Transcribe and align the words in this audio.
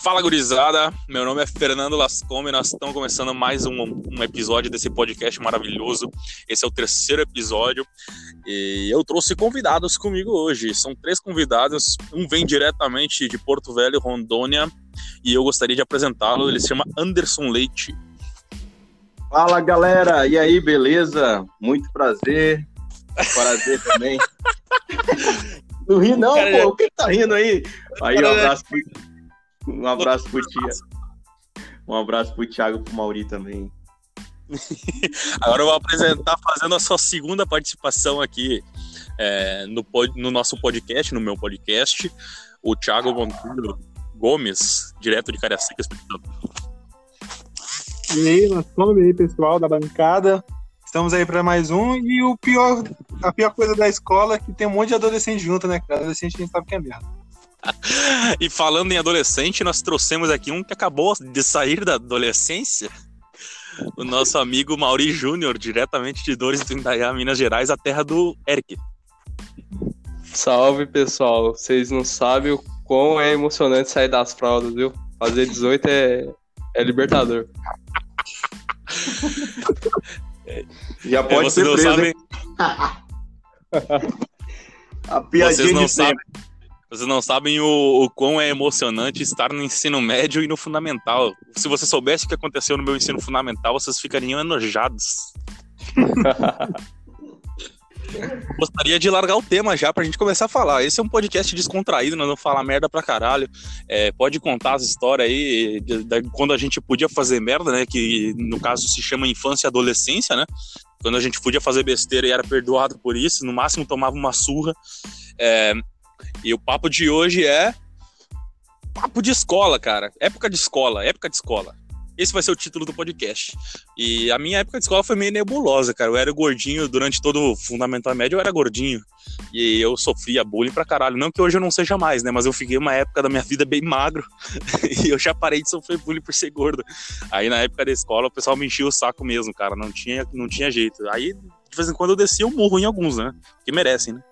Fala 0.00 0.22
gurizada, 0.22 0.92
meu 1.08 1.24
nome 1.24 1.42
é 1.42 1.46
Fernando 1.46 1.96
Lascome, 1.96 2.52
nós 2.52 2.68
estamos 2.68 2.94
começando 2.94 3.34
mais 3.34 3.66
um, 3.66 3.82
um, 3.82 4.22
episódio 4.22 4.70
desse 4.70 4.88
podcast 4.88 5.40
maravilhoso. 5.40 6.08
Esse 6.48 6.64
é 6.64 6.68
o 6.68 6.70
terceiro 6.70 7.20
episódio 7.20 7.84
e 8.46 8.88
eu 8.92 9.02
trouxe 9.02 9.34
convidados 9.34 9.98
comigo 9.98 10.30
hoje. 10.30 10.72
São 10.72 10.94
três 10.94 11.18
convidados, 11.18 11.96
um 12.12 12.28
vem 12.28 12.46
diretamente 12.46 13.26
de 13.26 13.36
Porto 13.36 13.74
Velho, 13.74 13.98
Rondônia, 13.98 14.70
e 15.24 15.34
eu 15.34 15.42
gostaria 15.42 15.74
de 15.74 15.82
apresentá-lo. 15.82 16.48
Ele 16.48 16.60
se 16.60 16.68
chama 16.68 16.84
Anderson 16.96 17.48
Leite. 17.48 17.92
Fala 19.28 19.60
galera, 19.60 20.28
e 20.28 20.38
aí, 20.38 20.60
beleza? 20.60 21.44
Muito 21.60 21.90
prazer, 21.92 22.64
prazer 23.34 23.82
também. 23.82 24.16
Não 25.88 25.98
ri 25.98 26.14
não, 26.16 26.34
Cara, 26.34 26.62
pô, 26.62 26.76
quem 26.76 26.90
tá 26.94 27.06
rindo 27.06 27.32
aí? 27.32 27.62
Aí, 28.02 28.16
um 28.22 28.26
abraço 28.26 28.62
um 29.68 29.86
abraço 29.86 30.28
pro 30.30 30.40
Tia. 30.40 30.70
Um 31.86 31.94
abraço 31.94 32.34
pro 32.34 32.48
Thiago 32.48 32.78
e 32.78 32.82
pro 32.82 32.94
Mauri 32.94 33.24
também. 33.24 33.72
Agora 35.40 35.62
eu 35.62 35.66
vou 35.66 35.74
apresentar 35.74 36.36
fazendo 36.38 36.74
a 36.74 36.80
sua 36.80 36.98
segunda 36.98 37.46
participação 37.46 38.20
aqui 38.20 38.62
é, 39.18 39.66
no, 39.66 39.84
no, 40.16 40.30
nosso 40.30 40.58
podcast, 40.60 41.12
no 41.12 41.20
meu 41.20 41.36
podcast, 41.36 42.10
o 42.62 42.74
Thiago 42.74 43.12
Monteiro 43.12 43.78
Gomes, 44.14 44.94
direto 45.00 45.32
de 45.32 45.38
Cariacica, 45.38 45.82
E 48.16 48.28
aí, 48.28 48.48
nós 48.48 48.66
somos 48.74 48.96
aí, 48.96 49.14
pessoal 49.14 49.58
da 49.58 49.68
bancada. 49.68 50.44
Estamos 50.84 51.12
aí 51.12 51.26
para 51.26 51.42
mais 51.42 51.70
um. 51.70 51.96
E 51.96 52.22
o 52.22 52.36
pior, 52.38 52.82
a 53.22 53.32
pior 53.32 53.50
coisa 53.50 53.74
da 53.74 53.88
escola 53.88 54.36
é 54.36 54.38
que 54.38 54.52
tem 54.52 54.66
um 54.66 54.70
monte 54.70 54.88
de 54.88 54.94
adolescente 54.94 55.40
junto, 55.40 55.68
né, 55.68 55.80
cara? 55.80 56.00
Adolescente 56.00 56.36
a 56.36 56.40
gente 56.40 56.50
sabe 56.50 56.66
que 56.66 56.74
é 56.74 56.80
merda. 56.80 57.17
e 58.40 58.48
falando 58.48 58.92
em 58.92 58.98
adolescente, 58.98 59.64
nós 59.64 59.82
trouxemos 59.82 60.30
aqui 60.30 60.50
um 60.50 60.62
que 60.62 60.72
acabou 60.72 61.14
de 61.14 61.42
sair 61.42 61.84
da 61.84 61.94
adolescência. 61.94 62.90
O 63.96 64.04
nosso 64.04 64.38
amigo 64.38 64.76
Mauri 64.76 65.12
Júnior, 65.12 65.56
diretamente 65.56 66.24
de 66.24 66.34
Dores 66.34 66.60
do 66.64 66.72
Indaiá, 66.72 67.12
Minas 67.12 67.38
Gerais, 67.38 67.70
a 67.70 67.76
terra 67.76 68.02
do 68.02 68.36
Eric. 68.46 68.76
Salve, 70.24 70.86
pessoal. 70.86 71.54
Vocês 71.54 71.90
não 71.90 72.04
sabem 72.04 72.52
o 72.52 72.62
quão 72.84 73.20
é 73.20 73.32
emocionante 73.32 73.90
sair 73.90 74.08
das 74.08 74.32
fraldas, 74.32 74.74
viu? 74.74 74.92
Fazer 75.18 75.46
18 75.46 75.86
é, 75.86 76.26
é 76.74 76.82
libertador. 76.82 77.46
Já 81.04 81.22
pode 81.22 81.46
é, 81.46 81.50
ser 81.50 81.64
não 81.64 81.74
preso. 81.74 81.88
Sabem... 81.88 82.14
A 85.08 85.22
piadinha 85.22 85.56
vocês 85.56 85.72
não 85.72 85.88
sabem. 85.88 86.18
Vocês 86.90 87.06
não 87.06 87.20
sabem 87.20 87.60
o, 87.60 88.04
o 88.04 88.08
quão 88.08 88.40
é 88.40 88.48
emocionante 88.48 89.22
estar 89.22 89.52
no 89.52 89.62
ensino 89.62 90.00
médio 90.00 90.42
e 90.42 90.48
no 90.48 90.56
fundamental. 90.56 91.34
Se 91.54 91.68
você 91.68 91.84
soubesse 91.84 92.24
o 92.24 92.28
que 92.28 92.34
aconteceu 92.34 92.78
no 92.78 92.82
meu 92.82 92.96
ensino 92.96 93.20
fundamental, 93.20 93.74
vocês 93.74 93.98
ficariam 93.98 94.40
enojados. 94.40 95.04
Gostaria 98.58 98.98
de 98.98 99.10
largar 99.10 99.36
o 99.36 99.42
tema 99.42 99.76
já 99.76 99.92
pra 99.92 100.02
gente 100.02 100.16
começar 100.16 100.46
a 100.46 100.48
falar. 100.48 100.82
Esse 100.82 100.98
é 100.98 101.02
um 101.02 101.08
podcast 101.08 101.54
descontraído, 101.54 102.16
nós 102.16 102.26
vamos 102.26 102.40
falar 102.40 102.64
merda 102.64 102.88
pra 102.88 103.02
caralho. 103.02 103.46
É, 103.86 104.10
pode 104.12 104.40
contar 104.40 104.76
as 104.76 104.82
histórias 104.82 105.28
aí 105.28 105.80
de, 105.80 106.04
de, 106.04 106.22
de, 106.22 106.30
quando 106.30 106.54
a 106.54 106.56
gente 106.56 106.80
podia 106.80 107.08
fazer 107.08 107.38
merda, 107.38 107.70
né? 107.70 107.84
Que 107.84 108.32
no 108.34 108.58
caso 108.58 108.88
se 108.88 109.02
chama 109.02 109.28
infância 109.28 109.66
e 109.66 109.68
adolescência, 109.68 110.34
né? 110.34 110.46
Quando 111.02 111.18
a 111.18 111.20
gente 111.20 111.38
podia 111.38 111.60
fazer 111.60 111.82
besteira 111.82 112.26
e 112.26 112.30
era 112.30 112.42
perdoado 112.42 112.98
por 112.98 113.14
isso, 113.14 113.44
no 113.44 113.52
máximo 113.52 113.84
tomava 113.84 114.16
uma 114.16 114.32
surra. 114.32 114.72
É, 115.38 115.74
e 116.42 116.52
o 116.54 116.58
papo 116.58 116.88
de 116.88 117.08
hoje 117.08 117.44
é. 117.44 117.74
Papo 118.94 119.22
de 119.22 119.30
escola, 119.30 119.78
cara. 119.78 120.10
Época 120.20 120.50
de 120.50 120.56
escola, 120.56 121.04
época 121.04 121.28
de 121.28 121.36
escola. 121.36 121.76
Esse 122.18 122.32
vai 122.32 122.42
ser 122.42 122.50
o 122.50 122.56
título 122.56 122.84
do 122.84 122.92
podcast. 122.92 123.56
E 123.96 124.28
a 124.32 124.38
minha 124.40 124.58
época 124.58 124.76
de 124.76 124.84
escola 124.84 125.04
foi 125.04 125.14
meio 125.14 125.30
nebulosa, 125.30 125.94
cara. 125.94 126.10
Eu 126.10 126.16
era 126.16 126.32
gordinho 126.32 126.88
durante 126.88 127.22
todo 127.22 127.52
o 127.52 127.56
fundamental 127.56 128.12
médio, 128.12 128.34
eu 128.34 128.40
era 128.40 128.50
gordinho. 128.50 129.00
E 129.54 129.80
eu 129.80 129.96
sofria 129.96 130.42
bullying 130.42 130.72
pra 130.72 130.84
caralho. 130.84 131.16
Não 131.16 131.30
que 131.30 131.40
hoje 131.40 131.56
eu 131.56 131.60
não 131.60 131.70
seja 131.70 131.96
mais, 131.96 132.24
né? 132.24 132.32
Mas 132.32 132.44
eu 132.44 132.52
fiquei 132.52 132.76
uma 132.76 132.92
época 132.92 133.22
da 133.22 133.28
minha 133.28 133.42
vida 133.42 133.64
bem 133.64 133.80
magro. 133.80 134.26
e 135.04 135.10
eu 135.10 135.18
já 135.18 135.32
parei 135.32 135.62
de 135.62 135.70
sofrer 135.70 135.96
bullying 135.98 136.20
por 136.20 136.34
ser 136.34 136.50
gordo. 136.50 136.82
Aí 137.30 137.48
na 137.48 137.58
época 137.58 137.84
da 137.84 137.92
escola 137.92 138.26
o 138.26 138.30
pessoal 138.32 138.56
me 138.56 138.66
enchia 138.66 138.86
o 138.86 138.90
saco 138.90 139.24
mesmo, 139.24 139.54
cara. 139.54 139.76
Não 139.76 139.92
tinha, 139.92 140.26
não 140.32 140.48
tinha 140.48 140.72
jeito. 140.72 141.08
Aí 141.10 141.32
de 141.32 141.76
vez 141.76 141.88
em 141.88 141.92
quando 141.92 142.10
eu 142.10 142.16
descia 142.16 142.46
um 142.46 142.50
murro 142.50 142.80
em 142.80 142.84
alguns, 142.84 143.16
né? 143.16 143.32
Que 143.64 143.70
merecem, 143.70 144.14
né? 144.14 144.22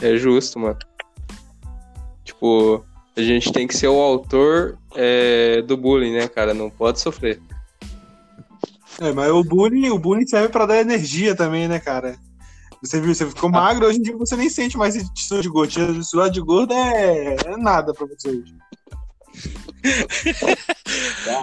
É 0.00 0.16
justo, 0.16 0.58
mano. 0.58 0.78
Tipo, 2.24 2.84
a 3.16 3.20
gente 3.20 3.52
tem 3.52 3.66
que 3.66 3.76
ser 3.76 3.88
o 3.88 4.00
autor 4.00 4.78
é, 4.94 5.62
do 5.62 5.76
bullying, 5.76 6.12
né, 6.12 6.28
cara? 6.28 6.54
Não 6.54 6.70
pode 6.70 7.00
sofrer. 7.00 7.40
É, 9.00 9.12
mas 9.12 9.30
o 9.30 9.42
bullying, 9.42 9.90
o 9.90 9.98
bullying 9.98 10.26
serve 10.26 10.48
para 10.48 10.66
dar 10.66 10.80
energia 10.80 11.34
também, 11.34 11.68
né, 11.68 11.78
cara? 11.78 12.16
Você 12.82 13.00
viu, 13.00 13.14
você 13.14 13.26
ficou 13.26 13.50
magro, 13.50 13.86
hoje 13.86 13.98
em 13.98 14.02
dia 14.02 14.16
você 14.16 14.36
nem 14.36 14.48
sente 14.48 14.76
mais 14.76 14.96
suor 15.14 15.40
de 15.40 15.48
gordo. 15.48 16.04
Suor 16.04 16.30
de 16.30 16.40
gordo 16.40 16.74
é, 16.74 17.36
é 17.46 17.56
nada 17.56 17.92
pra 17.92 18.06
você 18.06 18.28
hoje 18.28 18.54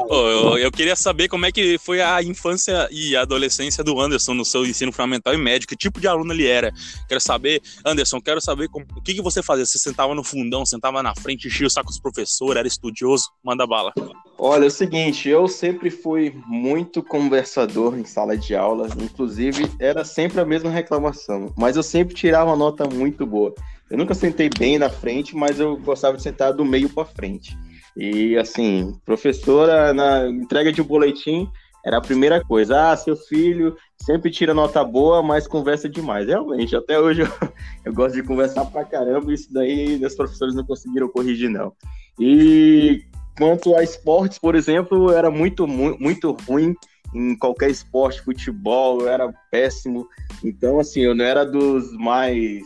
eu, 0.09 0.57
eu, 0.57 0.71
queria 0.71 0.95
saber 0.95 1.27
como 1.27 1.45
é 1.45 1.51
que 1.51 1.77
foi 1.77 2.01
a 2.01 2.23
infância 2.23 2.87
e 2.91 3.15
a 3.15 3.21
adolescência 3.21 3.83
do 3.83 3.99
Anderson 3.99 4.33
no 4.33 4.45
seu 4.45 4.65
ensino 4.65 4.91
fundamental 4.91 5.33
e 5.33 5.37
médio, 5.37 5.67
que 5.67 5.75
tipo 5.75 5.99
de 5.99 6.07
aluno 6.07 6.31
ele 6.33 6.47
era. 6.47 6.71
Quero 7.07 7.19
saber, 7.19 7.61
Anderson, 7.85 8.21
quero 8.21 8.39
saber 8.39 8.69
como, 8.69 8.85
o 8.95 9.01
que, 9.01 9.13
que 9.13 9.21
você 9.21 9.43
fazia. 9.43 9.65
Você 9.65 9.77
sentava 9.77 10.15
no 10.15 10.23
fundão, 10.23 10.65
sentava 10.65 11.03
na 11.03 11.13
frente, 11.15 11.47
enchia 11.47 11.67
o 11.67 11.69
saco 11.69 11.89
dos 11.89 11.99
professores, 11.99 12.59
era 12.59 12.67
estudioso? 12.67 13.29
Manda 13.43 13.67
bala. 13.67 13.93
Olha, 14.37 14.63
é 14.63 14.67
o 14.67 14.71
seguinte, 14.71 15.27
eu 15.27 15.47
sempre 15.47 15.89
fui 15.89 16.33
muito 16.47 17.03
conversador 17.03 17.97
em 17.97 18.05
sala 18.05 18.37
de 18.37 18.55
aula, 18.55 18.87
inclusive 19.01 19.69
era 19.79 20.05
sempre 20.05 20.39
a 20.39 20.45
mesma 20.45 20.69
reclamação, 20.69 21.53
mas 21.57 21.75
eu 21.75 21.83
sempre 21.83 22.15
tirava 22.15 22.49
uma 22.49 22.55
nota 22.55 22.87
muito 22.87 23.25
boa. 23.25 23.53
Eu 23.89 23.97
nunca 23.97 24.13
sentei 24.13 24.49
bem 24.49 24.77
na 24.77 24.89
frente, 24.89 25.35
mas 25.35 25.59
eu 25.59 25.75
gostava 25.77 26.15
de 26.15 26.23
sentar 26.23 26.53
do 26.53 26.63
meio 26.63 26.87
para 26.89 27.05
frente. 27.05 27.57
E 27.99 28.37
assim, 28.37 28.97
professora 29.05 29.93
na 29.93 30.29
entrega 30.29 30.71
de 30.71 30.81
um 30.81 30.85
boletim 30.85 31.49
era 31.85 31.97
a 31.97 32.01
primeira 32.01 32.41
coisa. 32.41 32.91
Ah, 32.91 32.95
seu 32.95 33.17
filho 33.17 33.75
sempre 33.97 34.31
tira 34.31 34.53
nota 34.53 34.81
boa, 34.85 35.21
mas 35.21 35.47
conversa 35.47 35.89
demais. 35.89 36.25
Realmente, 36.25 36.73
até 36.77 36.97
hoje 36.97 37.23
eu, 37.23 37.27
eu 37.83 37.93
gosto 37.93 38.15
de 38.15 38.23
conversar 38.23 38.63
pra 38.65 38.85
caramba, 38.85 39.33
isso 39.33 39.53
daí 39.53 39.99
meus 39.99 40.15
professores 40.15 40.55
não 40.55 40.63
conseguiram 40.63 41.09
corrigir, 41.09 41.49
não. 41.49 41.73
E 42.17 43.03
quanto 43.37 43.75
a 43.75 43.83
esportes, 43.83 44.39
por 44.39 44.55
exemplo, 44.55 45.11
eu 45.11 45.17
era 45.17 45.29
muito, 45.29 45.67
muito 45.67 46.37
ruim 46.47 46.73
em 47.13 47.37
qualquer 47.37 47.69
esporte, 47.69 48.21
futebol, 48.21 49.01
eu 49.01 49.09
era 49.09 49.33
péssimo. 49.51 50.07
Então, 50.41 50.79
assim, 50.79 51.01
eu 51.01 51.13
não 51.13 51.25
era 51.25 51.43
dos 51.43 51.91
mais 51.97 52.63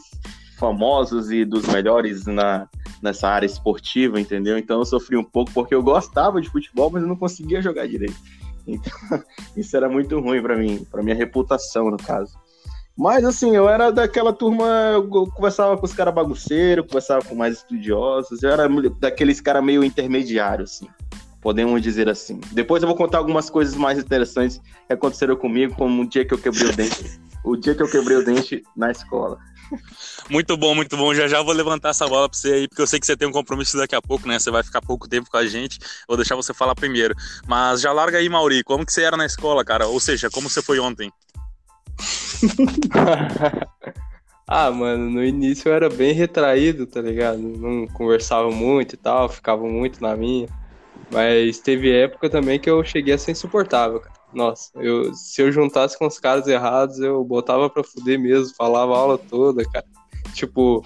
famosos 0.59 1.31
e 1.31 1.43
dos 1.43 1.65
melhores 1.67 2.25
na, 2.27 2.67
nessa 3.03 3.27
área 3.27 3.45
esportiva, 3.45 4.19
entendeu? 4.19 4.57
Então 4.57 4.79
eu 4.79 4.85
sofri 4.85 5.17
um 5.17 5.23
pouco 5.23 5.51
porque 5.51 5.75
eu 5.75 5.83
gostava 5.83 6.41
de 6.41 6.49
futebol, 6.49 6.89
mas 6.89 7.03
eu 7.03 7.09
não 7.09 7.17
conseguia 7.17 7.61
jogar 7.61 7.85
direito. 7.85 8.15
Então, 8.65 8.93
isso 9.57 9.75
era 9.75 9.89
muito 9.89 10.17
ruim 10.21 10.41
para 10.41 10.55
mim, 10.55 10.87
para 10.89 11.03
minha 11.03 11.15
reputação, 11.15 11.91
no 11.91 11.97
caso. 11.97 12.33
Mas 12.97 13.25
assim, 13.25 13.55
eu 13.55 13.67
era 13.67 13.91
daquela 13.91 14.31
turma, 14.31 14.65
eu 14.93 15.27
conversava 15.27 15.75
com 15.75 15.85
os 15.85 15.93
caras 15.93 16.13
bagunceiros, 16.13 16.85
conversava 16.85 17.25
com 17.25 17.35
mais 17.35 17.57
estudiosos, 17.57 18.41
eu 18.41 18.51
era 18.51 18.69
daqueles 18.99 19.41
caras 19.41 19.63
meio 19.63 19.83
intermediários, 19.83 20.73
assim, 20.73 20.87
podemos 21.41 21.81
dizer 21.81 22.07
assim. 22.07 22.39
Depois 22.51 22.83
eu 22.83 22.87
vou 22.87 22.95
contar 22.95 23.17
algumas 23.17 23.49
coisas 23.49 23.75
mais 23.75 23.97
interessantes 23.97 24.61
que 24.87 24.93
aconteceram 24.93 25.35
comigo, 25.35 25.75
como 25.75 26.03
o 26.03 26.07
dia 26.07 26.23
que 26.23 26.33
eu 26.33 26.37
quebrei 26.37 26.69
o 26.69 26.75
dente, 26.75 27.19
o 27.43 27.55
dia 27.55 27.75
que 27.75 27.83
eu 27.83 27.89
quebrei 27.89 28.17
o 28.17 28.25
dente 28.25 28.63
na 28.75 28.91
escola. 28.91 29.39
Muito 30.29 30.55
bom, 30.55 30.75
muito 30.75 30.95
bom. 30.95 31.13
Já 31.13 31.27
já 31.27 31.41
vou 31.41 31.53
levantar 31.53 31.89
essa 31.89 32.07
bola 32.07 32.29
pra 32.29 32.37
você 32.37 32.53
aí, 32.53 32.67
porque 32.67 32.81
eu 32.81 32.87
sei 32.87 32.99
que 32.99 33.05
você 33.05 33.17
tem 33.17 33.27
um 33.27 33.31
compromisso 33.31 33.77
daqui 33.77 33.95
a 33.95 34.01
pouco, 34.01 34.27
né? 34.27 34.39
Você 34.39 34.51
vai 34.51 34.63
ficar 34.63 34.81
pouco 34.81 35.07
tempo 35.07 35.29
com 35.29 35.37
a 35.37 35.45
gente. 35.45 35.79
Vou 36.07 36.17
deixar 36.17 36.35
você 36.35 36.53
falar 36.53 36.75
primeiro. 36.75 37.15
Mas 37.47 37.81
já 37.81 37.91
larga 37.91 38.17
aí, 38.17 38.29
Mauri. 38.29 38.63
Como 38.63 38.85
que 38.85 38.93
você 38.93 39.03
era 39.03 39.17
na 39.17 39.25
escola, 39.25 39.65
cara? 39.65 39.87
Ou 39.87 39.99
seja, 39.99 40.29
como 40.29 40.49
você 40.49 40.61
foi 40.61 40.79
ontem? 40.79 41.11
ah, 44.47 44.71
mano, 44.71 45.09
no 45.09 45.23
início 45.23 45.69
eu 45.69 45.73
era 45.73 45.89
bem 45.89 46.13
retraído, 46.13 46.85
tá 46.85 47.01
ligado? 47.01 47.39
Não 47.39 47.87
conversava 47.87 48.49
muito 48.51 48.93
e 48.93 48.97
tal, 48.97 49.29
ficava 49.29 49.63
muito 49.63 50.01
na 50.01 50.15
minha. 50.15 50.47
Mas 51.11 51.59
teve 51.59 51.91
época 51.91 52.29
também 52.29 52.59
que 52.59 52.69
eu 52.69 52.83
cheguei 52.83 53.13
a 53.13 53.17
ser 53.17 53.31
insuportável, 53.31 53.99
cara. 53.99 54.22
Nossa, 54.33 54.71
eu, 54.75 55.13
se 55.13 55.41
eu 55.41 55.51
juntasse 55.51 55.97
com 55.97 56.07
os 56.07 56.19
caras 56.19 56.47
errados, 56.47 56.99
eu 56.99 57.23
botava 57.23 57.69
pra 57.69 57.83
fuder 57.83 58.19
mesmo, 58.19 58.55
falava 58.55 58.93
a 58.93 58.97
aula 58.97 59.17
toda, 59.17 59.63
cara. 59.63 59.85
Tipo, 60.33 60.83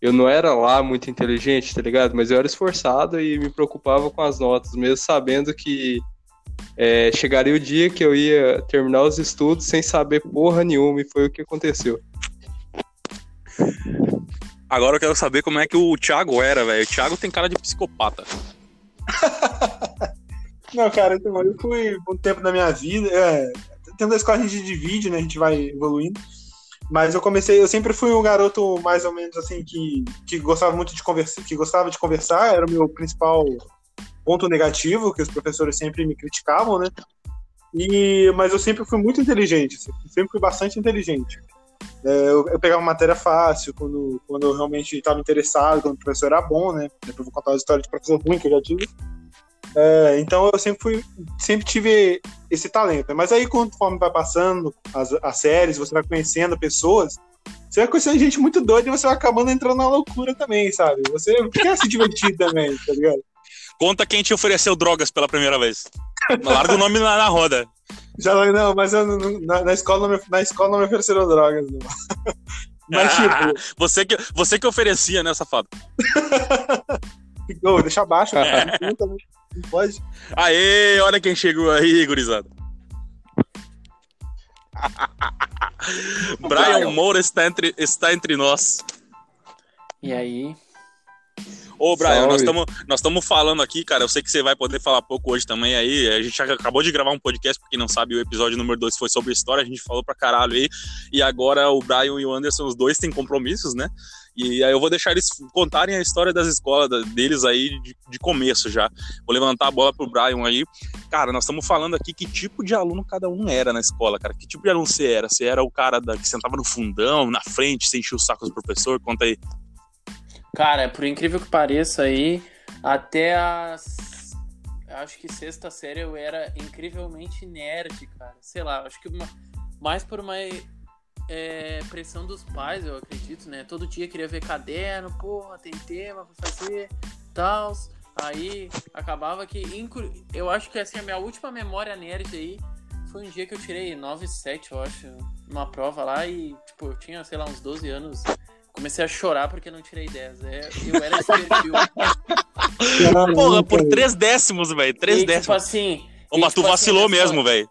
eu 0.00 0.12
não 0.12 0.28
era 0.28 0.54
lá 0.54 0.82
muito 0.82 1.10
inteligente, 1.10 1.74
tá 1.74 1.80
ligado? 1.80 2.14
Mas 2.14 2.30
eu 2.30 2.36
era 2.36 2.46
esforçado 2.46 3.18
e 3.20 3.38
me 3.38 3.48
preocupava 3.48 4.10
com 4.10 4.20
as 4.20 4.38
notas, 4.38 4.72
mesmo 4.72 4.98
sabendo 4.98 5.54
que 5.54 5.98
é, 6.76 7.10
chegaria 7.12 7.54
o 7.54 7.60
dia 7.60 7.88
que 7.88 8.04
eu 8.04 8.14
ia 8.14 8.62
terminar 8.68 9.02
os 9.02 9.18
estudos 9.18 9.66
sem 9.66 9.82
saber 9.82 10.20
porra 10.20 10.62
nenhuma, 10.62 11.00
e 11.00 11.08
foi 11.08 11.26
o 11.26 11.30
que 11.30 11.42
aconteceu. 11.42 11.98
Agora 14.68 14.96
eu 14.96 15.00
quero 15.00 15.14
saber 15.14 15.42
como 15.42 15.58
é 15.58 15.66
que 15.66 15.76
o 15.76 15.96
Thiago 15.96 16.42
era, 16.42 16.64
velho. 16.64 16.82
O 16.82 16.86
Thiago 16.86 17.16
tem 17.16 17.30
cara 17.30 17.48
de 17.48 17.56
psicopata. 17.56 18.24
Não, 20.74 20.90
cara, 20.90 21.14
então, 21.14 21.40
eu 21.42 21.54
fui 21.60 21.96
um 22.08 22.16
tempo 22.16 22.40
da 22.40 22.50
minha 22.50 22.70
vida. 22.70 23.08
É, 23.08 23.52
tempo 23.96 24.10
da 24.10 24.16
escola 24.16 24.38
a 24.38 24.46
gente 24.46 24.64
divide, 24.64 25.10
né? 25.10 25.18
A 25.18 25.20
gente 25.20 25.38
vai 25.38 25.70
evoluindo. 25.70 26.20
Mas 26.90 27.14
eu 27.14 27.20
comecei, 27.20 27.60
eu 27.60 27.66
sempre 27.66 27.92
fui 27.92 28.12
um 28.12 28.22
garoto 28.22 28.78
mais 28.82 29.04
ou 29.04 29.12
menos 29.12 29.36
assim 29.36 29.64
que, 29.64 30.04
que 30.26 30.38
gostava 30.38 30.76
muito 30.76 30.94
de 30.94 31.02
conversar, 31.02 31.42
que 31.42 31.56
gostava 31.56 31.90
de 31.90 31.98
conversar, 31.98 32.54
era 32.54 32.66
o 32.66 32.70
meu 32.70 32.88
principal 32.88 33.44
ponto 34.22 34.48
negativo, 34.48 35.12
que 35.12 35.22
os 35.22 35.28
professores 35.28 35.78
sempre 35.78 36.06
me 36.06 36.14
criticavam, 36.14 36.78
né? 36.78 36.88
E, 37.72 38.30
mas 38.36 38.52
eu 38.52 38.58
sempre 38.58 38.84
fui 38.84 38.98
muito 38.98 39.20
inteligente, 39.20 39.76
assim, 39.76 39.90
sempre 40.08 40.30
fui 40.30 40.40
bastante 40.40 40.78
inteligente. 40.78 41.40
É, 42.04 42.28
eu, 42.28 42.46
eu, 42.48 42.60
pegava 42.60 42.82
matéria 42.82 43.14
fácil 43.14 43.72
quando, 43.74 44.20
quando 44.26 44.46
eu 44.46 44.54
realmente 44.54 44.96
estava 44.96 45.18
interessado, 45.18 45.82
quando 45.82 45.94
o 45.94 45.98
professor 45.98 46.26
era 46.26 46.42
bom, 46.42 46.72
né? 46.72 46.88
Depois 47.00 47.18
eu 47.18 47.24
vou 47.24 47.32
contar 47.32 47.52
uma 47.52 47.56
história 47.56 47.82
de 47.82 47.88
professor 47.88 48.20
ruim 48.20 48.38
que 48.38 48.46
eu 48.46 48.52
já 48.52 48.62
tive. 48.62 48.86
É, 49.76 50.20
então 50.20 50.50
eu 50.52 50.58
sempre 50.58 50.82
fui, 50.82 51.04
sempre 51.38 51.66
tive 51.66 52.20
esse 52.50 52.68
talento. 52.68 53.14
Mas 53.14 53.32
aí, 53.32 53.46
conforme 53.46 53.98
vai 53.98 54.10
passando 54.10 54.74
as, 54.92 55.12
as 55.22 55.38
séries, 55.38 55.78
você 55.78 55.92
vai 55.92 56.02
conhecendo 56.02 56.58
pessoas, 56.58 57.16
você 57.68 57.80
vai 57.80 57.88
conhecendo 57.88 58.18
gente 58.18 58.38
muito 58.38 58.60
doida 58.60 58.88
e 58.88 58.92
você 58.92 59.06
vai 59.06 59.16
acabando 59.16 59.50
entrando 59.50 59.76
na 59.76 59.88
loucura 59.88 60.34
também, 60.34 60.70
sabe? 60.70 61.02
Você 61.10 61.34
quer 61.50 61.76
se 61.76 61.88
divertir 61.88 62.36
também, 62.38 62.76
tá 62.86 62.92
ligado? 62.92 63.22
Conta 63.78 64.06
quem 64.06 64.22
te 64.22 64.32
ofereceu 64.32 64.76
drogas 64.76 65.10
pela 65.10 65.26
primeira 65.26 65.58
vez. 65.58 65.84
Larga 66.42 66.74
o 66.74 66.78
nome 66.78 66.98
na, 67.00 67.16
na 67.16 67.28
roda. 67.28 67.66
Já 68.18 68.34
não, 68.52 68.74
mas 68.74 68.92
eu, 68.92 69.04
na, 69.40 69.64
na, 69.64 69.72
escola 69.72 70.06
não 70.06 70.16
me, 70.16 70.22
na 70.30 70.40
escola 70.40 70.70
não 70.70 70.78
me 70.78 70.84
ofereceram 70.84 71.26
drogas, 71.26 71.66
não. 71.68 71.78
Mas, 72.88 73.18
ah, 73.18 73.48
tipo. 73.48 73.74
Você 73.78 74.04
que, 74.04 74.16
você 74.34 74.58
que 74.58 74.66
oferecia, 74.66 75.22
né, 75.22 75.32
safado? 75.32 75.66
oh, 77.64 77.80
deixa 77.80 78.02
abaixo, 78.02 78.32
cara. 78.32 78.78
Não 79.54 79.62
pode. 79.70 80.02
Aê, 80.36 81.00
olha 81.00 81.20
quem 81.20 81.34
chegou 81.34 81.70
aí, 81.70 82.06
gurizada. 82.06 82.48
Brian 86.40 86.90
Moura 86.90 87.20
está 87.20 87.46
entre, 87.46 87.74
está 87.76 88.12
entre 88.12 88.36
nós. 88.36 88.84
E 90.02 90.12
aí? 90.12 90.54
Ô, 91.78 91.96
Brian, 91.96 92.26
nós 92.26 92.40
estamos 92.40 92.64
nós 92.86 93.02
falando 93.24 93.60
aqui, 93.62 93.84
cara. 93.84 94.04
Eu 94.04 94.08
sei 94.08 94.22
que 94.22 94.30
você 94.30 94.42
vai 94.42 94.54
poder 94.54 94.80
falar 94.80 95.02
pouco 95.02 95.32
hoje 95.32 95.44
também 95.44 95.74
aí. 95.74 96.08
A 96.08 96.22
gente 96.22 96.40
acabou 96.40 96.82
de 96.82 96.92
gravar 96.92 97.10
um 97.10 97.18
podcast, 97.18 97.60
pra 97.60 97.68
quem 97.68 97.78
não 97.78 97.88
sabe, 97.88 98.14
o 98.14 98.20
episódio 98.20 98.56
número 98.56 98.78
2 98.78 98.96
foi 98.96 99.08
sobre 99.08 99.32
história. 99.32 99.62
A 99.62 99.66
gente 99.66 99.82
falou 99.82 100.04
pra 100.04 100.14
caralho 100.14 100.54
aí. 100.54 100.68
E 101.12 101.20
agora 101.20 101.68
o 101.70 101.80
Brian 101.80 102.20
e 102.20 102.24
o 102.24 102.32
Anderson, 102.32 102.66
os 102.66 102.76
dois 102.76 102.96
têm 102.96 103.10
compromissos, 103.10 103.74
né? 103.74 103.88
E 104.36 104.64
aí 104.64 104.72
eu 104.72 104.80
vou 104.80 104.90
deixar 104.90 105.12
eles 105.12 105.28
contarem 105.52 105.94
a 105.94 106.00
história 106.00 106.32
das 106.32 106.48
escolas 106.48 106.88
deles 107.06 107.44
aí 107.44 107.80
de, 107.80 107.96
de 108.08 108.18
começo 108.18 108.68
já. 108.68 108.90
Vou 109.24 109.32
levantar 109.32 109.68
a 109.68 109.70
bola 109.70 109.92
pro 109.92 110.10
Brian 110.10 110.44
aí. 110.44 110.64
Cara, 111.08 111.32
nós 111.32 111.44
estamos 111.44 111.64
falando 111.64 111.94
aqui 111.94 112.12
que 112.12 112.26
tipo 112.26 112.64
de 112.64 112.74
aluno 112.74 113.04
cada 113.04 113.28
um 113.28 113.48
era 113.48 113.72
na 113.72 113.80
escola, 113.80 114.18
cara. 114.18 114.34
Que 114.34 114.46
tipo 114.46 114.64
de 114.64 114.70
aluno 114.70 114.86
você 114.86 115.12
era? 115.12 115.28
Você 115.28 115.44
era 115.44 115.62
o 115.62 115.70
cara 115.70 116.00
da, 116.00 116.16
que 116.16 116.28
sentava 116.28 116.56
no 116.56 116.64
fundão, 116.64 117.30
na 117.30 117.40
frente, 117.40 117.86
você 117.86 117.98
enchia 117.98 118.16
o 118.16 118.20
saco 118.20 118.46
do 118.46 118.54
professor? 118.54 118.98
Conta 119.00 119.24
aí. 119.24 119.38
Cara, 120.56 120.88
por 120.88 121.04
incrível 121.04 121.40
que 121.40 121.48
pareça 121.48 122.02
aí, 122.02 122.42
até 122.82 123.36
as. 123.36 124.34
Acho 124.88 125.18
que 125.18 125.32
sexta 125.32 125.70
série 125.70 126.00
eu 126.00 126.16
era 126.16 126.52
incrivelmente 126.56 127.44
nerd, 127.44 128.06
cara. 128.16 128.36
Sei 128.40 128.62
lá, 128.62 128.82
acho 128.82 129.00
que 129.00 129.08
uma... 129.08 129.28
mais 129.80 130.04
por 130.04 130.20
uma 130.20 130.34
é, 131.28 131.80
pressão 131.88 132.26
dos 132.26 132.42
pais, 132.42 132.84
eu 132.84 132.96
acredito, 132.96 133.48
né? 133.48 133.64
Todo 133.64 133.86
dia 133.86 134.08
queria 134.08 134.28
ver 134.28 134.40
caderno, 134.40 135.10
porra, 135.18 135.58
tem 135.58 135.72
tema 135.72 136.26
pra 136.26 136.48
fazer, 136.48 136.88
tal. 137.32 137.72
Aí 138.22 138.70
acabava 138.92 139.44
que. 139.46 139.62
Eu 140.32 140.48
acho 140.48 140.70
que 140.70 140.78
assim, 140.78 140.98
a 140.98 141.02
minha 141.02 141.18
última 141.18 141.50
memória 141.50 141.96
nerd 141.96 142.36
aí 142.36 142.58
foi 143.10 143.26
um 143.26 143.30
dia 143.30 143.46
que 143.46 143.54
eu 143.54 143.58
tirei 143.58 143.94
9,7, 143.94 144.70
eu 144.70 144.80
acho, 144.80 145.06
numa 145.48 145.70
prova 145.70 146.04
lá 146.04 146.26
e, 146.26 146.54
tipo, 146.66 146.86
eu 146.86 146.98
tinha, 146.98 147.22
sei 147.24 147.38
lá, 147.38 147.44
uns 147.44 147.60
12 147.60 147.88
anos 147.88 148.22
comecei 148.74 149.04
a 149.04 149.08
chorar 149.08 149.48
porque 149.48 149.70
não 149.70 149.80
tirei 149.80 150.06
10. 150.06 150.44
É, 150.44 150.68
eu 150.86 151.02
era 151.02 151.18
esse 151.18 151.32
perfil. 151.32 151.72
Porra, 153.34 153.62
por 153.62 153.88
3 153.88 154.14
décimos, 154.14 154.70
velho. 154.70 154.92
3 154.98 155.20
tipo 155.20 155.26
décimos. 155.26 155.42
Tipo 155.42 155.52
assim. 155.52 156.06
Ô, 156.30 156.38
mas 156.38 156.52
tu 156.52 156.56
tipo 156.60 156.66
assim, 156.66 156.70
vacilou 156.70 157.06
assim, 157.06 157.12
mesmo, 157.12 157.44
velho. 157.44 157.70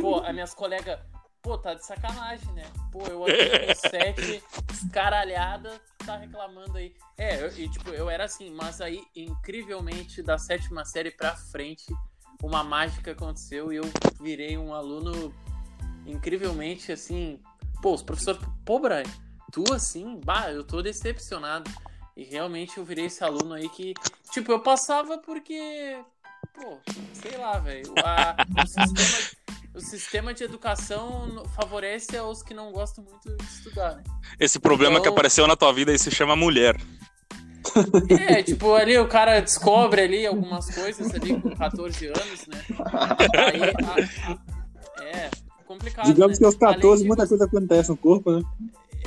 Pô, 0.00 0.20
as 0.20 0.32
minhas 0.32 0.54
colegas. 0.54 0.98
Pô, 1.42 1.58
tá 1.58 1.74
de 1.74 1.84
sacanagem, 1.84 2.52
né? 2.52 2.62
Pô, 2.92 3.04
eu 3.08 3.24
aqui 3.24 3.66
com 3.66 3.88
7, 3.88 4.44
escaralhada, 4.72 5.80
tá 6.06 6.16
reclamando 6.16 6.78
aí. 6.78 6.94
É, 7.18 7.42
eu, 7.42 7.48
e 7.58 7.68
tipo, 7.68 7.90
eu 7.90 8.08
era 8.08 8.24
assim, 8.24 8.48
mas 8.50 8.80
aí, 8.80 9.02
incrivelmente, 9.16 10.22
da 10.22 10.38
sétima 10.38 10.84
série 10.84 11.10
pra 11.10 11.34
frente, 11.34 11.92
uma 12.40 12.62
mágica 12.62 13.10
aconteceu 13.10 13.72
e 13.72 13.76
eu 13.76 13.84
virei 14.20 14.56
um 14.56 14.72
aluno 14.72 15.34
incrivelmente 16.06 16.92
assim. 16.92 17.40
Pô, 17.82 17.92
os 17.94 18.04
professores. 18.04 18.40
Pô, 18.64 18.78
Brian, 18.78 19.02
tu 19.50 19.64
assim, 19.72 20.20
bah, 20.24 20.50
eu 20.52 20.62
tô 20.62 20.80
decepcionado. 20.80 21.68
E 22.16 22.22
realmente 22.22 22.78
eu 22.78 22.84
virei 22.84 23.06
esse 23.06 23.24
aluno 23.24 23.54
aí 23.54 23.68
que, 23.70 23.94
tipo, 24.30 24.52
eu 24.52 24.60
passava 24.60 25.18
porque, 25.18 25.98
pô, 26.54 26.78
sei 27.14 27.36
lá, 27.36 27.58
velho. 27.58 27.92
O 27.92 28.66
sistema, 28.66 29.41
o 29.74 29.80
sistema 29.80 30.34
de 30.34 30.44
educação 30.44 31.44
favorece 31.56 32.16
aos 32.16 32.42
que 32.42 32.52
não 32.52 32.72
gostam 32.72 33.04
muito 33.04 33.36
de 33.36 33.44
estudar, 33.44 33.96
né? 33.96 34.02
Esse 34.38 34.58
problema 34.58 34.94
então, 34.94 35.02
que 35.02 35.08
apareceu 35.08 35.46
na 35.46 35.56
tua 35.56 35.72
vida 35.72 35.92
aí 35.92 35.98
se 35.98 36.10
chama 36.10 36.36
mulher. 36.36 36.76
É, 38.10 38.42
tipo, 38.42 38.74
ali 38.74 38.98
o 38.98 39.08
cara 39.08 39.40
descobre 39.40 40.02
ali 40.02 40.26
algumas 40.26 40.74
coisas 40.74 41.14
ali 41.14 41.40
com 41.40 41.54
14 41.56 42.06
anos, 42.08 42.46
né? 42.46 42.64
Aí, 43.34 43.62
a, 43.62 44.30
a, 44.30 45.04
é, 45.04 45.30
complicado. 45.64 46.06
Digamos 46.06 46.38
né? 46.38 46.38
que 46.38 46.44
aos 46.44 46.56
14 46.56 47.06
muita 47.06 47.26
coisa 47.26 47.44
acontece 47.44 47.90
no 47.90 47.96
corpo, 47.96 48.30
né? 48.30 48.42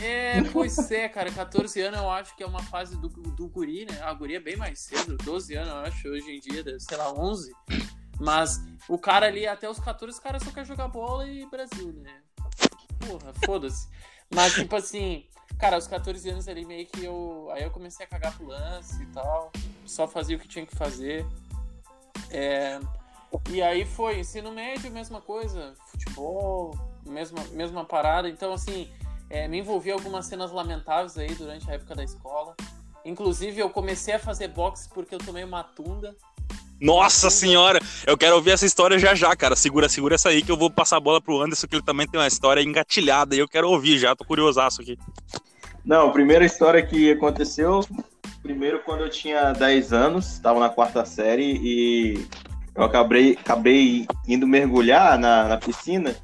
É, 0.01 0.41
pois 0.51 0.91
é, 0.91 1.07
cara, 1.07 1.31
14 1.31 1.79
anos 1.81 1.99
eu 1.99 2.09
acho 2.09 2.35
que 2.35 2.43
é 2.43 2.47
uma 2.47 2.61
fase 2.63 2.97
do, 2.97 3.07
do 3.07 3.47
guri, 3.47 3.85
né? 3.85 3.99
A 4.01 4.13
guri 4.13 4.35
é 4.35 4.39
bem 4.39 4.57
mais 4.57 4.79
cedo, 4.79 5.15
12 5.23 5.55
anos 5.55 5.69
eu 5.69 5.77
acho, 5.77 6.07
hoje 6.09 6.31
em 6.31 6.39
dia, 6.39 6.63
sei 6.79 6.97
lá, 6.97 7.13
11. 7.13 7.51
Mas 8.19 8.61
o 8.87 8.97
cara 8.97 9.27
ali, 9.27 9.47
até 9.47 9.69
os 9.69 9.79
14, 9.79 10.19
o 10.19 10.21
cara 10.21 10.39
só 10.39 10.51
quer 10.51 10.65
jogar 10.65 10.87
bola 10.87 11.27
e 11.27 11.45
Brasil, 11.47 11.93
né? 11.93 12.21
Porra, 12.99 13.33
foda-se. 13.45 13.87
Mas, 14.33 14.53
tipo 14.53 14.75
assim, 14.75 15.25
cara, 15.59 15.75
aos 15.75 15.87
14 15.87 16.29
anos 16.29 16.47
ali 16.47 16.65
meio 16.65 16.85
que 16.87 17.03
eu. 17.03 17.49
Aí 17.51 17.63
eu 17.63 17.71
comecei 17.71 18.05
a 18.05 18.09
cagar 18.09 18.35
pro 18.35 18.47
lance 18.47 19.03
e 19.03 19.05
tal. 19.07 19.51
Só 19.85 20.07
fazia 20.07 20.37
o 20.37 20.39
que 20.39 20.47
tinha 20.47 20.65
que 20.65 20.75
fazer. 20.75 21.25
É, 22.31 22.79
e 23.49 23.61
aí 23.61 23.85
foi, 23.85 24.19
ensino 24.19 24.51
médio, 24.51 24.91
mesma 24.91 25.21
coisa, 25.21 25.75
futebol, 25.87 26.73
mesma, 27.05 27.43
mesma 27.51 27.85
parada. 27.85 28.29
Então, 28.29 28.53
assim, 28.53 28.89
é, 29.29 29.47
me 29.47 29.59
envolvi 29.59 29.89
em 29.89 29.93
algumas 29.93 30.25
cenas 30.25 30.51
lamentáveis 30.51 31.17
aí 31.17 31.33
durante 31.35 31.69
a 31.69 31.73
época 31.73 31.95
da 31.95 32.03
escola. 32.03 32.55
Inclusive, 33.03 33.59
eu 33.59 33.69
comecei 33.69 34.15
a 34.15 34.19
fazer 34.19 34.47
boxe 34.47 34.89
porque 34.89 35.13
eu 35.13 35.19
tomei 35.19 35.43
uma 35.43 35.63
tunda. 35.63 36.15
Nossa 36.79 37.29
senhora! 37.29 37.79
Eu 38.05 38.17
quero 38.17 38.35
ouvir 38.35 38.51
essa 38.51 38.65
história 38.65 38.99
já 38.99 39.15
já, 39.15 39.35
cara. 39.35 39.55
Segura, 39.55 39.87
segura 39.87 40.15
essa 40.15 40.29
aí 40.29 40.41
que 40.41 40.51
eu 40.51 40.57
vou 40.57 40.69
passar 40.69 40.97
a 40.97 40.99
bola 40.99 41.21
pro 41.21 41.41
Anderson, 41.41 41.67
que 41.67 41.75
ele 41.75 41.83
também 41.83 42.07
tem 42.07 42.19
uma 42.19 42.27
história 42.27 42.61
engatilhada 42.61 43.35
e 43.35 43.39
eu 43.39 43.47
quero 43.47 43.69
ouvir 43.69 43.97
já, 43.97 44.15
tô 44.15 44.25
curiosaço 44.25 44.81
aqui. 44.81 44.97
Não, 45.85 46.09
a 46.09 46.11
primeira 46.11 46.43
história 46.45 46.85
que 46.85 47.11
aconteceu, 47.11 47.81
primeiro 48.41 48.79
quando 48.83 49.01
eu 49.01 49.09
tinha 49.09 49.53
10 49.53 49.93
anos, 49.93 50.33
estava 50.33 50.59
na 50.59 50.69
quarta 50.69 51.05
série 51.05 51.59
e 51.61 52.27
eu 52.75 52.83
acabei, 52.83 53.37
acabei 53.39 54.05
indo 54.27 54.45
mergulhar 54.45 55.17
na, 55.17 55.47
na 55.47 55.57
piscina 55.57 56.15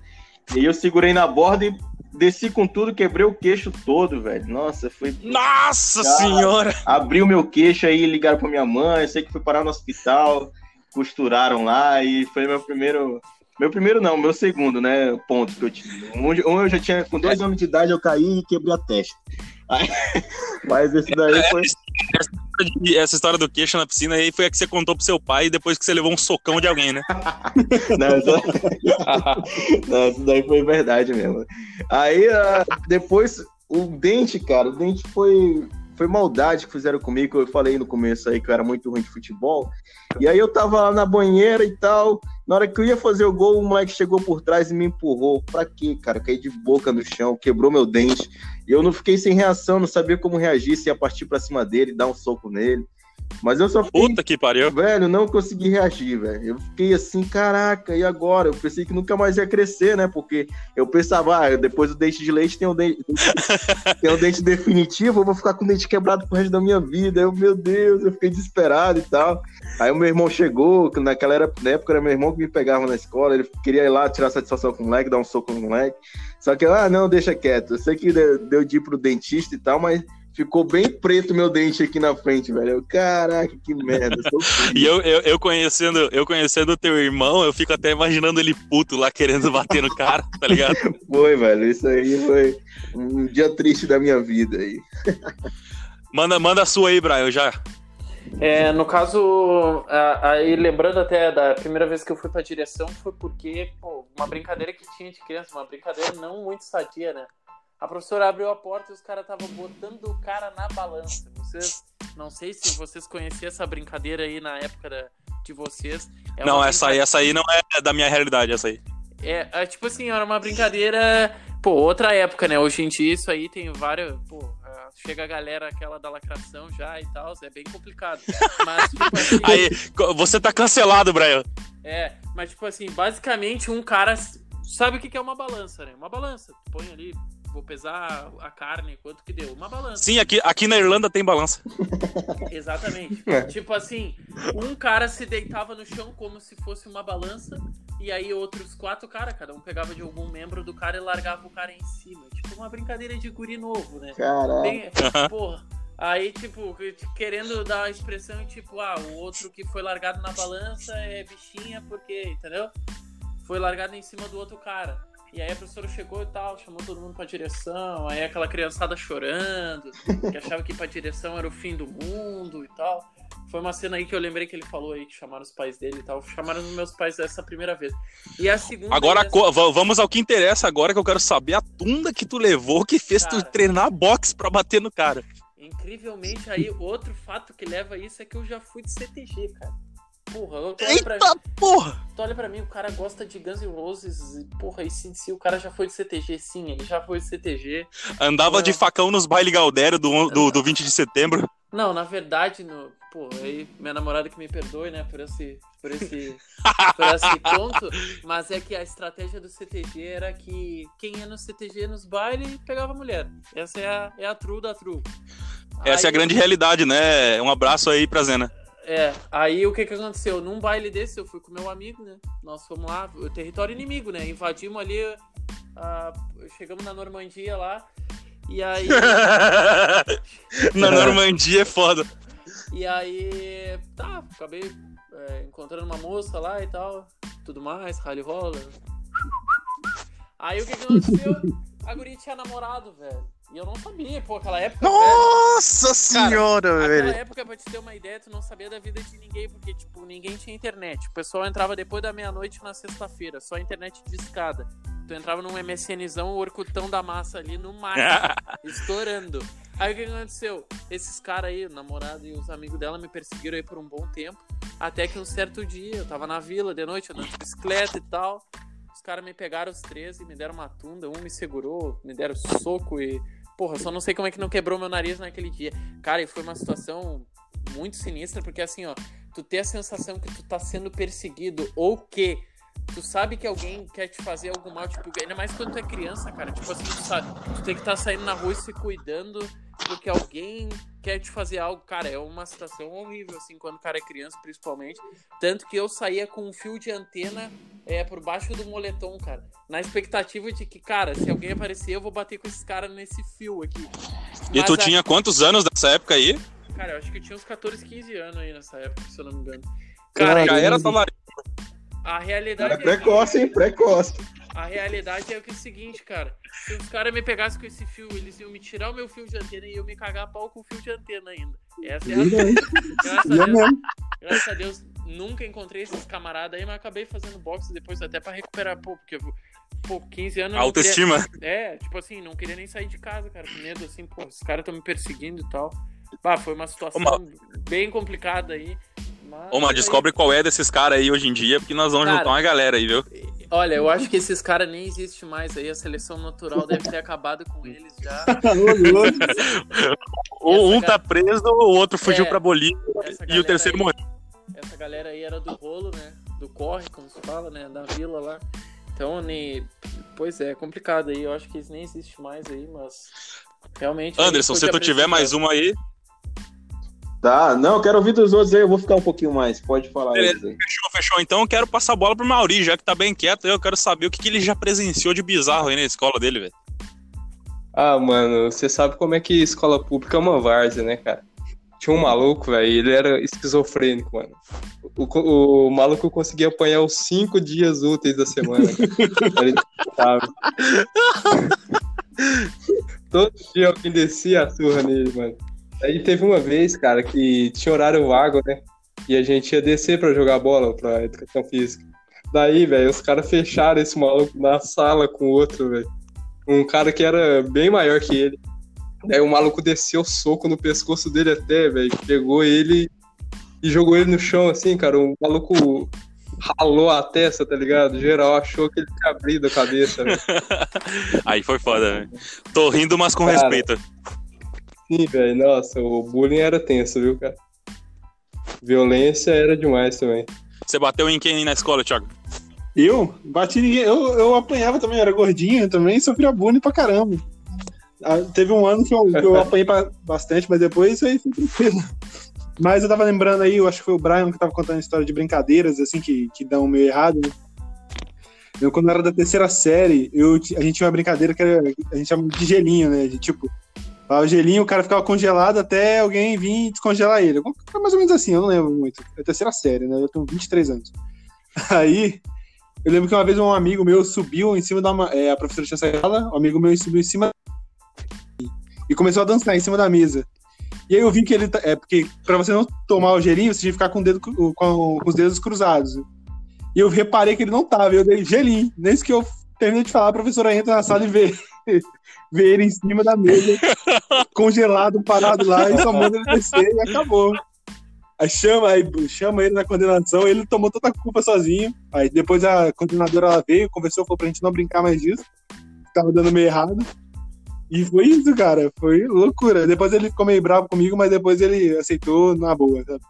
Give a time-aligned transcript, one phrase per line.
[0.56, 1.78] e eu segurei na borda e
[2.14, 4.48] desci com tudo, quebrei o queixo todo, velho.
[4.48, 5.16] Nossa, foi.
[5.24, 6.76] Nossa Cara, senhora!
[6.86, 10.52] Abri o meu queixo aí, ligaram pra minha mãe, sei que fui parar no hospital,
[10.94, 13.22] costuraram lá e foi meu primeiro.
[13.60, 15.16] Meu primeiro não, meu segundo, né?
[15.28, 16.12] Ponto que eu tive.
[16.18, 18.78] Um, um eu já tinha, com dois anos de idade, eu caí e quebrei a
[18.78, 19.16] testa.
[19.70, 19.88] Aí,
[20.68, 21.62] mas esse daí foi.
[22.96, 25.50] Essa história do queixo na piscina aí foi a que você contou pro seu pai
[25.50, 27.02] depois que você levou um socão de alguém, né?
[27.98, 28.10] não,
[29.88, 31.46] não, isso daí foi verdade mesmo.
[31.90, 35.68] Aí, uh, depois, o dente, cara, o dente foi.
[35.96, 39.02] foi maldade que fizeram comigo, eu falei no começo aí que eu era muito ruim
[39.02, 39.70] de futebol.
[40.20, 42.20] E aí eu tava lá na banheira e tal.
[42.48, 44.86] Na hora que eu ia fazer o gol, o moleque chegou por trás e me
[44.86, 45.42] empurrou.
[45.44, 46.18] Pra quê, cara?
[46.18, 48.30] Eu caí de boca no chão, quebrou meu dente.
[48.68, 51.66] E eu não fiquei sem reação, não sabia como reagir, se ia partir pra cima
[51.66, 52.86] dele, dar um soco nele.
[53.42, 54.72] Mas eu só fiquei, Puta que pariu.
[54.72, 56.44] velho, não consegui reagir, velho.
[56.44, 58.50] Eu fiquei assim, caraca, e agora?
[58.50, 60.08] Eu pensei que nunca mais ia crescer, né?
[60.08, 63.04] Porque eu pensava, ah, depois do dente de leite tem um dente,
[64.02, 66.80] tem um dente definitivo, eu vou ficar com o dente quebrado pro resto da minha
[66.80, 67.22] vida.
[67.22, 69.42] Eu, meu Deus, eu fiquei desesperado e tal.
[69.80, 72.48] Aí o meu irmão chegou, que naquela era, na época era meu irmão que me
[72.48, 75.54] pegava na escola, ele queria ir lá tirar satisfação com o moleque, dar um soco
[75.54, 75.98] no moleque.
[76.40, 77.76] Só que, eu, ah, não, deixa quieto.
[77.76, 81.34] Eu sei que deu deu de ir pro dentista e tal, mas ficou bem preto
[81.34, 82.70] meu dente aqui na frente, velho.
[82.70, 84.18] Eu, caraca, que merda.
[84.76, 88.54] E eu, eu, eu conhecendo, eu conhecendo o teu irmão, eu fico até imaginando ele
[88.70, 90.76] puto lá querendo bater no cara, tá ligado?
[91.08, 91.66] Foi, velho.
[91.66, 92.58] Isso aí foi
[92.96, 94.80] um dia triste da minha vida aí.
[96.14, 97.54] Manda, manda a sua aí, Brian, já.
[98.40, 99.86] É, no caso,
[100.22, 104.28] aí lembrando até da primeira vez que eu fui pra direção, foi porque, pô, uma
[104.28, 107.26] brincadeira que tinha de criança, uma brincadeira não muito sadia, né?
[107.82, 111.28] A professora abriu a porta e os caras estavam botando o cara na balança.
[111.36, 111.84] Vocês,
[112.16, 115.10] não sei se vocês conheciam essa brincadeira aí na época da-
[115.44, 116.08] de vocês.
[116.38, 117.42] É não, essa aí, essa aí não
[117.76, 118.80] é da minha realidade, essa aí.
[119.24, 121.36] É, é, tipo assim, era uma brincadeira.
[121.64, 122.60] Pô, outra época, né?
[122.60, 124.16] Hoje em dia isso aí tem várias.
[124.30, 128.22] Pô, ah, chega a galera aquela da lacração já e tal, é bem complicado.
[128.64, 129.40] Mas, tipo assim.
[129.44, 129.70] Aí,
[130.16, 131.44] você tá cancelado, Brian.
[131.84, 134.16] É, mas tipo assim, basicamente um cara
[134.64, 135.94] sabe o que que é uma balança, né?
[135.96, 136.54] Uma balança.
[136.66, 137.14] Tu põe ali,
[137.52, 139.54] vou pesar a carne, quanto que deu?
[139.54, 140.04] Uma balança.
[140.04, 141.62] Sim, aqui, aqui na Irlanda tem balança.
[142.52, 143.24] Exatamente.
[143.28, 143.42] É.
[143.44, 144.16] Tipo assim,
[144.56, 147.58] um cara se deitava no chão como se fosse uma balança,
[148.00, 151.46] e aí outros quatro caras, cada um pegava de algum membro do cara e largava
[151.46, 152.26] o cara em cima.
[152.34, 154.14] Tipo uma brincadeira de guri novo, né?
[154.16, 154.62] Caraca.
[154.62, 154.92] Bem,
[155.30, 155.64] porra.
[155.98, 156.76] Aí, tipo,
[157.16, 161.84] querendo dar a expressão, tipo, ah, o outro que foi largado na balança é bichinha
[161.88, 162.72] porque, entendeu?
[163.46, 165.00] Foi largado em cima do outro cara.
[165.34, 168.98] E aí a professora chegou e tal, chamou todo mundo pra direção, aí aquela criançada
[168.98, 169.90] chorando,
[170.30, 173.02] que achava que ir pra direção era o fim do mundo e tal.
[173.50, 175.78] Foi uma cena aí que eu lembrei que ele falou aí, que chamaram os pais
[175.78, 176.22] dele e tal.
[176.22, 177.94] Chamaram os meus pais dessa primeira vez.
[178.40, 178.94] E a segunda.
[178.96, 182.38] Agora, va- vamos ao que interessa agora, que eu quero saber a tunda que tu
[182.38, 183.44] levou que fez tu Cara.
[183.44, 185.24] treinar boxe pra bater no cara.
[185.58, 189.50] Incrivelmente, aí, outro fato que leva a isso é que eu já fui de CTG,
[189.60, 189.72] cara.
[190.32, 191.98] Porra, eu- olha, pra, Eita porra!
[192.16, 195.14] tu olha pra mim, o cara gosta de Guns N' Roses, e, porra, e se,
[195.16, 197.86] se o cara já foi de CTG, sim, ele já foi de CTG.
[198.20, 201.50] Andava de facão nos baile Galdério do, do, do 20 de setembro.
[201.72, 205.90] Não, na verdade, no, pô, aí minha namorada que me perdoe, né, por esse, por
[205.92, 206.36] esse,
[206.98, 207.90] por esse ponto,
[208.26, 212.58] mas é que a estratégia do CTG era que quem ia no CTG nos bailes
[212.66, 213.26] pegava mulher.
[213.56, 215.02] Essa é a, é a true da true.
[215.86, 217.42] Essa é a Aí- grande realidade, né?
[217.42, 218.52] Um abraço aí pra Zena.
[218.84, 220.42] É, aí o que que aconteceu?
[220.42, 222.18] Num baile desse, eu fui com meu amigo, né?
[222.44, 224.28] Nós fomos lá, o território inimigo, né?
[224.28, 225.00] Invadimos ali,
[226.58, 227.88] chegamos na Normandia lá,
[228.50, 228.88] e aí,
[230.76, 232.06] Na Normandia é foda.
[232.74, 234.64] e aí, tá, acabei
[235.14, 237.08] é, encontrando uma moça lá e tal,
[237.46, 238.60] tudo mais, rally rola.
[240.40, 241.36] Aí o que que aconteceu?
[241.86, 243.28] A guria tinha namorado, velho.
[243.54, 245.00] E eu não sabia, pô, aquela época, velho.
[245.02, 247.10] Nossa senhora, Naquela velho.
[247.10, 250.06] época, pra te ter uma ideia, tu não sabia da vida de ninguém, porque, tipo,
[250.06, 251.06] ninguém tinha internet.
[251.10, 254.66] O pessoal entrava depois da meia-noite na sexta-feira, só internet de escada.
[255.08, 259.46] Tu entrava num MSNzão, o Orkutão da massa ali no máximo, estourando.
[259.78, 260.66] Aí o que que aconteceu?
[260.90, 264.08] Esses caras aí, o namorado e os amigos dela, me perseguiram aí por um bom
[264.14, 264.38] tempo.
[264.80, 268.02] Até que um certo dia, eu tava na vila de noite, andando de bicicleta e
[268.02, 268.46] tal.
[268.94, 271.10] Os caras me pegaram os três e me deram uma tunda.
[271.10, 273.20] Um me segurou, me deram soco e.
[273.58, 275.72] Porra, só não sei como é que não quebrou meu nariz naquele dia.
[276.02, 277.26] Cara, e foi uma situação
[277.74, 278.96] muito sinistra, porque assim, ó,
[279.34, 282.38] tu ter a sensação que tu tá sendo perseguido ou que
[282.94, 285.84] tu sabe que alguém quer te fazer algum mal, tipo, ainda mais quando tu é
[285.84, 286.52] criança, cara.
[286.52, 289.40] Tipo assim, tu sabe, tu tem que estar saindo na rua e se cuidando
[289.88, 290.70] porque alguém
[291.02, 291.82] quer te fazer algo.
[291.84, 295.00] Cara, é uma situação horrível, assim, quando o cara é criança, principalmente.
[295.40, 297.52] Tanto que eu saía com um fio de antena
[297.86, 299.44] é, por baixo do moletom, cara.
[299.68, 303.24] Na expectativa de que, cara, se alguém aparecer, eu vou bater com esses caras nesse
[303.38, 303.82] fio aqui.
[304.54, 306.40] E Mas tu a- tinha quantos anos nessa época aí?
[306.76, 309.26] Cara, eu acho que eu tinha uns 14, 15 anos aí nessa época, se eu
[309.26, 309.62] não me engano.
[310.14, 311.18] Cara, Já era talarico.
[312.04, 313.48] A realidade é que, precoce, hein?
[313.48, 314.14] Precoce.
[314.56, 316.36] a realidade é que é o seguinte, cara.
[316.66, 319.28] Se os caras me pegassem com esse fio, eles iam me tirar o meu fio
[319.28, 321.58] de antena e eu me cagar a pau com o fio de antena ainda.
[321.84, 322.18] Essa é a
[323.04, 323.72] graças, a é Deus,
[324.20, 328.34] graças a Deus, nunca encontrei esses camaradas aí, mas acabei fazendo boxe depois até pra
[328.34, 329.34] recuperar, pô, porque eu-
[329.88, 330.58] pô, 15 anos.
[330.58, 331.28] Autoestima.
[331.30, 331.50] Queria...
[331.50, 334.40] É, tipo assim, não queria nem sair de casa, cara, com medo, assim, pô, os
[334.40, 335.72] caras estão me perseguindo e tal.
[336.22, 338.78] Bah, foi uma situação Ô, bem complicada aí.
[339.32, 339.48] Mas...
[339.50, 342.18] Ô, mano, descobre qual é desses caras aí hoje em dia, porque nós vamos Cara,
[342.18, 343.04] juntar uma galera aí, viu?
[343.50, 346.98] Olha, eu acho que esses caras nem existem mais aí, a seleção natural deve ter
[346.98, 348.26] acabado com eles já.
[350.42, 352.78] O- um tá preso, o outro fugiu É, pra Bolívia
[353.28, 354.12] e o terceiro aí- morreu.
[354.56, 356.14] Essa galera aí era do rolo, né?
[356.40, 357.70] Do corre, como se fala, né?
[357.70, 358.40] Da vila lá.
[358.94, 359.66] Então, nem...
[360.16, 361.24] pois é, complicado aí.
[361.24, 363.10] Eu acho que eles nem existem mais aí, mas
[363.80, 364.20] realmente.
[364.20, 365.74] Anderson, se tu tiver mais uma aí,
[367.22, 369.62] Tá, não, eu quero ouvir dos outros aí, eu vou ficar um pouquinho mais.
[369.62, 370.48] Pode falar Beleza.
[370.48, 370.56] aí.
[370.56, 371.22] fechou, fechou.
[371.22, 373.46] Então eu quero passar a bola pro Mauri, já que tá bem quieto.
[373.46, 376.40] Eu quero saber o que, que ele já presenciou de bizarro aí na escola dele,
[376.40, 376.54] velho.
[377.74, 381.24] Ah, mano, você sabe como é que escola pública é uma várzea, né, cara?
[381.80, 384.32] Tinha um maluco, velho, ele era esquizofrênico, mano.
[384.96, 388.66] O, o maluco conseguia apanhar os cinco dias úteis da semana.
[388.66, 389.48] cara.
[389.48, 389.56] Ele
[389.96, 390.28] tava.
[393.10, 395.36] Todo dia alguém descia a surra nele, mano.
[395.84, 398.62] Aí teve uma vez, cara, que tinha horário vago, né?
[399.10, 401.84] E a gente ia descer pra jogar bola, pra educação física.
[402.34, 405.88] Daí, velho, os caras fecharam esse maluco na sala com o outro, velho.
[406.48, 408.40] Um cara que era bem maior que ele.
[409.06, 411.92] Daí o maluco desceu o soco no pescoço dele até, velho.
[412.06, 412.90] Pegou ele
[413.62, 414.98] e jogou ele no chão, assim, cara.
[414.98, 415.90] O maluco
[416.58, 418.00] ralou a testa, tá ligado?
[418.00, 420.20] Geral achou que ele tinha abrido a cabeça, velho.
[421.26, 422.10] Aí foi foda, velho.
[422.54, 423.40] Tô rindo, mas com Cara.
[423.40, 423.80] respeito.
[424.92, 425.36] Sim, velho.
[425.36, 427.34] Nossa, o bullying era tenso, viu, cara?
[428.62, 430.26] Violência era demais também.
[430.68, 432.08] Você bateu em quem na escola, Thiago?
[432.76, 433.14] Eu?
[433.24, 433.84] Bati ninguém.
[433.84, 437.16] Eu, eu apanhava também, era gordinho também, sofria bullying pra caramba.
[438.04, 441.32] Ah, teve um ano que eu, que eu apanhei pra- bastante, mas depois aí foi
[441.32, 441.82] tranquilo.
[442.60, 444.82] Mas eu tava lembrando aí, eu acho que foi o Brian que tava contando a
[444.82, 447.32] história de brincadeiras, assim, que, que dão meio errado, né?
[448.60, 451.62] Eu, quando eu era da terceira série, eu, a gente tinha uma brincadeira que era,
[451.92, 453.08] a gente chama de gelinho, né?
[453.08, 453.50] De tipo,
[454.20, 457.42] o gelinho, o cara ficava congelado até alguém vir descongelar ele.
[457.72, 459.02] Foi mais ou menos assim, eu não lembro muito.
[459.18, 459.96] É a terceira série, né?
[460.02, 460.92] Eu tenho 23 anos.
[461.70, 462.20] Aí,
[462.84, 464.94] eu lembro que uma vez um amigo meu subiu em cima da.
[464.94, 467.30] ma- É, a professora tinha sala, um amigo meu subiu em cima
[468.90, 470.26] e começou a dançar em cima da mesa.
[470.90, 471.48] E aí eu vi que ele.
[471.48, 474.04] tá- É porque pra você não tomar o gelinho, você tinha que ficar com, o
[474.04, 475.96] dedo, com, com os dedos cruzados.
[476.76, 478.72] E eu reparei que ele não tava, eu dei gelinho.
[478.78, 479.26] Nesse que eu
[479.60, 481.34] terminei de falar, a professora entra na sala e vê,
[482.32, 483.60] vê ele em cima da mesa,
[484.34, 487.34] congelado, parado lá, e só manda ele descer e acabou.
[488.20, 491.74] Aí chama, aí chama ele na condenação, ele tomou toda a culpa sozinho.
[491.92, 495.26] Aí depois a coordenadora ela veio, conversou, falou pra gente não brincar mais disso.
[495.94, 496.86] Tava dando meio errado.
[497.72, 498.72] E foi isso, cara.
[498.80, 499.66] Foi loucura.
[499.66, 502.84] Depois ele ficou meio bravo comigo, mas depois ele aceitou na boa.
[502.86, 503.02] sabe?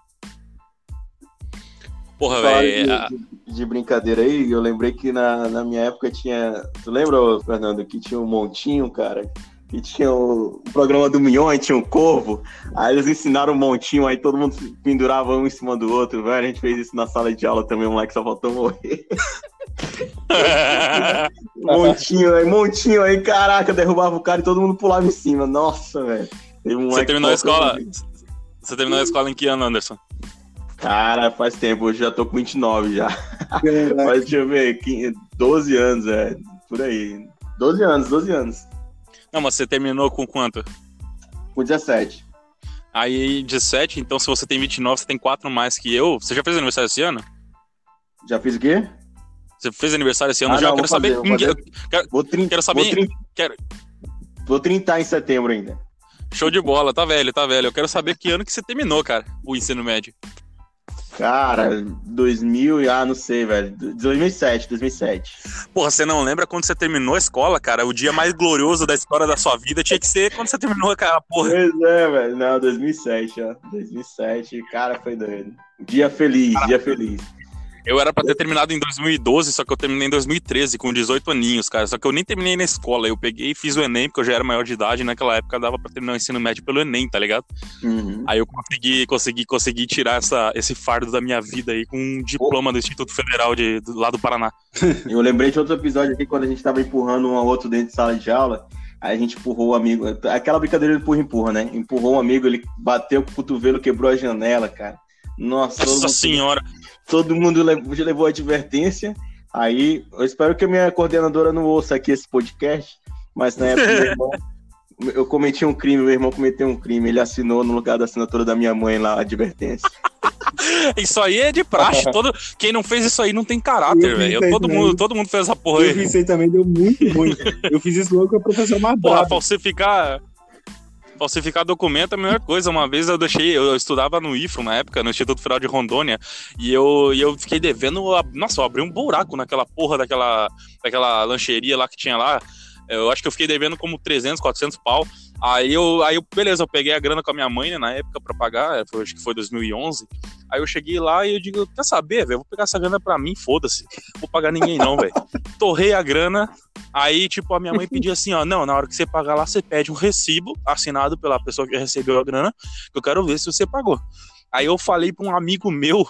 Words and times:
Porra, 2.21 2.39
velho. 2.39 2.85
de, 2.85 2.91
a- 2.91 3.07
de- 3.07 3.53
de 3.55 3.65
brincadeira 3.65 4.21
aí, 4.21 4.51
eu 4.51 4.61
lembrei 4.61 4.91
que 4.91 5.11
na, 5.11 5.49
na 5.49 5.63
minha 5.65 5.81
época 5.85 6.11
tinha. 6.11 6.61
Tu 6.83 6.91
lembra, 6.91 7.17
Fernando, 7.43 7.83
que 7.83 7.99
tinha 7.99 8.19
um 8.19 8.27
montinho, 8.27 8.91
cara? 8.91 9.27
Que 9.67 9.81
tinha 9.81 10.11
o, 10.11 10.61
o 10.67 10.71
programa 10.71 11.09
do 11.09 11.19
Mion, 11.19 11.47
aí 11.47 11.57
tinha 11.57 11.75
um 11.75 11.81
corvo. 11.81 12.43
Aí 12.75 12.93
eles 12.93 13.07
ensinaram 13.07 13.53
um 13.53 13.57
montinho, 13.57 14.05
aí 14.05 14.17
todo 14.17 14.37
mundo 14.37 14.55
pendurava 14.83 15.35
um 15.35 15.47
em 15.47 15.49
cima 15.49 15.75
do 15.75 15.91
outro, 15.91 16.21
velho. 16.23 16.35
A 16.45 16.47
gente 16.47 16.59
fez 16.61 16.77
isso 16.77 16.95
na 16.95 17.07
sala 17.07 17.33
de 17.33 17.47
aula 17.47 17.65
também, 17.65 17.87
o 17.87 17.91
moleque 17.91 18.13
só 18.13 18.23
faltou 18.23 18.51
morrer. 18.53 19.07
montinho 21.55 22.35
aí, 22.35 22.45
montinho 22.45 23.01
aí, 23.01 23.21
caraca, 23.21 23.73
derrubava 23.73 24.15
o 24.15 24.19
cara 24.21 24.41
e 24.41 24.43
todo 24.43 24.61
mundo 24.61 24.75
pulava 24.75 25.07
em 25.07 25.11
cima. 25.11 25.47
Nossa, 25.47 26.03
velho. 26.03 26.29
Você 26.63 27.05
terminou 27.05 27.31
a 27.31 27.33
escola? 27.33 27.79
Você 28.61 28.75
terminou 28.75 28.99
a 28.99 29.03
escola 29.03 29.29
em 29.29 29.33
que 29.33 29.47
ano, 29.47 29.63
Anderson? 29.63 29.97
Cara, 30.81 31.29
faz 31.31 31.53
tempo, 31.55 31.89
eu 31.89 31.93
já 31.93 32.09
tô 32.11 32.25
com 32.25 32.37
29 32.37 32.95
já. 32.95 33.07
Caraca. 33.07 33.95
Mas 33.95 34.21
deixa 34.21 34.37
eu 34.37 34.47
ver, 34.47 34.79
15, 34.79 35.13
12 35.37 35.77
anos, 35.77 36.07
é, 36.07 36.35
por 36.67 36.81
aí. 36.81 37.27
12 37.59 37.83
anos, 37.83 38.09
12 38.09 38.31
anos. 38.31 38.57
Não, 39.31 39.39
mas 39.41 39.53
você 39.55 39.67
terminou 39.67 40.09
com 40.09 40.25
quanto? 40.25 40.63
Com 41.53 41.63
17. 41.63 42.25
Aí, 42.93 43.43
17, 43.43 43.99
então 43.99 44.17
se 44.19 44.27
você 44.27 44.45
tem 44.45 44.59
29, 44.59 44.99
você 45.01 45.05
tem 45.05 45.17
4 45.17 45.49
mais 45.49 45.77
que 45.77 45.93
eu. 45.93 46.17
Você 46.19 46.33
já 46.35 46.43
fez 46.43 46.57
aniversário 46.57 46.87
esse 46.87 47.01
ano? 47.01 47.23
Já 48.27 48.39
fiz 48.39 48.55
o 48.55 48.59
quê? 48.59 48.85
Você 49.59 49.71
fez 49.71 49.93
aniversário 49.93 50.31
esse 50.31 50.43
ano 50.43 50.55
Ah, 50.55 50.57
já? 50.57 50.63
não, 50.63 50.69
eu 50.71 50.75
quero 50.77 50.87
saber. 50.87 51.15
fazer, 51.15 51.29
fazer. 51.29 51.49
Eu 51.49 51.55
quero- 51.89 52.07
Vou, 52.11 52.23
trin... 52.23 52.47
Quero 52.47 52.61
saber- 52.61 52.81
Vou, 52.83 52.89
trin... 52.91 53.07
quero- 53.35 53.55
vou 54.47 54.59
30 54.59 54.99
em 54.99 55.03
setembro 55.03 55.51
ainda. 55.53 55.77
Show 56.33 56.49
de 56.49 56.59
bola, 56.61 56.93
tá 56.93 57.05
velho, 57.05 57.31
tá 57.31 57.45
velho. 57.45 57.67
Eu 57.67 57.71
quero 57.73 57.87
saber 57.87 58.17
que 58.17 58.31
ano 58.31 58.43
que 58.43 58.51
você 58.51 58.61
terminou, 58.63 59.03
cara, 59.03 59.23
o 59.45 59.55
ensino 59.55 59.83
médio. 59.83 60.13
Cara, 61.17 61.83
2000, 62.05 62.91
ah, 62.91 63.05
não 63.05 63.13
sei, 63.13 63.45
velho. 63.45 63.75
2007, 63.77 64.69
2007. 64.69 65.33
Porra, 65.73 65.91
você 65.91 66.05
não 66.05 66.23
lembra 66.23 66.47
quando 66.47 66.65
você 66.65 66.73
terminou 66.73 67.15
a 67.15 67.17
escola, 67.17 67.59
cara? 67.59 67.85
O 67.85 67.93
dia 67.93 68.11
mais 68.11 68.33
glorioso 68.33 68.85
da 68.85 68.93
história 68.93 69.27
da 69.27 69.37
sua 69.37 69.57
vida 69.57 69.83
tinha 69.83 69.99
que 69.99 70.07
ser 70.07 70.33
quando 70.33 70.47
você 70.47 70.57
terminou 70.57 70.91
aquela 70.91 71.21
porra. 71.21 71.49
Pois 71.49 71.81
é, 71.81 72.09
velho. 72.09 72.35
Não, 72.35 72.59
2007, 72.59 73.41
ó. 73.41 73.55
2007, 73.71 74.61
cara, 74.71 74.99
foi 74.99 75.15
doido. 75.15 75.53
Dia 75.79 76.09
feliz, 76.09 76.53
dia 76.67 76.79
feliz. 76.79 77.21
Eu 77.85 77.99
era 77.99 78.13
pra 78.13 78.23
ter 78.23 78.35
terminado 78.35 78.73
em 78.73 78.79
2012, 78.79 79.51
só 79.51 79.65
que 79.65 79.73
eu 79.73 79.77
terminei 79.77 80.07
em 80.07 80.09
2013, 80.09 80.77
com 80.77 80.93
18 80.93 81.31
aninhos, 81.31 81.67
cara. 81.67 81.87
Só 81.87 81.97
que 81.97 82.07
eu 82.07 82.11
nem 82.11 82.23
terminei 82.23 82.55
na 82.55 82.63
escola. 82.63 83.07
Eu 83.07 83.17
peguei 83.17 83.51
e 83.51 83.55
fiz 83.55 83.75
o 83.75 83.81
Enem, 83.81 84.07
porque 84.07 84.21
eu 84.21 84.25
já 84.25 84.33
era 84.33 84.43
maior 84.43 84.63
de 84.63 84.73
idade. 84.73 85.01
E 85.01 85.05
naquela 85.05 85.35
época 85.35 85.59
dava 85.59 85.79
pra 85.79 85.91
terminar 85.91 86.13
o 86.13 86.15
ensino 86.15 86.39
médio 86.39 86.63
pelo 86.63 86.81
Enem, 86.81 87.09
tá 87.09 87.17
ligado? 87.17 87.45
Uhum. 87.83 88.23
Aí 88.27 88.39
eu 88.39 88.45
consegui, 88.45 89.05
consegui, 89.05 89.45
consegui 89.45 89.87
tirar 89.87 90.17
essa, 90.17 90.51
esse 90.55 90.75
fardo 90.75 91.11
da 91.11 91.19
minha 91.19 91.41
vida 91.41 91.71
aí 91.71 91.85
com 91.85 91.97
um 91.97 92.23
diploma 92.23 92.71
do 92.71 92.77
Instituto 92.77 93.13
Federal 93.13 93.55
de, 93.55 93.79
do, 93.79 93.95
lá 93.95 94.11
do 94.11 94.19
Paraná. 94.19 94.51
Eu 95.09 95.19
lembrei 95.21 95.51
de 95.51 95.59
outro 95.59 95.75
episódio 95.75 96.13
aqui 96.13 96.25
quando 96.25 96.43
a 96.43 96.47
gente 96.47 96.61
tava 96.61 96.81
empurrando 96.81 97.27
um 97.27 97.35
ao 97.35 97.45
outro 97.45 97.69
dentro 97.69 97.87
de 97.87 97.93
sala 97.93 98.15
de 98.15 98.29
aula. 98.29 98.67
Aí 99.01 99.15
a 99.15 99.19
gente 99.19 99.35
empurrou 99.35 99.69
o 99.69 99.75
amigo. 99.75 100.05
Aquela 100.29 100.59
brincadeira 100.59 100.95
de 100.95 101.01
empurra-empurra, 101.01 101.51
né? 101.51 101.69
Empurrou 101.73 102.15
um 102.15 102.19
amigo, 102.19 102.45
ele 102.45 102.63
bateu 102.77 103.23
com 103.23 103.31
o 103.31 103.35
cotovelo, 103.35 103.79
quebrou 103.79 104.11
a 104.11 104.15
janela, 104.15 104.69
cara. 104.69 104.99
Nossa, 105.37 105.83
Nossa 105.83 106.07
senhora. 106.09 106.61
Todo 107.11 107.35
mundo 107.35 107.61
le- 107.61 108.03
levou 108.03 108.25
advertência. 108.25 109.13
Aí, 109.53 110.05
eu 110.13 110.23
espero 110.23 110.55
que 110.55 110.63
a 110.63 110.67
minha 110.67 110.89
coordenadora 110.91 111.51
não 111.51 111.65
ouça 111.65 111.93
aqui 111.95 112.11
esse 112.11 112.27
podcast, 112.27 112.95
mas 113.35 113.57
na 113.57 113.67
época 113.67 113.87
meu 113.87 114.05
irmão, 114.05 114.31
eu 115.13 115.25
cometi 115.25 115.65
um 115.65 115.73
crime, 115.73 116.01
meu 116.03 116.11
irmão 116.13 116.31
cometeu 116.31 116.67
um 116.69 116.77
crime, 116.77 117.09
ele 117.09 117.19
assinou 117.19 117.63
no 117.63 117.73
lugar 117.73 117.97
da 117.97 118.05
assinatura 118.05 118.45
da 118.45 118.55
minha 118.55 118.73
mãe 118.73 118.97
lá, 118.97 119.15
a 119.15 119.21
advertência. 119.21 119.89
Isso 120.95 121.19
aí 121.19 121.39
é 121.39 121.51
de 121.51 121.63
praxe. 121.63 122.09
Todo... 122.11 122.33
Quem 122.57 122.71
não 122.71 122.83
fez 122.83 123.05
isso 123.05 123.21
aí 123.21 123.33
não 123.33 123.43
tem 123.43 123.59
caráter, 123.59 124.15
velho. 124.15 124.49
Todo 124.49 124.67
mundo, 124.69 124.95
todo 124.95 125.15
mundo 125.15 125.27
fez 125.27 125.43
essa 125.43 125.55
porra 125.55 125.83
Eu 125.83 125.89
aí. 125.89 125.93
fiz 125.93 126.09
isso 126.09 126.17
aí 126.17 126.25
também, 126.25 126.49
deu 126.49 126.63
muito 126.63 127.07
ruim. 127.13 127.35
Eu 127.69 127.79
fiz 127.79 127.95
isso 127.95 128.15
logo 128.15 128.29
com 128.29 128.37
a 128.37 128.39
professora 128.39 128.79
mais 128.79 128.99
Porra, 128.99 129.27
falsificar. 129.27 130.21
Falsificar 131.25 131.63
documento 131.63 132.13
é 132.13 132.15
a 132.15 132.17
melhor 132.17 132.39
coisa. 132.39 132.71
Uma 132.71 132.87
vez 132.87 133.07
eu 133.07 133.15
deixei, 133.15 133.55
eu 133.55 133.75
estudava 133.75 134.19
no 134.19 134.35
IFRO 134.35 134.63
na 134.63 134.77
época, 134.77 135.03
no 135.03 135.11
Instituto 135.11 135.39
Federal 135.39 135.59
de 135.59 135.67
Rondônia, 135.67 136.19
e 136.57 136.73
eu, 136.73 137.11
e 137.13 137.21
eu 137.21 137.37
fiquei 137.37 137.59
devendo. 137.59 138.15
a- 138.15 138.23
Nossa, 138.33 138.59
eu 138.59 138.65
abri 138.65 138.81
um 138.81 138.89
buraco 138.89 139.37
naquela 139.37 139.63
porra 139.63 139.99
daquela, 139.99 140.47
daquela 140.83 141.23
lancheria 141.23 141.77
lá 141.77 141.87
que 141.87 141.95
tinha 141.95 142.17
lá. 142.17 142.41
Eu 142.89 143.11
acho 143.11 143.21
que 143.21 143.27
eu 143.27 143.31
fiquei 143.31 143.45
devendo 143.45 143.77
como 143.77 143.99
300, 143.99 144.41
400 144.41 144.79
pau. 144.83 145.05
Aí 145.43 145.73
eu, 145.73 146.03
aí 146.03 146.15
eu, 146.15 146.25
beleza, 146.35 146.63
eu 146.63 146.67
peguei 146.67 146.93
a 146.93 146.99
grana 146.99 147.23
com 147.23 147.31
a 147.31 147.33
minha 147.33 147.49
mãe, 147.49 147.71
né, 147.71 147.77
na 147.77 147.91
época, 147.93 148.21
pra 148.21 148.33
pagar, 148.35 148.83
foi- 148.89 149.01
acho 149.03 149.15
que 149.15 149.23
foi 149.23 149.33
2011. 149.33 150.07
Aí 150.51 150.59
eu 150.61 150.67
cheguei 150.67 150.99
lá 150.99 151.25
e 151.25 151.33
eu 151.35 151.39
digo, 151.41 151.65
quer 151.67 151.83
saber, 151.83 152.25
velho, 152.27 152.39
vou 152.39 152.45
pegar 152.49 152.63
essa 152.63 152.77
grana 152.77 152.99
pra 152.99 153.17
mim, 153.17 153.35
foda-se. 153.35 153.85
Vou 154.19 154.29
pagar 154.29 154.51
ninguém 154.51 154.77
não, 154.77 154.95
velho. 154.97 155.11
Torrei 155.59 155.93
a 155.93 156.01
grana, 156.01 156.49
Aí, 156.93 157.29
tipo, 157.29 157.53
a 157.53 157.59
minha 157.59 157.73
mãe 157.73 157.87
pediu 157.87 158.11
assim, 158.11 158.33
ó, 158.33 158.43
não, 158.43 158.65
na 158.65 158.75
hora 158.75 158.85
que 158.85 158.93
você 158.93 159.05
pagar 159.05 159.33
lá, 159.35 159.45
você 159.45 159.61
pede 159.61 159.89
um 159.89 159.95
recibo 159.95 160.53
assinado 160.65 161.17
pela 161.17 161.41
pessoa 161.41 161.65
que 161.65 161.77
recebeu 161.77 162.19
a 162.19 162.23
grana, 162.23 162.53
que 162.91 162.97
eu 162.97 163.01
quero 163.01 163.25
ver 163.25 163.39
se 163.39 163.45
você 163.45 163.65
pagou. 163.65 163.97
Aí 164.51 164.65
eu 164.65 164.77
falei 164.77 165.13
pra 165.13 165.25
um 165.25 165.33
amigo 165.33 165.71
meu, 165.71 166.05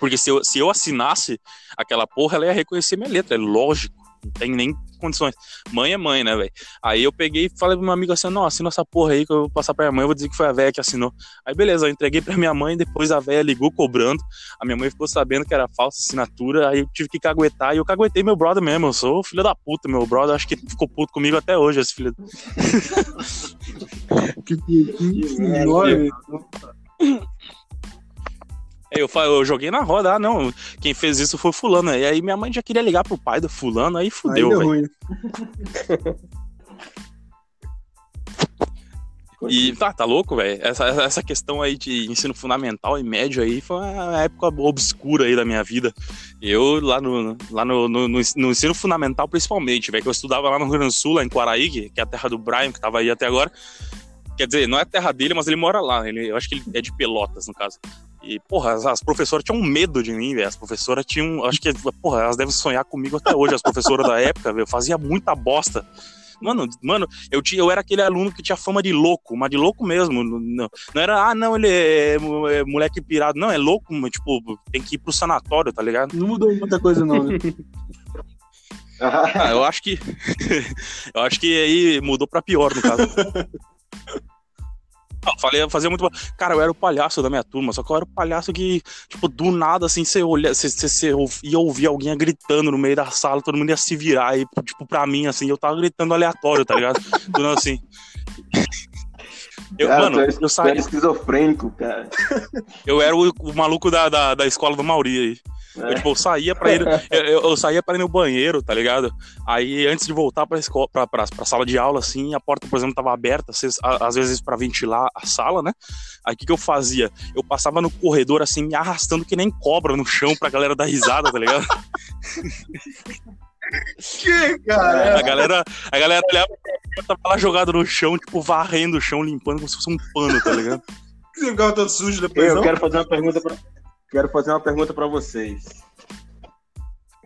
porque 0.00 0.16
se 0.16 0.30
eu, 0.30 0.42
se 0.42 0.58
eu 0.58 0.70
assinasse 0.70 1.38
aquela 1.76 2.06
porra, 2.06 2.36
ela 2.36 2.46
ia 2.46 2.52
reconhecer 2.52 2.96
minha 2.96 3.10
letra, 3.10 3.34
é 3.34 3.38
lógico, 3.38 3.94
não 4.24 4.30
tem 4.32 4.50
nem 4.52 4.74
condições. 4.96 5.34
Mãe 5.72 5.92
é 5.92 5.96
mãe, 5.96 6.22
né, 6.24 6.34
velho? 6.36 6.50
Aí 6.82 7.02
eu 7.02 7.12
peguei 7.12 7.46
e 7.46 7.58
falei 7.58 7.76
pro 7.76 7.84
meu 7.84 7.92
amigo 7.92 8.12
assim, 8.12 8.28
não, 8.30 8.44
assina 8.44 8.68
essa 8.68 8.84
porra 8.84 9.12
aí 9.12 9.24
que 9.26 9.32
eu 9.32 9.40
vou 9.40 9.50
passar 9.50 9.74
pra 9.74 9.86
minha 9.86 9.92
mãe, 9.92 10.02
eu 10.02 10.08
vou 10.08 10.14
dizer 10.14 10.28
que 10.28 10.36
foi 10.36 10.46
a 10.46 10.52
velha 10.52 10.72
que 10.72 10.80
assinou. 10.80 11.12
Aí 11.44 11.54
beleza, 11.54 11.86
eu 11.86 11.90
entreguei 11.90 12.20
pra 12.20 12.36
minha 12.36 12.52
mãe, 12.54 12.76
depois 12.76 13.10
a 13.12 13.20
velha 13.20 13.42
ligou 13.42 13.70
cobrando, 13.70 14.22
a 14.60 14.64
minha 14.64 14.76
mãe 14.76 14.90
ficou 14.90 15.06
sabendo 15.08 15.44
que 15.44 15.54
era 15.54 15.68
falsa 15.76 15.98
assinatura, 16.00 16.68
aí 16.68 16.80
eu 16.80 16.88
tive 16.92 17.08
que 17.08 17.18
caguetar, 17.18 17.74
e 17.74 17.78
eu 17.78 17.84
caguetei 17.84 18.22
meu 18.22 18.36
brother 18.36 18.62
mesmo, 18.62 18.86
eu 18.86 18.92
sou 18.92 19.22
filho 19.24 19.42
da 19.42 19.54
puta, 19.54 19.88
meu 19.88 20.06
brother, 20.06 20.34
acho 20.34 20.46
que 20.48 20.56
ficou 20.56 20.88
puto 20.88 21.12
comigo 21.12 21.36
até 21.36 21.56
hoje, 21.56 21.80
esse 21.80 21.94
filho. 21.94 22.14
Que, 24.46 24.56
que, 24.56 24.84
que 24.92 25.42
enorme. 25.42 25.92
Aí 25.92 26.08
eu, 26.28 26.40
fa- 26.50 26.74
eu 29.00 29.44
joguei 29.44 29.70
na 29.70 29.80
roda, 29.80 30.14
ah 30.14 30.18
não, 30.18 30.52
quem 30.80 30.94
fez 30.94 31.18
isso 31.18 31.36
foi 31.38 31.52
fulano, 31.52 31.94
e 31.94 32.04
aí 32.04 32.22
minha 32.22 32.36
mãe 32.36 32.52
já 32.52 32.62
queria 32.62 32.82
ligar 32.82 33.04
pro 33.04 33.18
pai 33.18 33.40
do 33.40 33.48
fulano, 33.48 33.98
aí 33.98 34.10
fudeu, 34.10 34.48
deu 34.48 34.70
velho. 34.70 34.90
E 39.48 39.74
tá, 39.76 39.92
tá 39.92 40.04
louco, 40.04 40.34
velho? 40.34 40.58
Essa, 40.62 40.86
essa 40.86 41.22
questão 41.22 41.60
aí 41.60 41.76
de 41.76 42.10
ensino 42.10 42.34
fundamental 42.34 42.98
e 42.98 43.02
médio 43.02 43.42
aí 43.42 43.60
foi 43.60 43.76
uma 43.76 44.22
época 44.22 44.46
obscura 44.60 45.24
aí 45.24 45.36
da 45.36 45.44
minha 45.44 45.62
vida. 45.62 45.92
Eu, 46.40 46.80
lá 46.80 47.00
no, 47.00 47.36
lá 47.50 47.64
no, 47.64 47.88
no, 47.88 48.08
no 48.08 48.50
ensino 48.50 48.74
fundamental, 48.74 49.28
principalmente, 49.28 49.90
velho, 49.90 50.02
que 50.02 50.08
eu 50.08 50.12
estudava 50.12 50.48
lá 50.48 50.58
no 50.58 50.64
Rio 50.64 50.74
Grande 50.74 50.94
do 50.94 50.98
Sul, 50.98 51.14
lá 51.14 51.24
em 51.24 51.28
Quaraí, 51.28 51.90
que 51.90 52.00
é 52.00 52.02
a 52.02 52.06
terra 52.06 52.28
do 52.28 52.38
Brian, 52.38 52.72
que 52.72 52.80
tava 52.80 52.98
aí 53.00 53.10
até 53.10 53.26
agora. 53.26 53.52
Quer 54.36 54.46
dizer, 54.46 54.68
não 54.68 54.78
é 54.78 54.82
a 54.82 54.86
terra 54.86 55.12
dele, 55.12 55.34
mas 55.34 55.46
ele 55.46 55.56
mora 55.56 55.80
lá. 55.80 56.06
Ele, 56.08 56.30
eu 56.30 56.36
acho 56.36 56.48
que 56.48 56.56
ele 56.56 56.64
é 56.74 56.80
de 56.80 56.94
Pelotas, 56.94 57.46
no 57.46 57.54
caso. 57.54 57.78
E, 58.26 58.40
porra, 58.48 58.72
as, 58.72 58.84
as 58.84 59.00
professoras 59.00 59.44
tinham 59.44 59.62
medo 59.62 60.02
de 60.02 60.12
mim, 60.12 60.34
velho. 60.34 60.48
As 60.48 60.56
professoras 60.56 61.04
tinham. 61.06 61.44
Acho 61.44 61.60
que, 61.60 61.72
porra, 62.02 62.22
elas 62.22 62.36
devem 62.36 62.52
sonhar 62.52 62.84
comigo 62.84 63.16
até 63.16 63.34
hoje, 63.34 63.54
as 63.54 63.62
professoras 63.62 64.06
da 64.06 64.18
época, 64.20 64.52
velho. 64.52 64.62
Eu 64.62 64.66
fazia 64.66 64.98
muita 64.98 65.34
bosta. 65.34 65.86
Mano, 66.40 66.68
mano, 66.82 67.08
eu, 67.30 67.40
tinha, 67.40 67.60
eu 67.60 67.70
era 67.70 67.80
aquele 67.80 68.02
aluno 68.02 68.30
que 68.30 68.42
tinha 68.42 68.56
fama 68.56 68.82
de 68.82 68.92
louco, 68.92 69.36
mas 69.36 69.48
de 69.48 69.56
louco 69.56 69.86
mesmo. 69.86 70.22
Não, 70.22 70.68
não 70.94 71.02
era, 71.02 71.30
ah, 71.30 71.34
não, 71.34 71.56
ele 71.56 71.68
é, 71.68 72.16
é 72.50 72.64
moleque 72.64 73.00
pirado. 73.00 73.38
Não, 73.38 73.50
é 73.50 73.56
louco, 73.56 73.94
mas, 73.94 74.10
tipo, 74.10 74.58
tem 74.70 74.82
que 74.82 74.96
ir 74.96 74.98
pro 74.98 75.12
sanatório, 75.12 75.72
tá 75.72 75.82
ligado? 75.82 76.14
Não 76.14 76.26
mudou 76.26 76.54
muita 76.54 76.78
coisa, 76.78 77.04
não, 77.04 77.22
né? 77.22 77.38
Ah, 78.98 79.50
eu 79.50 79.62
acho 79.62 79.82
que. 79.82 79.98
eu 81.14 81.20
acho 81.20 81.38
que 81.38 81.54
aí 81.54 82.00
mudou 82.00 82.26
pra 82.26 82.40
pior, 82.40 82.74
no 82.74 82.80
caso. 82.80 83.06
Não, 85.26 85.36
falei, 85.40 85.60
eu 85.60 85.68
fazia 85.68 85.90
muito. 85.90 86.08
Cara, 86.38 86.54
eu 86.54 86.60
era 86.60 86.70
o 86.70 86.74
palhaço 86.74 87.20
da 87.20 87.28
minha 87.28 87.42
turma, 87.42 87.72
só 87.72 87.82
que 87.82 87.90
eu 87.90 87.96
era 87.96 88.04
o 88.04 88.08
palhaço 88.08 88.52
que, 88.52 88.80
tipo, 89.08 89.26
do 89.26 89.50
nada, 89.50 89.86
assim, 89.86 90.04
você, 90.04 90.22
olha, 90.22 90.54
você, 90.54 90.70
você, 90.70 90.88
você 90.88 91.12
ia 91.42 91.58
ouvir 91.58 91.86
alguém 91.86 92.16
gritando 92.16 92.70
no 92.70 92.78
meio 92.78 92.94
da 92.94 93.10
sala, 93.10 93.42
todo 93.42 93.58
mundo 93.58 93.70
ia 93.70 93.76
se 93.76 93.96
virar, 93.96 94.38
e, 94.38 94.46
tipo, 94.64 94.86
pra 94.86 95.04
mim, 95.06 95.26
assim, 95.26 95.48
eu 95.48 95.58
tava 95.58 95.76
gritando 95.76 96.14
aleatório, 96.14 96.64
tá 96.64 96.76
ligado? 96.76 97.00
Tudo 97.34 97.48
assim. 97.48 97.80
Eu, 99.76 99.88
Cara, 99.88 100.02
mano, 100.02 100.20
é, 100.20 100.28
eu 100.28 100.46
é 100.46 100.48
saí, 100.48 100.78
esquizofrênico, 100.78 101.70
cara. 101.72 102.08
eu 102.86 103.02
era 103.02 103.16
o, 103.16 103.32
o 103.40 103.52
maluco 103.52 103.90
da, 103.90 104.08
da, 104.08 104.34
da 104.34 104.46
escola 104.46 104.76
do 104.76 104.84
Mauri 104.84 105.18
aí. 105.18 105.55
Eu, 105.76 105.94
tipo, 105.94 106.08
eu 106.10 106.14
saía 106.14 106.54
pra 106.54 106.72
ir. 106.72 106.82
Eu, 107.10 107.24
eu- 107.42 107.56
saía 107.56 107.82
pra 107.82 107.94
ir 107.94 107.98
no 107.98 108.08
banheiro, 108.08 108.62
tá 108.62 108.72
ligado? 108.74 109.12
Aí, 109.46 109.86
antes 109.86 110.06
de 110.06 110.12
voltar 110.12 110.46
pra, 110.46 110.58
escola, 110.58 110.88
pra, 110.88 111.06
pra, 111.06 111.24
pra 111.26 111.44
sala 111.44 111.64
de 111.66 111.76
aula, 111.78 111.98
assim, 112.00 112.34
a 112.34 112.40
porta, 112.40 112.66
por 112.66 112.76
exemplo, 112.76 112.94
tava 112.94 113.12
aberta, 113.12 113.50
às- 113.52 113.78
às 113.82 114.14
vezes 114.14 114.40
pra 114.40 114.56
ventilar 114.56 115.08
a 115.14 115.26
sala, 115.26 115.62
né? 115.62 115.72
Aí 116.24 116.34
o 116.34 116.36
que, 116.36 116.46
que 116.46 116.52
eu 116.52 116.56
fazia? 116.56 117.10
Eu 117.34 117.42
passava 117.44 117.80
no 117.80 117.90
corredor, 117.90 118.42
assim, 118.42 118.64
me 118.64 118.74
arrastando 118.74 119.24
que 119.24 119.36
nem 119.36 119.50
cobra 119.50 119.96
no 119.96 120.04
chão 120.06 120.34
pra 120.36 120.48
galera 120.50 120.74
dar 120.74 120.86
risada, 120.86 121.30
tá 121.30 121.38
ligado? 121.38 121.66
que, 123.98 124.58
cara? 124.60 125.18
A 125.18 125.22
galera, 125.22 125.64
a 125.90 125.98
galera 125.98 126.22
olhava 126.30 126.48
tava 127.06 127.20
lá 127.26 127.36
jogado 127.38 127.72
no 127.72 127.84
chão, 127.84 128.16
tipo, 128.16 128.40
varrendo 128.40 128.96
o 128.96 129.00
chão, 129.00 129.22
limpando 129.22 129.56
como 129.58 129.68
se 129.68 129.76
fosse 129.76 129.90
um 129.92 129.96
pano, 130.14 130.40
tá 130.42 130.52
ligado? 130.52 130.82
Você 131.34 131.50
ficava 131.50 131.72
todo 131.72 131.88
sujo 131.90 132.20
depois, 132.20 132.48
Eu 132.48 132.54
não? 132.56 132.62
quero 132.62 132.78
fazer 132.80 132.96
uma 132.96 133.06
pergunta 133.08 133.40
pra, 133.40 133.54
quero 134.10 134.28
fazer 134.28 134.50
uma 134.50 134.60
pergunta 134.60 134.92
pra 134.92 135.06
vocês. 135.06 135.82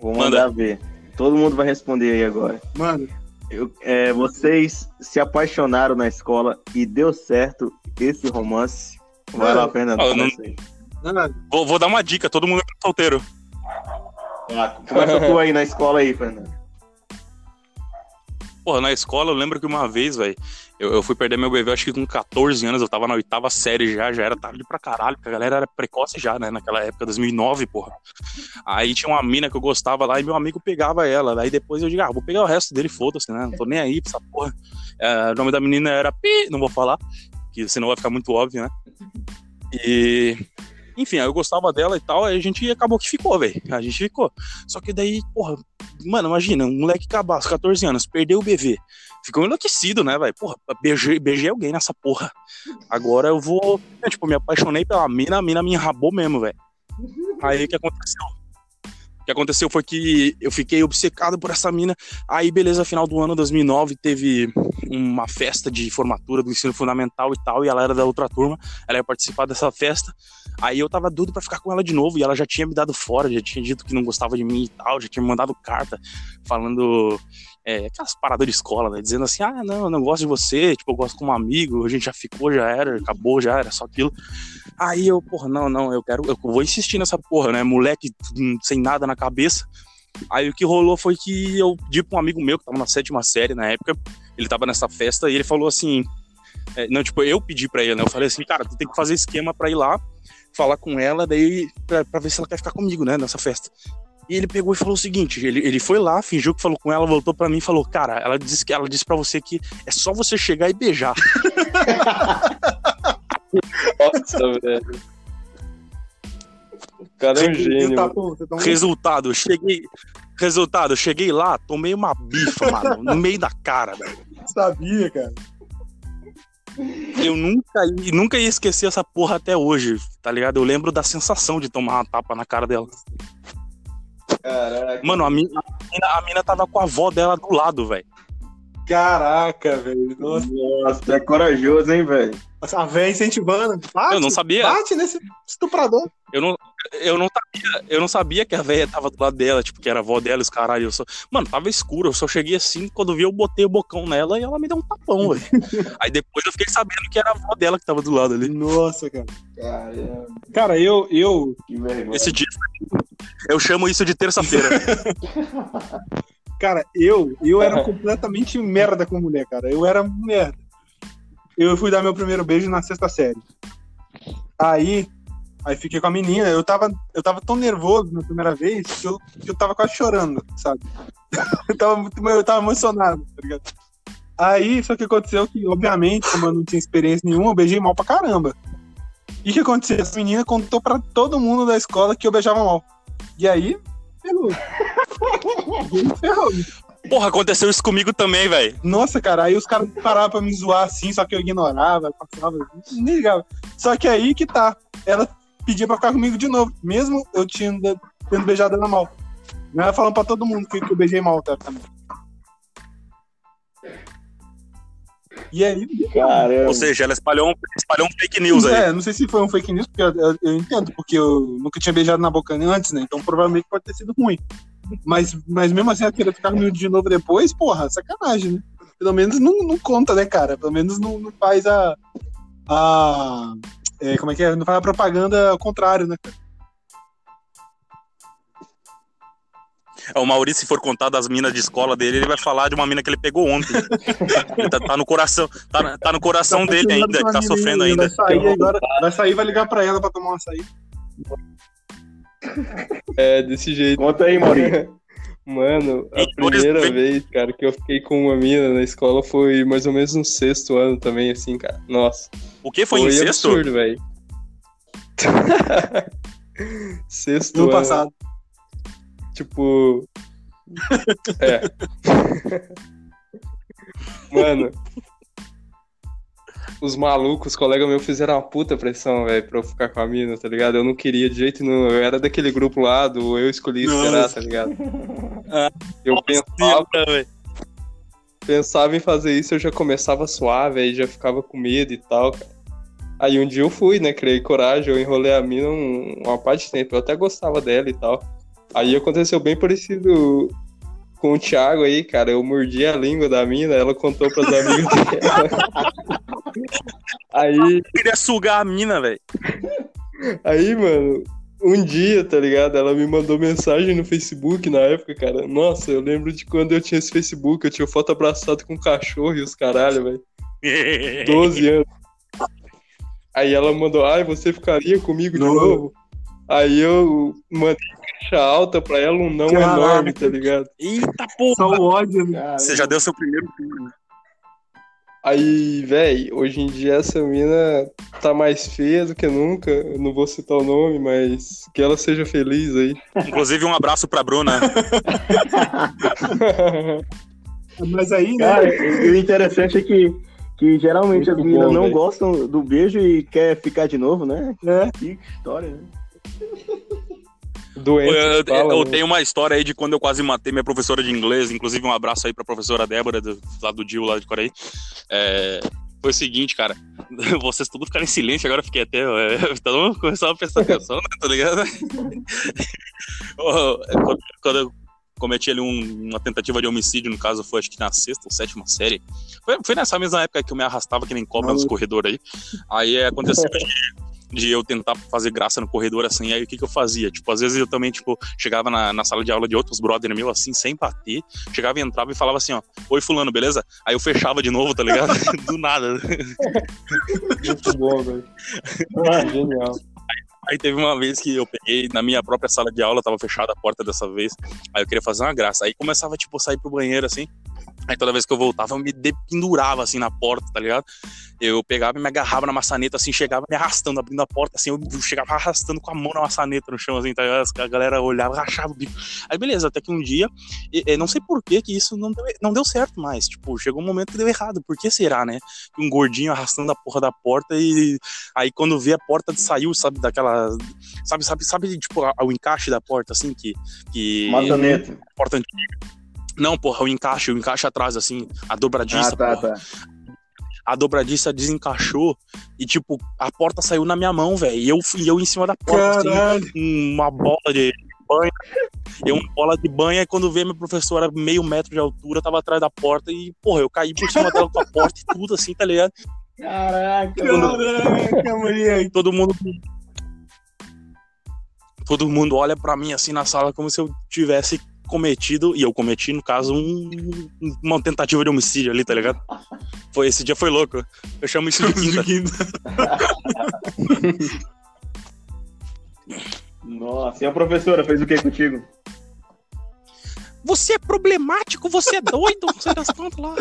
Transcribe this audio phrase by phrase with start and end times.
[0.01, 0.25] Vou Manda.
[0.25, 0.79] mandar ver.
[1.17, 2.61] Todo mundo vai responder aí agora.
[2.77, 3.09] Mano,
[3.51, 8.97] Eu- é, vocês se apaixonaram na escola e deu certo esse romance?
[9.33, 10.01] Vai lá, Fernando.
[10.01, 11.35] Ah, não- nada.
[11.51, 13.21] Vou, vou dar uma dica, todo mundo é solteiro.
[14.53, 16.49] Ah, começa tu aí na escola aí, Fernando.
[18.65, 20.37] Porra, na escola eu lembro que uma vez, velho,
[20.81, 23.51] eu, eu fui perder meu bebê, acho que com 14 anos, eu tava na oitava
[23.51, 26.81] série já, já era tarde pra caralho, porque a galera era precoce já, né, naquela
[26.81, 27.93] época, 2009, porra.
[28.65, 31.83] Aí tinha uma mina que eu gostava lá e meu amigo pegava ela, aí depois
[31.83, 34.09] eu digo, ah, vou pegar o resto dele, foda-se, né, não tô nem aí pra
[34.09, 34.55] essa porra.
[34.99, 36.97] É, o nome da menina era Pi, não vou falar,
[37.53, 38.71] que senão vai ficar muito óbvio, né.
[39.85, 40.39] E...
[40.97, 43.61] Enfim, aí eu gostava dela e tal, aí a gente acabou que ficou, velho.
[43.71, 44.33] A gente ficou.
[44.67, 45.57] Só que daí, porra,
[46.05, 48.77] Mano, imagina, um moleque cabaço, 14 anos, perdeu o bebê.
[49.25, 50.35] Ficou enlouquecido, né, velho?
[50.35, 52.33] Porra, beijei, beijei alguém nessa porra.
[52.89, 53.81] Agora eu vou.
[54.03, 56.57] Eu, tipo, me apaixonei pela mina, a mina me enrabou mesmo, velho.
[57.43, 58.40] Aí o que aconteceu?
[59.31, 61.95] Que aconteceu foi que eu fiquei obcecado por essa mina.
[62.29, 64.53] Aí, beleza, final do ano 2009, teve
[64.91, 68.59] uma festa de formatura do ensino fundamental e tal, e ela era da outra turma,
[68.89, 70.13] ela ia participar dessa festa.
[70.61, 72.75] Aí eu tava doido pra ficar com ela de novo, e ela já tinha me
[72.75, 75.29] dado fora, já tinha dito que não gostava de mim e tal, já tinha me
[75.29, 75.97] mandado carta
[76.45, 77.17] falando
[77.65, 79.03] é, aquelas paradas de escola, né?
[79.03, 81.89] Dizendo assim, ah, não, eu não gosto de você, tipo, eu gosto como amigo, a
[81.89, 84.13] gente já ficou, já era, acabou, já era, só aquilo.
[84.79, 87.63] Aí eu, porra, não, não, eu quero, eu vou insistir nessa porra, né?
[87.63, 89.67] Moleque hum, sem nada na cabeça.
[90.31, 92.87] Aí o que rolou foi que eu pedi pra um amigo meu, que tava na
[92.87, 93.95] sétima série na época,
[94.37, 96.05] ele tava nessa festa, e ele falou assim,
[96.77, 98.03] é, não, tipo, eu pedi pra ele, né?
[98.03, 100.01] Eu falei assim, cara, tu tem que fazer esquema pra ir lá,
[100.55, 103.71] falar com ela, daí, pra, pra ver se ela quer ficar comigo, né, nessa festa.
[104.31, 106.93] E ele pegou e falou o seguinte: ele, ele foi lá, fingiu que falou com
[106.93, 109.61] ela, voltou pra mim e falou: Cara, ela disse que ela disse pra você que
[109.85, 111.15] é só você chegar e beijar.
[113.99, 115.01] Nossa, velho.
[117.01, 117.97] O cara é um gênio.
[117.97, 119.83] Tá, você tá Resultado, cheguei.
[120.39, 124.17] Resultado, cheguei lá, tomei uma bifa, mano, no meio da cara, velho.
[124.47, 125.35] Sabia, cara.
[127.23, 130.59] Eu nunca, nunca ia esquecer essa porra até hoje, tá ligado?
[130.59, 132.87] Eu lembro da sensação de tomar uma tapa na cara dela.
[134.43, 135.01] Caraca.
[135.07, 138.05] Mano, a mina, a mina, a mina tava com a avó dela do lado, velho.
[138.87, 140.17] Caraca, velho.
[140.19, 142.35] Nossa, Nossa, tu é corajoso, hein, velho?
[142.63, 143.81] A véia incentivando.
[143.93, 144.65] Bate, Eu não sabia.
[144.65, 146.09] Bate nesse estuprador.
[146.33, 146.57] Eu não,
[147.01, 149.89] eu não sabia, eu não sabia que a velha tava do lado dela, tipo, que
[149.89, 150.85] era a avó dela, os caralho.
[150.85, 151.05] Eu só...
[151.31, 154.43] Mano, tava escuro, eu só cheguei assim, quando vi, eu botei o bocão nela e
[154.43, 155.43] ela me deu um tapão, velho.
[156.01, 158.49] Aí depois eu fiquei sabendo que era a avó dela que tava do lado ali.
[158.49, 159.27] Nossa, cara.
[159.57, 161.57] Caramba, Cara, eu, eu.
[162.13, 162.47] Esse dia.
[163.49, 164.69] Eu chamo isso de terça-feira.
[166.61, 169.71] cara, eu, eu era completamente merda com mulher, cara.
[169.71, 170.70] Eu era merda.
[171.61, 173.39] Eu fui dar meu primeiro beijo na sexta série.
[174.59, 175.07] Aí,
[175.63, 176.49] aí fiquei com a menina.
[176.49, 179.95] Eu tava, eu tava tão nervoso na primeira vez que eu, que eu tava quase
[179.95, 180.81] chorando, sabe?
[181.69, 183.61] eu, tava muito, eu tava emocionado, tá ligado?
[184.39, 187.95] Aí, só que aconteceu que, obviamente, como eu não tinha experiência nenhuma, eu beijei mal
[187.95, 188.57] pra caramba.
[189.45, 189.99] E o que aconteceu?
[189.99, 192.83] Essa menina contou pra todo mundo da escola que eu beijava mal.
[193.39, 193.79] E aí,
[194.23, 194.49] ferrou.
[196.21, 196.51] Ferrou.
[197.09, 198.79] Porra, aconteceu isso comigo também, velho.
[198.85, 202.57] Nossa, cara, aí os caras paravam pra me zoar assim, só que eu ignorava, passava,
[202.93, 203.45] nem ligava.
[203.77, 204.77] Só que aí que tá.
[205.07, 205.27] Ela
[205.65, 207.73] pedia pra ficar comigo de novo, mesmo eu tinha,
[208.29, 209.11] tendo beijado ela mal.
[209.77, 211.57] Ela falando pra todo mundo que, que eu beijei mal, tá?
[211.57, 211.83] também.
[215.53, 216.69] E aí, Caramba.
[216.69, 218.75] Ou seja, ela espalhou um, espalhou um fake news aí.
[218.75, 221.41] é, não sei se foi um fake news, porque eu, eu- eu entendo, porque eu
[221.61, 223.01] nunca tinha beijado na boca antes, né?
[223.03, 224.39] Então provavelmente pode ter sido ruim.
[225.05, 228.63] Mas, mas mesmo assim, ela queria ficar comigo de novo depois, porra, sacanagem, né?
[228.99, 230.59] Pelo menos não, não conta, né, cara?
[230.59, 231.97] Pelo menos não, não faz a.
[232.69, 233.55] a
[234.01, 234.55] é, como é que é?
[234.55, 236.37] Não faz a propaganda ao contrário, né, cara?
[240.17, 242.87] O Maurício, se for contar das minas de escola dele, ele vai falar de uma
[242.87, 243.77] mina que ele pegou ontem.
[244.57, 248.09] Ele tá, tá no coração, tá, tá no coração dele ainda, que tá sofrendo ainda.
[248.09, 250.65] Vai sair agora, vai sair vai ligar pra ela pra tomar um açaí.
[253.17, 253.99] É, desse jeito.
[253.99, 254.99] Conta aí, Maurício.
[255.45, 259.85] Mano, a primeira vez, cara, que eu fiquei com uma mina na escola foi mais
[259.87, 261.83] ou menos no sexto ano também, assim, cara.
[261.89, 262.31] Nossa.
[262.63, 263.49] O que foi, incesto?
[263.49, 264.01] absurdo, velho.
[267.09, 267.73] sexto No ano.
[267.73, 268.13] passado.
[269.35, 270.07] Tipo.
[271.41, 271.63] É.
[274.31, 274.71] Mano.
[276.81, 280.07] Os malucos, os colegas meus fizeram uma puta pressão, velho, pra eu ficar com a
[280.07, 280.79] mina, tá ligado?
[280.79, 281.89] Eu não queria de jeito nenhum.
[281.89, 284.35] Eu era daquele grupo lá do Eu Escolhi Esperar, Nossa.
[284.37, 284.75] tá ligado?
[285.53, 285.69] Ah,
[286.05, 286.87] Eu pensava,
[288.47, 291.97] pensava em fazer isso, eu já começava a suar, velho, já ficava com medo e
[291.99, 292.47] tal, cara.
[293.19, 294.13] Aí um dia eu fui, né?
[294.13, 296.95] Criei coragem, eu enrolei a mina um- uma parte de tempo.
[296.95, 298.23] Eu até gostava dela e tal.
[298.73, 300.49] Aí aconteceu bem parecido
[301.21, 302.31] com o Thiago aí, cara.
[302.31, 305.49] Eu mordi a língua da mina, ela contou pras amigas dela.
[307.33, 309.21] Aí, Eu queria sugar a mina, velho.
[310.43, 311.23] aí, mano,
[311.63, 312.77] um dia, tá ligado?
[312.77, 315.47] Ela me mandou mensagem no Facebook na época, cara.
[315.47, 318.81] Nossa, eu lembro de quando eu tinha esse Facebook, eu tinha foto abraçado com um
[318.81, 320.23] caixorro e os caralho, velho.
[321.27, 321.87] 12 anos.
[323.35, 325.55] Aí ela mandou, ai, você ficaria comigo de Não.
[325.55, 325.93] novo?
[326.49, 327.77] Aí eu mandei
[328.21, 329.73] caixa alta pra ela, um não Caraca.
[329.73, 330.69] enorme, tá ligado?
[330.79, 331.55] Eita porra.
[331.57, 332.57] Só o ódio, né?
[332.59, 333.91] Você já deu seu primeiro filho, né?
[335.23, 337.87] Aí, véi, hoje em dia essa mina
[338.23, 339.71] tá mais feia do que nunca.
[339.71, 342.95] Eu não vou citar o nome, mas que ela seja feliz aí.
[343.29, 344.59] Inclusive, um abraço pra Bruna.
[347.87, 348.47] Mas aí, né?
[348.47, 350.15] Cara, e o interessante é que,
[350.59, 351.95] que geralmente Muito as meninas bom, não velho.
[351.95, 354.55] gostam do beijo e quer ficar de novo, né?
[354.67, 354.91] É.
[354.99, 355.79] Que história, né?
[357.81, 358.15] Doente.
[358.15, 358.91] Eu, fala, eu né?
[358.91, 361.51] tenho uma história aí de quando eu quase matei minha professora de inglês.
[361.51, 364.53] Inclusive, um abraço aí pra professora Débora, do, lá do Dio, lá de Coreia.
[365.09, 365.61] É,
[366.03, 366.77] foi o seguinte, cara.
[367.43, 368.99] Vocês tudo ficaram em silêncio, agora eu fiquei até.
[369.01, 371.03] É, todo mundo começou a prestar atenção, né?
[371.21, 371.63] Tá ligado?
[373.89, 374.73] É, quando, quando eu
[375.19, 378.31] cometi ali um- uma tentativa de homicídio, no caso, foi acho que na sexta ou
[378.33, 379.03] sétima série.
[379.45, 382.21] Foi, foi nessa mesma época que eu me arrastava que nem cobra nos corredores aí.
[382.71, 383.49] Aí é, aconteceu
[384.33, 387.11] de, eu tentar fazer graça no corredor assim, aí o que que eu fazia?
[387.11, 390.15] Tipo, às vezes eu também, tipo, chegava na, na sala de aula de outros brother
[390.15, 393.65] meu, assim, sem bater, chegava e entrava e falava assim, ó, oi fulano, beleza?
[393.87, 395.13] Aí eu fechava de novo, tá ligado?
[395.47, 396.01] Do nada.
[397.45, 398.25] Muito bom, velho.
[399.33, 399.77] Genial.
[400.49, 403.53] Aí teve uma vez que eu peguei na minha própria sala de aula, tava fechada
[403.53, 404.33] a porta dessa vez.
[404.75, 405.65] Aí eu queria fazer uma graça.
[405.65, 407.29] Aí começava, tipo, a sair pro banheiro assim.
[407.91, 410.85] Aí toda vez que eu voltava, eu me dependurava assim na porta, tá ligado?
[411.41, 414.71] Eu pegava e me agarrava na maçaneta, assim, chegava me arrastando, abrindo a porta, assim,
[414.71, 417.49] eu chegava arrastando com a mão na maçaneta no chão, assim, tá ligado?
[417.59, 418.93] A galera olhava, rachava o bico.
[419.29, 420.29] Aí beleza, até que um dia,
[420.97, 423.27] não sei por que que isso não deu, não deu certo mais.
[423.27, 424.63] Tipo, chegou um momento que deu errado.
[424.65, 425.41] Por que será, né?
[425.77, 427.99] Um gordinho arrastando a porra da porta e
[428.37, 430.57] aí quando vê a porta saiu, sabe, daquela.
[431.05, 433.53] Sabe, sabe, sabe, tipo, o encaixe da porta, assim, que.
[433.93, 434.97] que Maçaneta.
[435.17, 436.00] Porta antiga.
[436.39, 439.55] Não, porra, o encaixe, o encaixe atrás, assim, a dobradiça, Ah, tá, porra.
[439.55, 439.61] tá.
[440.67, 442.17] A dobradiça desencaixou
[442.59, 444.57] e, tipo, a porta saiu na minha mão, velho.
[444.57, 447.73] E eu, fui- e eu em cima da porta, assim, uma bola de
[448.09, 448.31] banho.
[449.05, 452.39] Eu, uma bola de banho, e quando veio minha professora, meio metro de altura, tava
[452.39, 455.35] atrás da porta e, porra, eu caí por cima dela com a porta e tudo,
[455.35, 455.93] assim, tá ligado?
[456.39, 457.15] Caraca.
[457.15, 458.91] Caraca, moleque.
[458.91, 459.35] Todo mundo.
[461.87, 465.73] Todo mundo olha pra mim assim na sala como se eu tivesse cometido, e eu
[465.73, 467.29] cometi, no caso, um-
[467.63, 469.19] uma tentativa de homicídio ali, tá ligado?
[469.95, 470.85] Foi, esse dia foi louco.
[471.23, 472.31] Eu chamo isso de quinta.
[476.65, 478.63] Nossa, e a professora fez o que contigo?
[480.43, 483.35] Você é problemático, você é doido, não sei das quantas lá.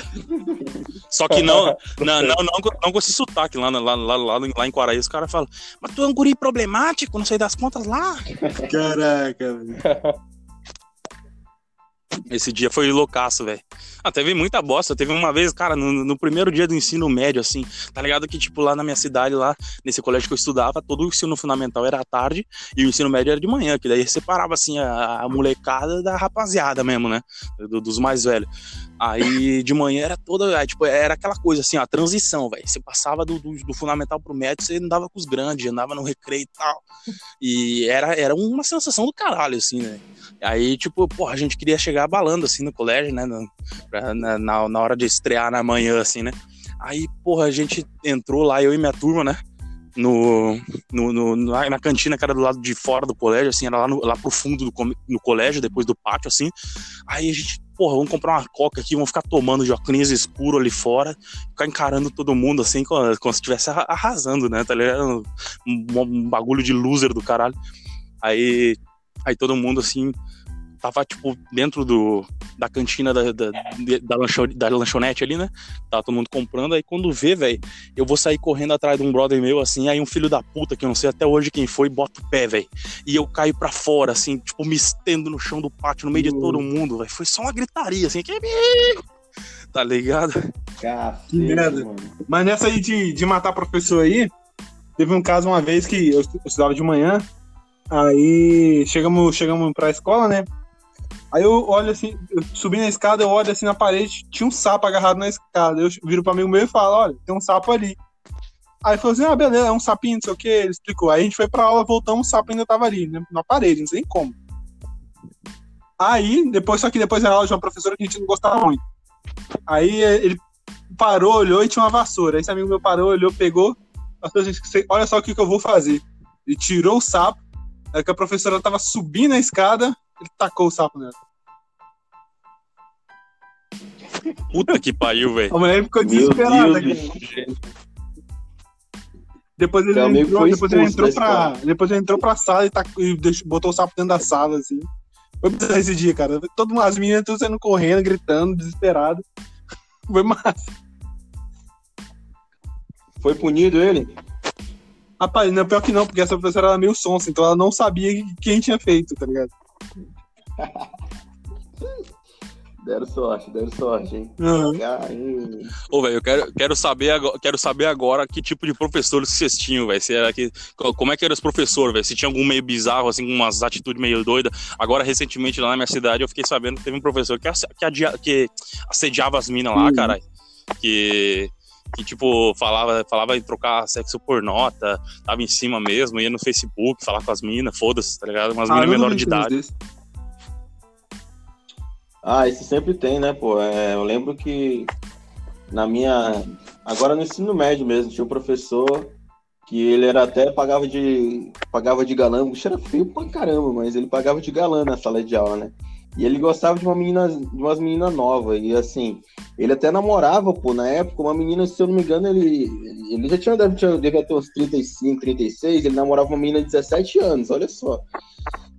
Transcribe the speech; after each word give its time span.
Só 1.10 1.30
que 1.30 1.42
não, 1.42 1.68
não, 1.98 2.22
não, 2.22 2.36
não, 2.36 2.62
com- 2.62 2.78
não 2.84 2.92
com 2.92 3.00
esse 3.00 3.14
sotaque 3.14 3.58
lá, 3.58 3.70
lá, 3.70 3.80
lá, 3.96 4.16
lá, 4.18 4.38
lá 4.38 4.68
em 4.68 4.72
Quaraí, 4.72 4.98
os 5.00 5.08
caras 5.08 5.32
falam, 5.32 5.48
mas 5.82 5.96
tu 5.96 6.04
é 6.04 6.08
um 6.08 6.14
guri 6.14 6.36
problemático, 6.36 7.18
não 7.18 7.26
sei 7.26 7.38
das 7.38 7.56
contas 7.56 7.86
lá. 7.86 8.18
Caraca, 8.70 9.54
velho. 9.54 10.22
Esse 12.30 12.52
dia 12.52 12.70
foi 12.70 12.92
loucaço, 12.92 13.46
velho. 13.46 13.60
Ah, 14.04 14.12
teve 14.12 14.34
muita 14.34 14.62
bosta. 14.62 14.96
Teve 14.96 15.12
uma 15.12 15.32
vez, 15.32 15.52
cara, 15.54 15.76
no, 15.76 15.92
no 16.04 16.18
primeiro 16.18 16.52
dia 16.52 16.68
do 16.68 16.74
ensino 16.74 17.08
médio, 17.08 17.40
assim, 17.40 17.66
tá 17.94 18.02
ligado? 18.02 18.28
Que, 18.28 18.38
tipo, 18.38 18.62
lá 18.62 18.76
na 18.76 18.84
minha 18.84 18.96
cidade, 18.96 19.36
lá, 19.36 19.56
nesse 19.86 20.02
colégio 20.02 20.28
que 20.28 20.34
eu 20.34 20.38
estudava, 20.38 20.82
todo 20.82 21.04
o 21.04 21.08
ensino 21.08 21.36
fundamental 21.36 21.86
era 21.86 22.00
à 22.00 22.06
tarde 22.06 22.46
e 22.76 22.86
o 22.86 22.90
ensino 22.90 23.10
médio 23.10 23.32
era 23.32 23.40
de 23.40 23.48
manhã, 23.48 23.78
que 23.78 23.88
daí 23.88 24.08
separava, 24.08 24.54
assim, 24.54 24.80
a, 24.80 25.22
a 25.22 25.30
molecada 25.30 26.02
da 26.02 26.16
rapaziada 26.18 26.84
mesmo, 26.84 27.08
né? 27.10 27.22
Do- 27.70 27.82
dos 27.82 28.00
mais 28.00 28.24
velhos. 28.24 28.50
Aí 29.00 29.64
de 29.64 29.74
manhã 29.74 30.04
era 30.04 30.18
toda, 30.18 30.66
tipo, 30.66 30.86
era 30.86 31.14
aquela 31.14 31.36
coisa 31.36 31.62
assim, 31.62 31.78
a 31.78 31.88
transição, 31.88 32.50
velho. 32.50 32.68
Você 32.68 32.80
passava 32.82 33.24
do, 33.24 33.40
do, 33.40 33.56
do 33.64 33.74
fundamental 33.74 34.20
pro 34.20 34.34
médio, 34.34 34.66
você 34.66 34.76
andava 34.76 35.08
com 35.08 35.18
os 35.18 35.26
grandes, 35.26 35.66
andava 35.72 35.96
no 35.96 36.04
recreio 36.04 36.44
e 36.44 36.48
tal. 36.48 36.84
E 37.42 37.88
era, 37.88 38.14
era 38.14 38.36
uma 38.36 38.64
sensação 38.64 39.06
do 39.06 39.14
caralho, 39.14 39.58
assim, 39.58 39.82
né? 39.82 40.00
Aí, 40.42 40.78
tipo, 40.78 41.08
porra, 41.08 41.34
a 41.34 41.38
gente 41.38 41.58
queria 41.58 41.78
chegar 41.78 42.04
abalando, 42.04 42.46
assim, 42.46 42.64
no 42.64 42.74
colégio, 42.74 43.14
né? 43.14 43.26
Na, 43.26 44.38
na, 44.38 44.70
na 44.70 44.80
hora 44.80 44.98
de 44.98 45.06
estrear 45.06 45.50
na 45.50 45.64
manhã, 45.64 46.02
assim, 46.02 46.22
né? 46.22 46.32
Aí, 46.82 47.08
porra, 47.24 47.46
a 47.46 47.52
gente 47.52 47.86
entrou 48.04 48.44
lá, 48.44 48.62
eu 48.62 48.74
e 48.74 48.78
minha 48.78 48.94
turma, 48.94 49.24
né? 49.24 49.38
No, 50.00 50.60
no, 50.92 51.12
no- 51.14 51.36
na, 51.36 51.70
na 51.70 51.80
cantina 51.80 52.18
que 52.18 52.24
era 52.24 52.34
do 52.34 52.40
lado 52.40 52.62
de 52.62 52.74
fora 52.74 53.06
do 53.06 53.14
colégio, 53.16 53.50
assim, 53.50 53.66
era 53.66 53.78
lá, 53.78 53.88
no, 53.88 54.00
lá 54.04 54.16
pro 54.16 54.32
fundo 54.32 54.66
do 54.66 54.74
no 55.08 55.20
colégio, 55.20 55.62
depois 55.62 55.86
do 55.86 55.96
pátio, 55.96 56.28
assim. 56.28 56.50
Aí 57.08 57.30
a 57.30 57.34
gente, 57.34 57.60
porra, 57.76 57.96
vamos 57.96 58.10
comprar 58.10 58.40
uma 58.40 58.48
coca 58.54 58.82
aqui, 58.82 58.96
vamos 58.96 59.10
ficar 59.10 59.22
tomando 59.24 59.70
óculos 59.74 60.10
escuro 60.10 60.58
ali 60.58 60.70
fora, 60.70 61.16
ficar 61.50 61.66
encarando 61.68 62.10
todo 62.10 62.34
mundo, 62.36 62.62
assim, 62.62 62.84
como, 62.84 63.18
como 63.20 63.34
se 63.34 63.38
estivesse 63.40 63.70
arra- 63.70 63.86
arrasando, 63.90 64.50
né? 64.50 64.64
Tá 64.64 64.74
ligado? 64.74 65.24
Um, 65.68 65.86
um 66.02 66.30
bagulho 66.30 66.64
de 66.64 66.72
loser 66.74 67.14
do 67.14 67.22
caralho. 67.22 67.56
Aí, 68.22 68.76
aí 69.26 69.36
todo 69.36 69.56
mundo, 69.56 69.80
assim, 69.80 70.12
tava, 70.82 71.04
tipo, 71.06 71.38
dentro 71.52 71.84
do, 71.86 72.26
da 72.58 72.70
cantina 72.70 73.14
da, 73.14 73.32
da, 73.32 73.52
da, 74.02 74.16
lancho- 74.16 74.48
da 74.48 74.70
lanchonete 74.70 75.24
ali, 75.24 75.38
né? 75.38 75.50
Tava 75.90 76.04
todo 76.04 76.16
mundo 76.16 76.30
comprando. 76.30 76.74
Aí 76.74 76.82
quando 76.84 77.12
vê, 77.12 77.36
velho, 77.36 77.60
eu 77.96 78.06
vou 78.06 78.16
sair 78.18 78.38
correndo 78.38 78.74
atrás 78.74 78.98
de 79.00 79.06
um 79.06 79.12
brother 79.12 79.42
meu, 79.42 79.60
assim. 79.60 79.90
Aí 79.90 80.00
um 80.02 80.06
filho 80.06 80.30
da 80.30 80.42
puta, 80.42 80.76
que 80.76 80.86
eu 80.86 80.88
não 80.88 80.96
sei 80.96 81.10
até 81.10 81.26
hoje 81.26 81.52
quem 81.52 81.68
foi, 81.68 81.90
bota 81.90 82.22
o 82.22 82.30
pé, 82.30 82.48
velho. 82.48 82.68
E 83.06 83.16
eu 83.16 83.28
caio 83.28 83.58
pra 83.58 83.72
fora, 83.72 84.12
assim, 84.14 84.38
tipo, 84.38 84.66
me 84.66 84.76
estendo 84.76 85.30
no 85.30 85.38
chão 85.40 85.60
do 85.62 85.70
pátio, 85.70 86.06
no 86.06 86.12
meio 86.12 86.24
de 86.24 86.32
todo 86.32 86.60
mundo, 86.62 86.98
velho. 86.98 87.10
Foi 87.10 87.26
só 87.26 87.42
uma 87.44 87.52
gritaria, 87.54 88.08
assim. 88.08 88.22
Que... 88.22 88.40
Tá 89.72 89.84
ligado? 89.84 90.34
Cacete, 90.82 91.28
Que 91.30 91.38
merda. 91.38 91.86
mano. 91.86 91.96
Mas 92.28 92.46
nessa 92.46 92.68
aí 92.68 92.80
de, 92.80 93.14
de 93.14 93.26
matar 93.26 93.54
professor 93.54 94.04
aí, 94.04 94.28
teve 94.98 95.14
um 95.14 95.22
caso 95.22 95.48
uma 95.48 95.62
vez 95.62 95.86
que 95.86 96.10
eu 96.10 96.22
estudava 96.46 96.74
de 96.74 96.82
manhã, 96.82 97.20
aí 97.90 98.84
chegamos, 98.88 99.36
chegamos 99.36 99.72
pra 99.74 99.90
escola, 99.90 100.28
né? 100.28 100.44
Aí 101.32 101.44
eu 101.44 101.68
olho 101.70 101.92
assim, 101.92 102.18
eu 102.32 102.42
subi 102.54 102.78
na 102.78 102.88
escada, 102.88 103.24
eu 103.24 103.30
olho 103.30 103.52
assim 103.52 103.66
na 103.66 103.74
parede, 103.74 104.26
tinha 104.32 104.48
um 104.48 104.52
sapo 104.52 104.88
agarrado 104.88 105.18
na 105.18 105.28
escada. 105.28 105.80
Eu 105.80 105.90
viro 106.04 106.24
pro 106.24 106.32
amigo 106.32 106.50
meu 106.50 106.64
e 106.64 106.68
falo, 106.68 106.96
olha, 106.96 107.16
tem 107.26 107.36
um 107.36 107.42
sapo 107.42 107.72
ali. 107.72 107.96
Aí 108.84 108.98
falou 108.98 109.12
assim, 109.14 109.26
ah, 109.26 109.36
beleza, 109.36 109.68
é 109.68 109.72
um 109.72 109.80
sapinho, 109.80 110.16
não 110.16 110.22
sei 110.24 110.34
o 110.34 110.38
que, 110.38 110.48
ele 110.48 110.72
explicou. 110.72 111.12
Aí 111.12 111.22
a 111.22 111.24
gente 111.24 111.36
foi 111.36 111.48
pra 111.48 111.64
aula, 111.64 111.84
voltamos, 111.86 112.28
o 112.28 112.30
sapo 112.30 112.52
ainda 112.52 112.66
tava 112.66 112.86
ali, 112.86 113.08
né, 113.08 113.22
na 113.32 113.44
parede, 113.44 113.82
não 113.82 113.88
sei 113.88 114.04
como. 114.08 114.34
Aí, 116.00 116.50
depois, 116.50 116.80
só 116.80 116.90
que 116.90 116.98
depois 116.98 117.24
era 117.24 117.34
aula 117.36 117.46
de 117.46 117.54
uma 117.54 117.60
professora 117.60 117.96
que 117.98 118.04
a 118.04 118.06
gente 118.06 118.20
não 118.20 118.26
gostava 118.26 118.64
muito. 118.66 118.82
Aí 119.68 120.02
ele 120.02 120.38
parou, 120.98 121.36
olhou 121.36 121.64
e 121.64 121.68
tinha 121.68 121.84
uma 121.84 121.90
vassoura. 121.90 122.38
Aí 122.38 122.42
esse 122.42 122.50
amigo 122.52 122.70
meu 122.70 122.80
parou, 122.80 123.10
olhou, 123.10 123.32
pegou. 123.34 123.76
Assim, 124.22 124.54
"Cê- 124.54 124.86
Olha 124.90 125.06
só 125.06 125.18
o 125.18 125.22
que, 125.22 125.36
que 125.36 125.42
eu 125.42 125.48
vou 125.48 125.60
fazer. 125.60 126.02
Ele 126.48 126.56
tirou 126.56 126.98
o 126.98 127.02
sapo. 127.02 127.40
Aí 127.94 128.02
que 128.04 128.12
a 128.12 128.16
professora 128.16 128.62
tava 128.62 128.80
subindo 128.80 129.34
a 129.34 129.40
escada, 129.40 129.94
ele 130.22 130.30
tacou 130.38 130.68
o 130.68 130.72
sapo 130.72 131.00
nela. 131.00 131.12
Puta 134.52 134.80
que 134.80 134.92
pariu, 134.92 135.34
velho. 135.34 135.56
A 135.56 135.60
mulher 135.60 135.84
ficou 135.84 136.04
Meu 136.04 136.12
desesperada. 136.12 136.80
Depois 139.58 139.86
ele 139.86 140.00
amigo 140.00 140.30
entrou, 140.30 140.50
depois 140.50 140.72
ele 140.72 140.84
entrou 140.86 141.14
pra. 141.14 141.50
Depois 141.52 141.92
ele 141.92 142.00
entrou 142.00 142.18
pra 142.18 142.36
sala 142.36 142.66
e, 142.66 142.70
tacou- 142.70 143.04
e 143.04 143.18
deixou- 143.18 143.48
botou 143.48 143.72
o 143.72 143.74
sapo 143.74 143.94
dentro 143.96 144.10
da 144.10 144.20
sala, 144.20 144.58
assim. 144.58 144.80
Foi 145.42 145.50
bizarro 145.50 145.78
esse 145.80 145.96
dia, 145.96 146.14
cara. 146.14 146.40
Todo 146.56 146.70
mundo, 146.70 146.82
as 146.82 146.98
meninas 146.98 147.24
tudo 147.26 147.40
saindo 147.40 147.60
correndo, 147.60 148.02
gritando, 148.04 148.56
desesperado. 148.56 149.24
Foi 150.08 150.24
massa. 150.24 150.66
Foi 153.22 153.36
punido 153.36 153.82
ele? 153.82 154.08
Rapaz, 155.22 155.52
não, 155.52 155.66
pior 155.66 155.82
que 155.82 155.92
não, 155.92 156.06
porque 156.06 156.22
essa 156.22 156.38
professora 156.38 156.68
era 156.70 156.78
meio 156.78 156.96
sonsa, 156.96 157.30
então 157.30 157.44
ela 157.44 157.56
não 157.56 157.70
sabia 157.72 158.24
quem 158.42 158.62
tinha 158.62 158.80
feito, 158.80 159.14
tá 159.16 159.26
ligado? 159.26 159.50
Deram 162.86 163.06
sorte, 163.06 163.52
deram 163.52 163.72
sorte, 163.72 164.16
hein? 164.16 164.32
Caramba. 164.38 165.70
Ô, 165.92 166.02
velho, 166.02 166.16
eu 166.16 166.22
quero, 166.22 166.52
quero, 166.54 166.76
saber 166.76 167.12
agora, 167.12 167.38
quero 167.40 167.58
saber 167.58 167.86
agora 167.86 168.26
que 168.26 168.42
tipo 168.42 168.66
de 168.66 168.74
professores 168.74 169.30
que 169.30 169.36
vocês 169.36 169.58
tinham, 169.58 169.86
velho. 169.86 170.02
Como 170.96 171.12
é 171.12 171.18
que 171.18 171.26
eram 171.26 171.34
os 171.34 171.42
professores, 171.42 171.94
velho? 171.94 172.06
Se 172.06 172.16
tinha 172.16 172.30
algum 172.30 172.44
meio 172.44 172.64
bizarro, 172.64 173.10
assim, 173.10 173.26
com 173.26 173.34
umas 173.34 173.62
atitudes 173.64 174.02
meio 174.02 174.24
doidas. 174.24 174.74
Agora, 174.80 175.04
recentemente, 175.04 175.60
lá 175.60 175.70
na 175.70 175.76
minha 175.76 175.88
cidade, 175.88 176.24
eu 176.24 176.30
fiquei 176.30 176.44
sabendo 176.48 176.78
que 176.78 176.84
teve 176.84 176.98
um 176.98 177.02
professor 177.02 177.38
que, 177.38 177.50
que, 177.52 178.18
que 178.20 178.50
assediava 178.90 179.38
as 179.38 179.50
minas 179.50 179.76
lá, 179.76 179.86
Uhum. 179.86 179.94
caralho. 179.94 180.24
Que, 180.80 181.50
que, 181.96 182.04
tipo, 182.04 182.54
falava, 182.56 183.06
falava 183.10 183.36
em 183.38 183.42
trocar 183.42 183.88
sexo 183.88 184.20
por 184.20 184.42
nota, 184.42 185.00
tava 185.26 185.42
em 185.42 185.48
cima 185.48 185.80
mesmo, 185.80 186.20
ia 186.20 186.30
no 186.30 186.40
Facebook 186.40 187.04
falar 187.04 187.24
com 187.24 187.32
as 187.32 187.42
minas, 187.42 187.78
foda-se, 187.78 188.20
tá 188.20 188.28
ligado? 188.28 188.52
Umas 188.54 188.70
Ah, 188.70 188.76
minas 188.76 188.90
menores 188.90 189.18
de 189.18 189.24
idade. 189.24 189.56
desse. 189.56 189.74
Ah, 192.24 192.48
isso 192.48 192.64
sempre 192.64 192.94
tem, 192.94 193.20
né, 193.20 193.34
pô? 193.34 193.62
É, 193.62 193.94
eu 193.96 194.04
lembro 194.04 194.36
que 194.36 194.86
na 195.72 195.88
minha. 195.88 196.44
Agora 196.86 197.16
no 197.16 197.22
ensino 197.22 197.54
médio 197.54 197.86
mesmo, 197.86 198.12
tinha 198.12 198.24
um 198.24 198.28
professor 198.28 199.08
que 199.68 199.80
ele 199.82 200.06
era 200.06 200.24
até 200.24 200.52
pagava 200.52 200.88
de. 200.88 201.52
pagava 201.72 202.04
de 202.06 202.14
galã, 202.16 202.44
o 202.44 202.50
bicho 202.52 202.68
era 202.68 202.78
feio 202.78 203.06
pra 203.06 203.26
caramba, 203.30 203.72
mas 203.72 203.96
ele 203.96 204.08
pagava 204.08 204.42
de 204.42 204.52
galã 204.52 204.84
na 204.84 204.98
sala 204.98 205.24
de 205.24 205.36
aula, 205.36 205.56
né? 205.58 205.72
E 206.18 206.26
ele 206.26 206.38
gostava 206.38 206.78
de 206.80 206.86
uma 206.86 206.96
menina, 206.96 207.30
de 207.30 207.46
umas 207.56 207.80
meninas 207.80 208.14
novas. 208.14 208.60
E 208.62 208.76
assim, 208.76 209.22
ele 209.58 209.74
até 209.74 209.92
namorava, 209.92 210.54
pô, 210.54 210.74
na 210.74 210.88
época, 210.88 211.22
uma 211.22 211.34
menina, 211.34 211.66
se 211.66 211.82
eu 211.82 211.88
não 211.88 211.96
me 211.96 212.02
engano, 212.02 212.28
ele, 212.28 212.70
ele 213.12 213.30
já 213.30 213.38
tinha, 213.38 213.58
deve, 213.58 213.76
tinha, 213.76 213.98
devia 213.98 214.26
ter 214.26 214.34
uns 214.34 214.50
35, 214.50 215.22
36, 215.22 215.86
ele 215.86 215.96
namorava 215.96 216.30
uma 216.30 216.38
menina 216.38 216.60
de 216.60 216.72
17 216.72 217.20
anos, 217.20 217.50
olha 217.52 217.68
só. 217.68 218.02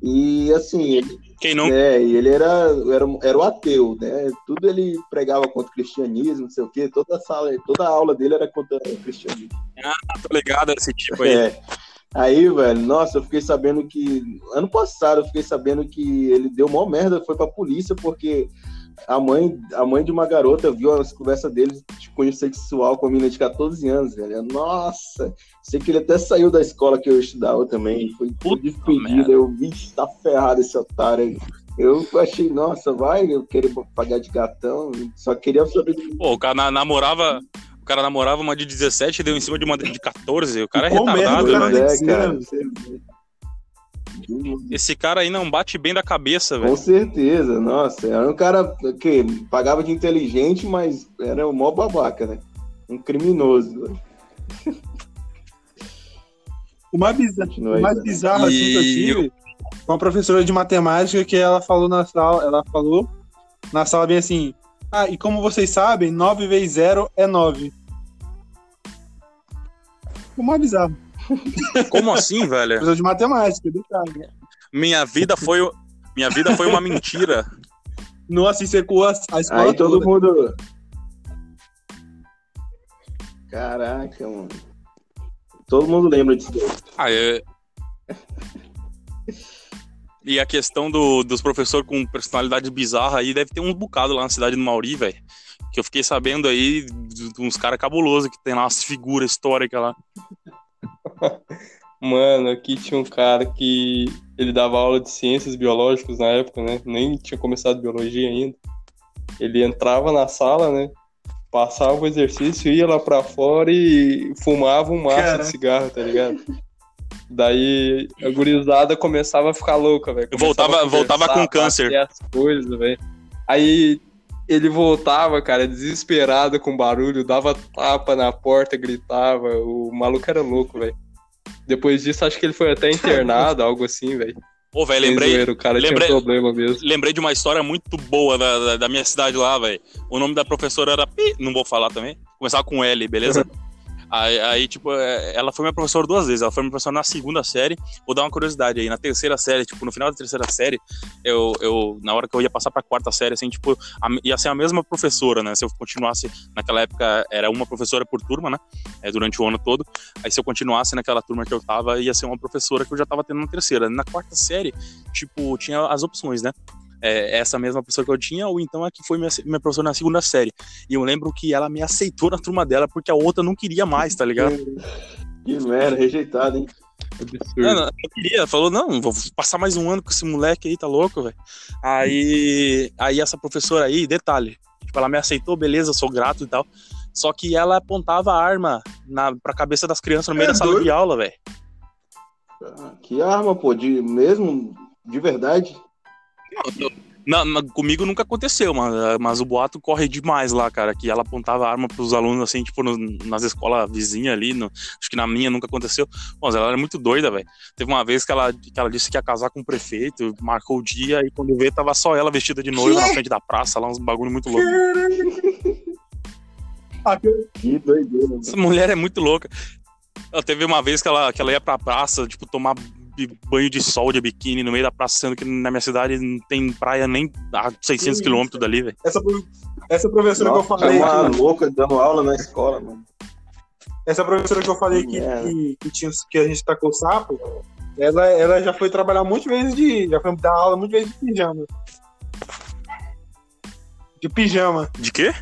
E 0.02 0.52
assim, 0.54 0.94
ele, 0.94 1.18
Quem 1.40 1.54
não. 1.54 1.66
é, 1.66 2.02
e 2.02 2.16
ele 2.16 2.30
era, 2.30 2.70
era, 2.92 3.06
era 3.22 3.38
o 3.38 3.42
ateu, 3.42 3.96
né? 4.00 4.30
Tudo 4.46 4.68
ele 4.68 4.98
pregava 5.10 5.46
contra 5.46 5.70
o 5.70 5.74
cristianismo, 5.74 6.42
não 6.42 6.50
sei 6.50 6.64
o 6.64 6.70
quê. 6.70 6.88
Toda 6.88 7.16
a 7.16 7.20
sala, 7.20 7.50
toda 7.66 7.84
a 7.84 7.88
aula 7.88 8.14
dele 8.14 8.34
era 8.34 8.48
contra 8.48 8.78
o 8.78 8.96
cristianismo. 8.96 9.50
Tô 10.22 10.34
ligado 10.34 10.72
esse 10.76 10.92
tipo 10.94 11.22
aí. 11.22 11.34
É. 11.34 11.60
Aí, 12.14 12.48
velho, 12.48 12.80
nossa, 12.80 13.18
eu 13.18 13.22
fiquei 13.22 13.40
sabendo 13.40 13.86
que. 13.86 14.22
Ano 14.54 14.68
passado 14.68 15.20
eu 15.20 15.24
fiquei 15.26 15.42
sabendo 15.42 15.86
que 15.86 16.30
ele 16.30 16.48
deu 16.50 16.68
mó 16.68 16.84
merda, 16.86 17.22
foi 17.24 17.36
pra 17.36 17.46
polícia, 17.46 17.94
porque 17.94 18.48
a 19.06 19.20
mãe, 19.20 19.56
a 19.74 19.86
mãe 19.86 20.04
de 20.04 20.10
uma 20.10 20.26
garota 20.26 20.72
viu 20.72 20.92
as 20.92 21.12
conversas 21.12 21.52
dele 21.52 21.72
de 21.98 22.10
cunho 22.10 22.32
sexual 22.32 22.98
com 22.98 23.06
a 23.06 23.10
menina 23.10 23.30
de 23.30 23.38
14 23.38 23.88
anos, 23.88 24.16
velho. 24.16 24.42
Nossa, 24.42 25.32
sei 25.62 25.78
que 25.78 25.90
ele 25.92 25.98
até 25.98 26.18
saiu 26.18 26.50
da 26.50 26.60
escola 26.60 26.98
que 26.98 27.08
eu 27.08 27.18
estudava 27.20 27.64
também. 27.66 28.10
Foi 28.18 28.30
Puta 28.40 28.62
despedido. 28.62 29.30
Eu 29.30 29.46
vi, 29.48 29.70
tá 29.94 30.06
ferrado 30.22 30.60
esse 30.60 30.76
otário 30.76 31.24
aí. 31.24 31.38
Eu 31.78 32.04
achei, 32.18 32.50
nossa, 32.50 32.92
vai, 32.92 33.24
eu 33.32 33.46
queria 33.46 33.70
pagar 33.94 34.18
de 34.18 34.28
gatão, 34.28 34.90
só 35.16 35.34
queria 35.34 35.64
saber 35.64 35.94
do 35.94 36.16
Pô, 36.16 36.32
o 36.32 36.38
cara 36.38 36.54
na- 36.54 36.70
namorava. 36.70 37.40
O 37.80 37.84
cara 37.84 38.02
namorava 38.02 38.40
uma 38.42 38.54
de 38.54 38.64
17 38.64 39.20
e 39.20 39.24
deu 39.24 39.36
em 39.36 39.40
cima 39.40 39.58
de 39.58 39.64
uma 39.64 39.76
de 39.76 39.98
14. 39.98 40.62
O 40.62 40.68
cara 40.68 40.86
é 40.86 40.90
Qual 40.90 41.04
retardado, 41.06 41.46
velho. 41.46 42.06
cara? 42.06 42.24
É, 42.24 42.32
você- 42.34 42.70
Esse 44.70 44.94
cara 44.94 45.20
aí 45.22 45.30
não 45.30 45.50
bate 45.50 45.76
bem 45.78 45.92
da 45.94 46.02
cabeça, 46.02 46.56
Com 46.56 46.62
velho. 46.64 46.76
certeza, 46.76 47.60
nossa. 47.60 48.06
Era 48.06 48.30
um 48.30 48.34
cara 48.36 48.76
que 49.00 49.24
pagava 49.50 49.82
de 49.82 49.90
inteligente, 49.90 50.66
mas 50.66 51.08
era 51.20 51.48
o 51.48 51.52
maior 51.52 51.72
babaca, 51.72 52.26
né? 52.26 52.38
Um 52.88 52.98
criminoso. 52.98 53.98
O 56.92 56.98
mais 56.98 57.16
bizarro, 57.16 57.52
o 57.78 57.80
mais 57.80 58.02
bizarro 58.02 58.44
assim, 58.46 58.56
que 58.56 58.74
eu 58.74 58.82
tive 58.82 59.12
foi 59.14 59.94
uma 59.94 59.98
professora 59.98 60.44
de 60.44 60.52
matemática 60.52 61.24
que 61.24 61.36
ela 61.36 61.60
falou 61.60 61.88
na 61.88 62.04
sala, 62.04 62.42
ela 62.42 62.64
falou 62.72 63.08
na 63.72 63.86
sala 63.86 64.06
bem 64.08 64.16
assim: 64.18 64.52
"Ah, 64.92 65.08
e 65.08 65.16
como 65.16 65.40
vocês 65.40 65.70
sabem, 65.70 66.10
9 66.10 66.46
vezes 66.46 66.72
0 66.72 67.10
é 67.16 67.26
9". 67.26 67.72
O 70.36 70.42
mais 70.42 70.60
bizarro. 70.60 70.96
Como 71.90 72.12
assim, 72.12 72.46
velho? 72.48 72.76
Professor 72.76 72.96
de 72.96 73.02
matemática, 73.02 73.70
cara. 73.90 74.30
Minha 74.72 75.04
vida 75.04 75.36
foi. 75.36 75.58
Minha 76.16 76.30
vida 76.30 76.56
foi 76.56 76.66
uma 76.66 76.80
mentira. 76.80 77.46
Nossa, 78.28 78.64
e 78.64 78.66
secou 78.66 79.06
a, 79.08 79.12
a 79.32 79.40
escola 79.40 79.62
Aí 79.70 79.76
todo 79.76 80.00
toda. 80.00 80.06
mundo. 80.06 80.54
Caraca, 83.50 84.28
mano. 84.28 84.48
Todo 85.66 85.86
mundo 85.88 86.08
lembra 86.08 86.36
disso. 86.36 86.52
Ah, 86.96 87.10
é. 87.10 87.42
E 90.24 90.38
a 90.38 90.44
questão 90.46 90.90
do- 90.90 91.22
dos 91.24 91.40
professores 91.40 91.86
com 91.86 92.04
personalidade 92.06 92.70
bizarra 92.70 93.18
aí 93.20 93.32
deve 93.32 93.50
ter 93.50 93.60
uns 93.60 93.72
bocados 93.74 94.14
lá 94.14 94.22
na 94.22 94.28
cidade 94.28 94.54
do 94.56 94.62
Mauri, 94.62 94.94
velho. 94.96 95.16
Que 95.72 95.80
eu 95.80 95.84
fiquei 95.84 96.02
sabendo 96.02 96.46
aí 96.48 96.84
de 96.84 97.32
de 97.32 97.40
uns 97.42 97.56
caras 97.56 97.78
cabulosos 97.78 98.30
que 98.30 98.42
tem 98.42 98.54
lá 98.54 98.62
umas 98.62 98.82
figuras 98.84 99.30
históricas 99.30 99.80
lá. 99.80 99.94
Mano, 102.00 102.48
aqui 102.50 102.76
tinha 102.76 102.98
um 102.98 103.04
cara 103.04 103.44
que 103.44 104.06
ele 104.38 104.52
dava 104.52 104.78
aula 104.78 104.98
de 105.00 105.10
ciências 105.10 105.54
biológicas 105.54 106.18
na 106.18 106.26
época, 106.26 106.62
né? 106.62 106.80
Nem 106.84 107.16
tinha 107.16 107.36
começado 107.38 107.80
biologia 107.80 108.28
ainda. 108.28 108.56
Ele 109.38 109.62
entrava 109.62 110.10
na 110.10 110.26
sala, 110.26 110.70
né? 110.72 110.90
Passava 111.50 112.00
o 112.00 112.06
exercício, 112.06 112.72
ia 112.72 112.86
lá 112.86 112.98
pra 112.98 113.22
fora 113.22 113.70
e 113.70 114.32
fumava 114.42 114.92
um 114.92 115.02
maço 115.02 115.16
Caraca. 115.16 115.44
de 115.44 115.50
cigarro, 115.50 115.90
tá 115.90 116.00
ligado? 116.02 116.38
Daí 117.30 118.08
a 118.22 118.28
gurizada 118.30 118.96
começava 118.96 119.50
a 119.50 119.54
ficar 119.54 119.76
louca, 119.76 120.12
velho. 120.12 120.28
Voltava- 120.36 120.84
voltava 120.84 121.28
com 121.28 121.46
câncer. 121.46 121.94
as 121.96 122.18
coisas, 122.32 122.76
velho. 122.78 122.98
Aí 123.46 124.00
ele 124.48 124.68
voltava, 124.68 125.40
cara, 125.40 125.66
desesperado 125.68 126.58
com 126.58 126.76
barulho, 126.76 127.22
dava 127.22 127.54
tapa 127.54 128.16
na 128.16 128.32
porta, 128.32 128.76
gritava. 128.76 129.48
O 129.58 129.92
maluco 129.92 130.28
era 130.28 130.42
louco, 130.42 130.78
velho. 130.80 130.96
Depois 131.66 132.02
disso, 132.02 132.24
acho 132.24 132.38
que 132.38 132.46
ele 132.46 132.52
foi 132.52 132.72
até 132.72 132.90
internado, 132.90 133.62
algo 133.62 133.84
assim, 133.84 134.16
velho. 134.18 134.34
Ô, 134.72 134.84
velho, 134.86 135.02
lembrei, 135.02 135.30
zoeira, 135.32 135.52
O 135.52 135.56
cara 135.56 135.78
lembrei- 135.78 136.06
tinha 136.08 136.20
problema 136.20 136.52
mesmo. 136.52 136.78
lembrei 136.82 137.12
de 137.12 137.18
uma 137.20 137.32
história 137.32 137.62
muito 137.62 137.96
boa 137.96 138.36
da, 138.38 138.58
da, 138.58 138.76
da 138.76 138.88
minha 138.88 139.04
cidade 139.04 139.36
lá, 139.36 139.56
velho. 139.58 139.80
O 140.08 140.18
nome 140.18 140.34
da 140.34 140.44
professora 140.44 140.92
era 140.92 141.08
não 141.38 141.52
vou 141.52 141.64
falar 141.64 141.90
também. 141.90 142.16
Começava 142.38 142.62
com 142.64 142.82
L, 142.84 143.06
beleza? 143.08 143.44
aí, 144.10 144.40
aí, 144.40 144.68
tipo, 144.68 144.92
é, 144.92 145.34
ela 145.36 145.52
foi 145.52 145.64
minha 145.64 145.72
professora 145.72 146.06
duas 146.06 146.26
vezes. 146.26 146.42
Ela 146.42 146.50
foi 146.50 146.62
minha 146.62 146.70
professora 146.70 146.94
na 146.94 147.02
segunda 147.02 147.42
série. 147.44 147.76
Vou 148.06 148.14
dar 148.14 148.22
uma 148.22 148.30
curiosidade 148.30 148.80
aí. 148.80 148.88
Na 148.88 148.98
terceira 148.98 149.36
série, 149.38 149.64
tipo, 149.64 149.84
no 149.84 149.92
final 149.92 150.10
da 150.10 150.16
terceira 150.16 150.44
série, 150.50 150.78
eu, 151.24 151.52
eu 151.60 151.98
na 152.02 152.14
hora 152.14 152.28
que 152.28 152.34
eu 152.36 152.40
ia 152.42 152.50
passar 152.50 152.70
pra 152.70 152.82
quarta 152.82 153.10
série, 153.12 153.34
assim, 153.34 153.48
tipo, 153.48 153.78
a- 154.02 154.08
ia 154.24 154.36
ser 154.36 154.48
a 154.48 154.54
mesma 154.54 154.82
professora, 154.82 155.42
né? 155.42 155.54
Se 155.54 155.64
eu 155.64 155.68
continuasse, 155.78 156.30
naquela 156.54 156.80
época 156.82 157.24
era 157.30 157.50
uma 157.50 157.64
professora 157.66 158.04
por 158.04 158.20
turma, 158.20 158.50
né? 158.50 158.58
É, 159.02 159.10
durante 159.12 159.40
o 159.40 159.46
ano 159.46 159.58
todo. 159.58 159.84
Aí 160.24 160.30
se 160.30 160.38
eu 160.40 160.44
continuasse 160.44 160.94
naquela 160.94 161.22
turma 161.22 161.44
que 161.44 161.52
eu 161.54 161.60
tava, 161.62 162.00
ia 162.00 162.12
ser 162.14 162.26
uma 162.26 162.38
professora 162.38 162.84
que 162.84 162.92
eu 162.92 162.98
já 162.98 163.06
tava 163.06 163.22
tendo 163.24 163.40
na 163.40 163.46
terceira. 163.46 163.88
Na 163.88 164.04
quarta 164.04 164.34
série, 164.34 164.74
tipo, 165.12 165.56
tinha 165.58 165.86
as 165.86 166.02
opções, 166.02 166.42
né? 166.42 166.52
É, 167.02 167.38
essa 167.38 167.58
mesma 167.58 167.82
professora 167.82 168.04
que 168.04 168.12
eu 168.12 168.18
tinha, 168.18 168.46
ou 168.46 168.60
então 168.60 168.84
a 168.84 168.90
que 168.90 169.02
foi 169.06 169.16
minha, 169.18 169.30
minha 169.44 169.60
professora 169.60 169.88
na 169.88 169.94
segunda 169.94 170.20
série. 170.20 170.52
E 170.88 170.94
eu 170.94 171.02
lembro 171.02 171.32
que 171.32 171.54
ela 171.54 171.68
me 171.68 171.82
aceitou 171.82 172.30
na 172.30 172.38
turma 172.38 172.64
dela 172.66 172.86
porque 172.86 173.10
a 173.10 173.14
outra 173.14 173.42
não 173.42 173.54
queria 173.54 173.86
mais, 173.86 174.14
tá 174.14 174.24
ligado? 174.24 174.56
Que 175.44 175.58
merda, 175.60 175.96
rejeitado, 175.96 176.58
hein? 176.58 176.66
Absurdo. 177.20 177.52
Não, 177.56 177.74
não, 177.74 177.82
não 177.84 178.10
queria. 178.14 178.38
Ela 178.38 178.46
falou, 178.46 178.70
não, 178.70 179.00
vou 179.00 179.12
passar 179.34 179.56
mais 179.58 179.76
um 179.76 179.90
ano 179.90 180.02
com 180.02 180.10
esse 180.10 180.24
moleque 180.24 180.68
aí, 180.68 180.76
tá 180.76 180.86
louco, 180.86 181.22
velho. 181.22 181.34
Aí, 181.82 182.92
aí 182.98 183.20
essa 183.20 183.38
professora 183.38 183.86
aí, 183.86 184.06
detalhe, 184.06 184.56
tipo, 184.84 184.98
ela 184.98 185.08
me 185.08 185.16
aceitou, 185.18 185.56
beleza, 185.56 185.92
sou 185.92 186.10
grato 186.10 186.44
e 186.44 186.46
tal. 186.46 186.66
Só 187.12 187.32
que 187.32 187.56
ela 187.56 187.78
apontava 187.78 188.32
a 188.32 188.42
arma 188.42 188.82
na, 189.06 189.34
pra 189.42 189.52
cabeça 189.54 189.86
das 189.86 190.00
crianças 190.00 190.28
no 190.28 190.34
meio 190.34 190.48
É 190.50 190.52
da 190.52 190.54
sala 190.54 190.70
doido. 190.72 190.84
de 190.84 190.90
aula, 190.90 191.16
velho. 191.16 191.32
Ah, 192.62 192.92
Que 193.02 193.20
arma, 193.22 193.54
pô, 193.54 193.74
de 193.74 194.02
mesmo, 194.02 194.74
de 195.04 195.18
verdade. 195.18 195.76
Na- 197.26 197.44
na- 197.44 197.62
comigo 197.62 198.06
nunca 198.06 198.22
aconteceu, 198.22 198.72
mas, 198.72 198.94
mas 199.20 199.40
o 199.40 199.44
boato 199.44 199.78
corre 199.78 200.08
demais 200.08 200.52
lá, 200.52 200.70
cara. 200.70 200.94
Que 200.94 201.10
ela 201.10 201.20
apontava 201.22 201.66
a 201.66 201.70
arma 201.70 201.86
pros 201.86 202.14
alunos, 202.14 202.42
assim, 202.42 202.64
tipo, 202.64 202.82
no- 202.82 202.96
nas 203.26 203.42
escolas 203.42 203.88
vizinhas 203.90 204.32
ali. 204.32 204.54
no- 204.54 204.70
acho 204.98 205.08
que 205.10 205.16
na 205.16 205.26
minha 205.26 205.50
nunca 205.50 205.66
aconteceu. 205.66 206.08
Mas 206.42 206.54
ela 206.54 206.68
era 206.68 206.76
muito 206.78 206.98
doida, 206.98 207.30
velho. 207.30 207.44
Teve 207.76 207.92
uma 207.92 208.02
vez 208.04 208.24
que 208.24 208.32
ela, 208.32 208.52
que 208.52 208.72
ela 208.74 208.88
disse 208.90 209.10
que 209.10 209.16
ia 209.18 209.22
casar 209.22 209.50
com 209.50 209.60
o 209.60 209.64
prefeito, 209.64 210.34
marcou 210.40 210.78
o 210.78 210.82
dia, 210.82 211.20
e 211.20 211.30
quando 211.30 211.54
vê, 211.56 211.70
tava 211.70 211.92
só 211.94 212.16
ela 212.16 212.30
vestida 212.30 212.62
de 212.62 212.70
noiva 212.70 213.00
na 213.00 213.08
frente 213.12 213.28
da 213.28 213.38
praça, 213.38 213.78
lá, 213.78 213.86
uns 213.88 213.98
bagulho 213.98 214.30
muito 214.30 214.48
louco. 214.48 214.66
Que- 217.54 217.78
doideira, 217.78 218.28
mano. 218.28 218.40
Essa 218.40 218.56
mulher 218.56 218.90
é 218.90 218.94
muito 218.94 219.20
louca. 219.20 219.48
Ela 220.32 220.42
teve 220.42 220.64
uma 220.64 220.82
vez 220.82 221.02
que 221.02 221.08
ela, 221.08 221.32
que 221.32 221.40
ela 221.40 221.52
ia 221.52 221.60
pra 221.60 221.78
praça, 221.78 222.26
tipo, 222.26 222.46
tomar 222.46 222.74
bi- 223.26 223.38
banho 223.48 223.70
de 223.70 223.82
sol 223.82 224.12
de 224.12 224.20
biquíni 224.20 224.62
no 224.62 224.72
meio 224.72 224.84
da 224.84 224.92
praça, 224.92 225.18
sendo 225.18 225.36
que 225.36 225.44
na 225.44 225.70
minha 225.70 225.80
cidade 225.80 226.18
não 226.18 226.38
tem 226.48 226.72
praia 226.72 227.06
nem 227.08 227.30
a 227.54 227.70
600 227.80 228.18
Que 228.18 228.24
quilômetros 228.24 228.60
dali, 228.60 228.82
velho. 228.82 228.96
essa, 229.04 229.20
essa 229.88 230.08
professora 230.08 230.50
Nossa, 230.50 230.66
que 230.66 230.72
eu 230.72 230.78
falei 230.78 230.98
uma 230.98 231.30
que, 231.30 231.36
louca 231.36 231.70
dando 231.70 231.98
aula 232.00 232.22
na 232.22 232.34
escola, 232.34 232.80
mano. 232.80 233.04
essa 234.06 234.24
professora 234.24 234.62
que 234.62 234.68
eu 234.70 234.76
falei 234.76 235.06
que, 235.06 235.18
É. 235.18 235.42
que, 235.42 235.76
que 235.80 235.90
tinha 235.90 236.10
que 236.30 236.38
a 236.38 236.46
gente 236.48 236.64
tacou 236.64 236.90
o 236.90 236.92
sapo, 236.92 237.38
ela, 237.98 238.26
ela 238.26 238.62
já 238.62 238.72
foi 238.72 238.88
trabalhar 238.88 239.24
muitas 239.24 239.46
vezes 239.46 239.74
de. 239.74 240.08
Já 240.08 240.20
foi 240.20 240.34
dar 240.36 240.52
aula 240.52 240.76
muitas 240.76 241.00
vezes 241.00 241.14
de 241.20 241.26
pijama. 241.26 241.66
De 244.22 244.28
pijama. 244.28 244.88
De 244.98 245.12
quê? 245.12 245.32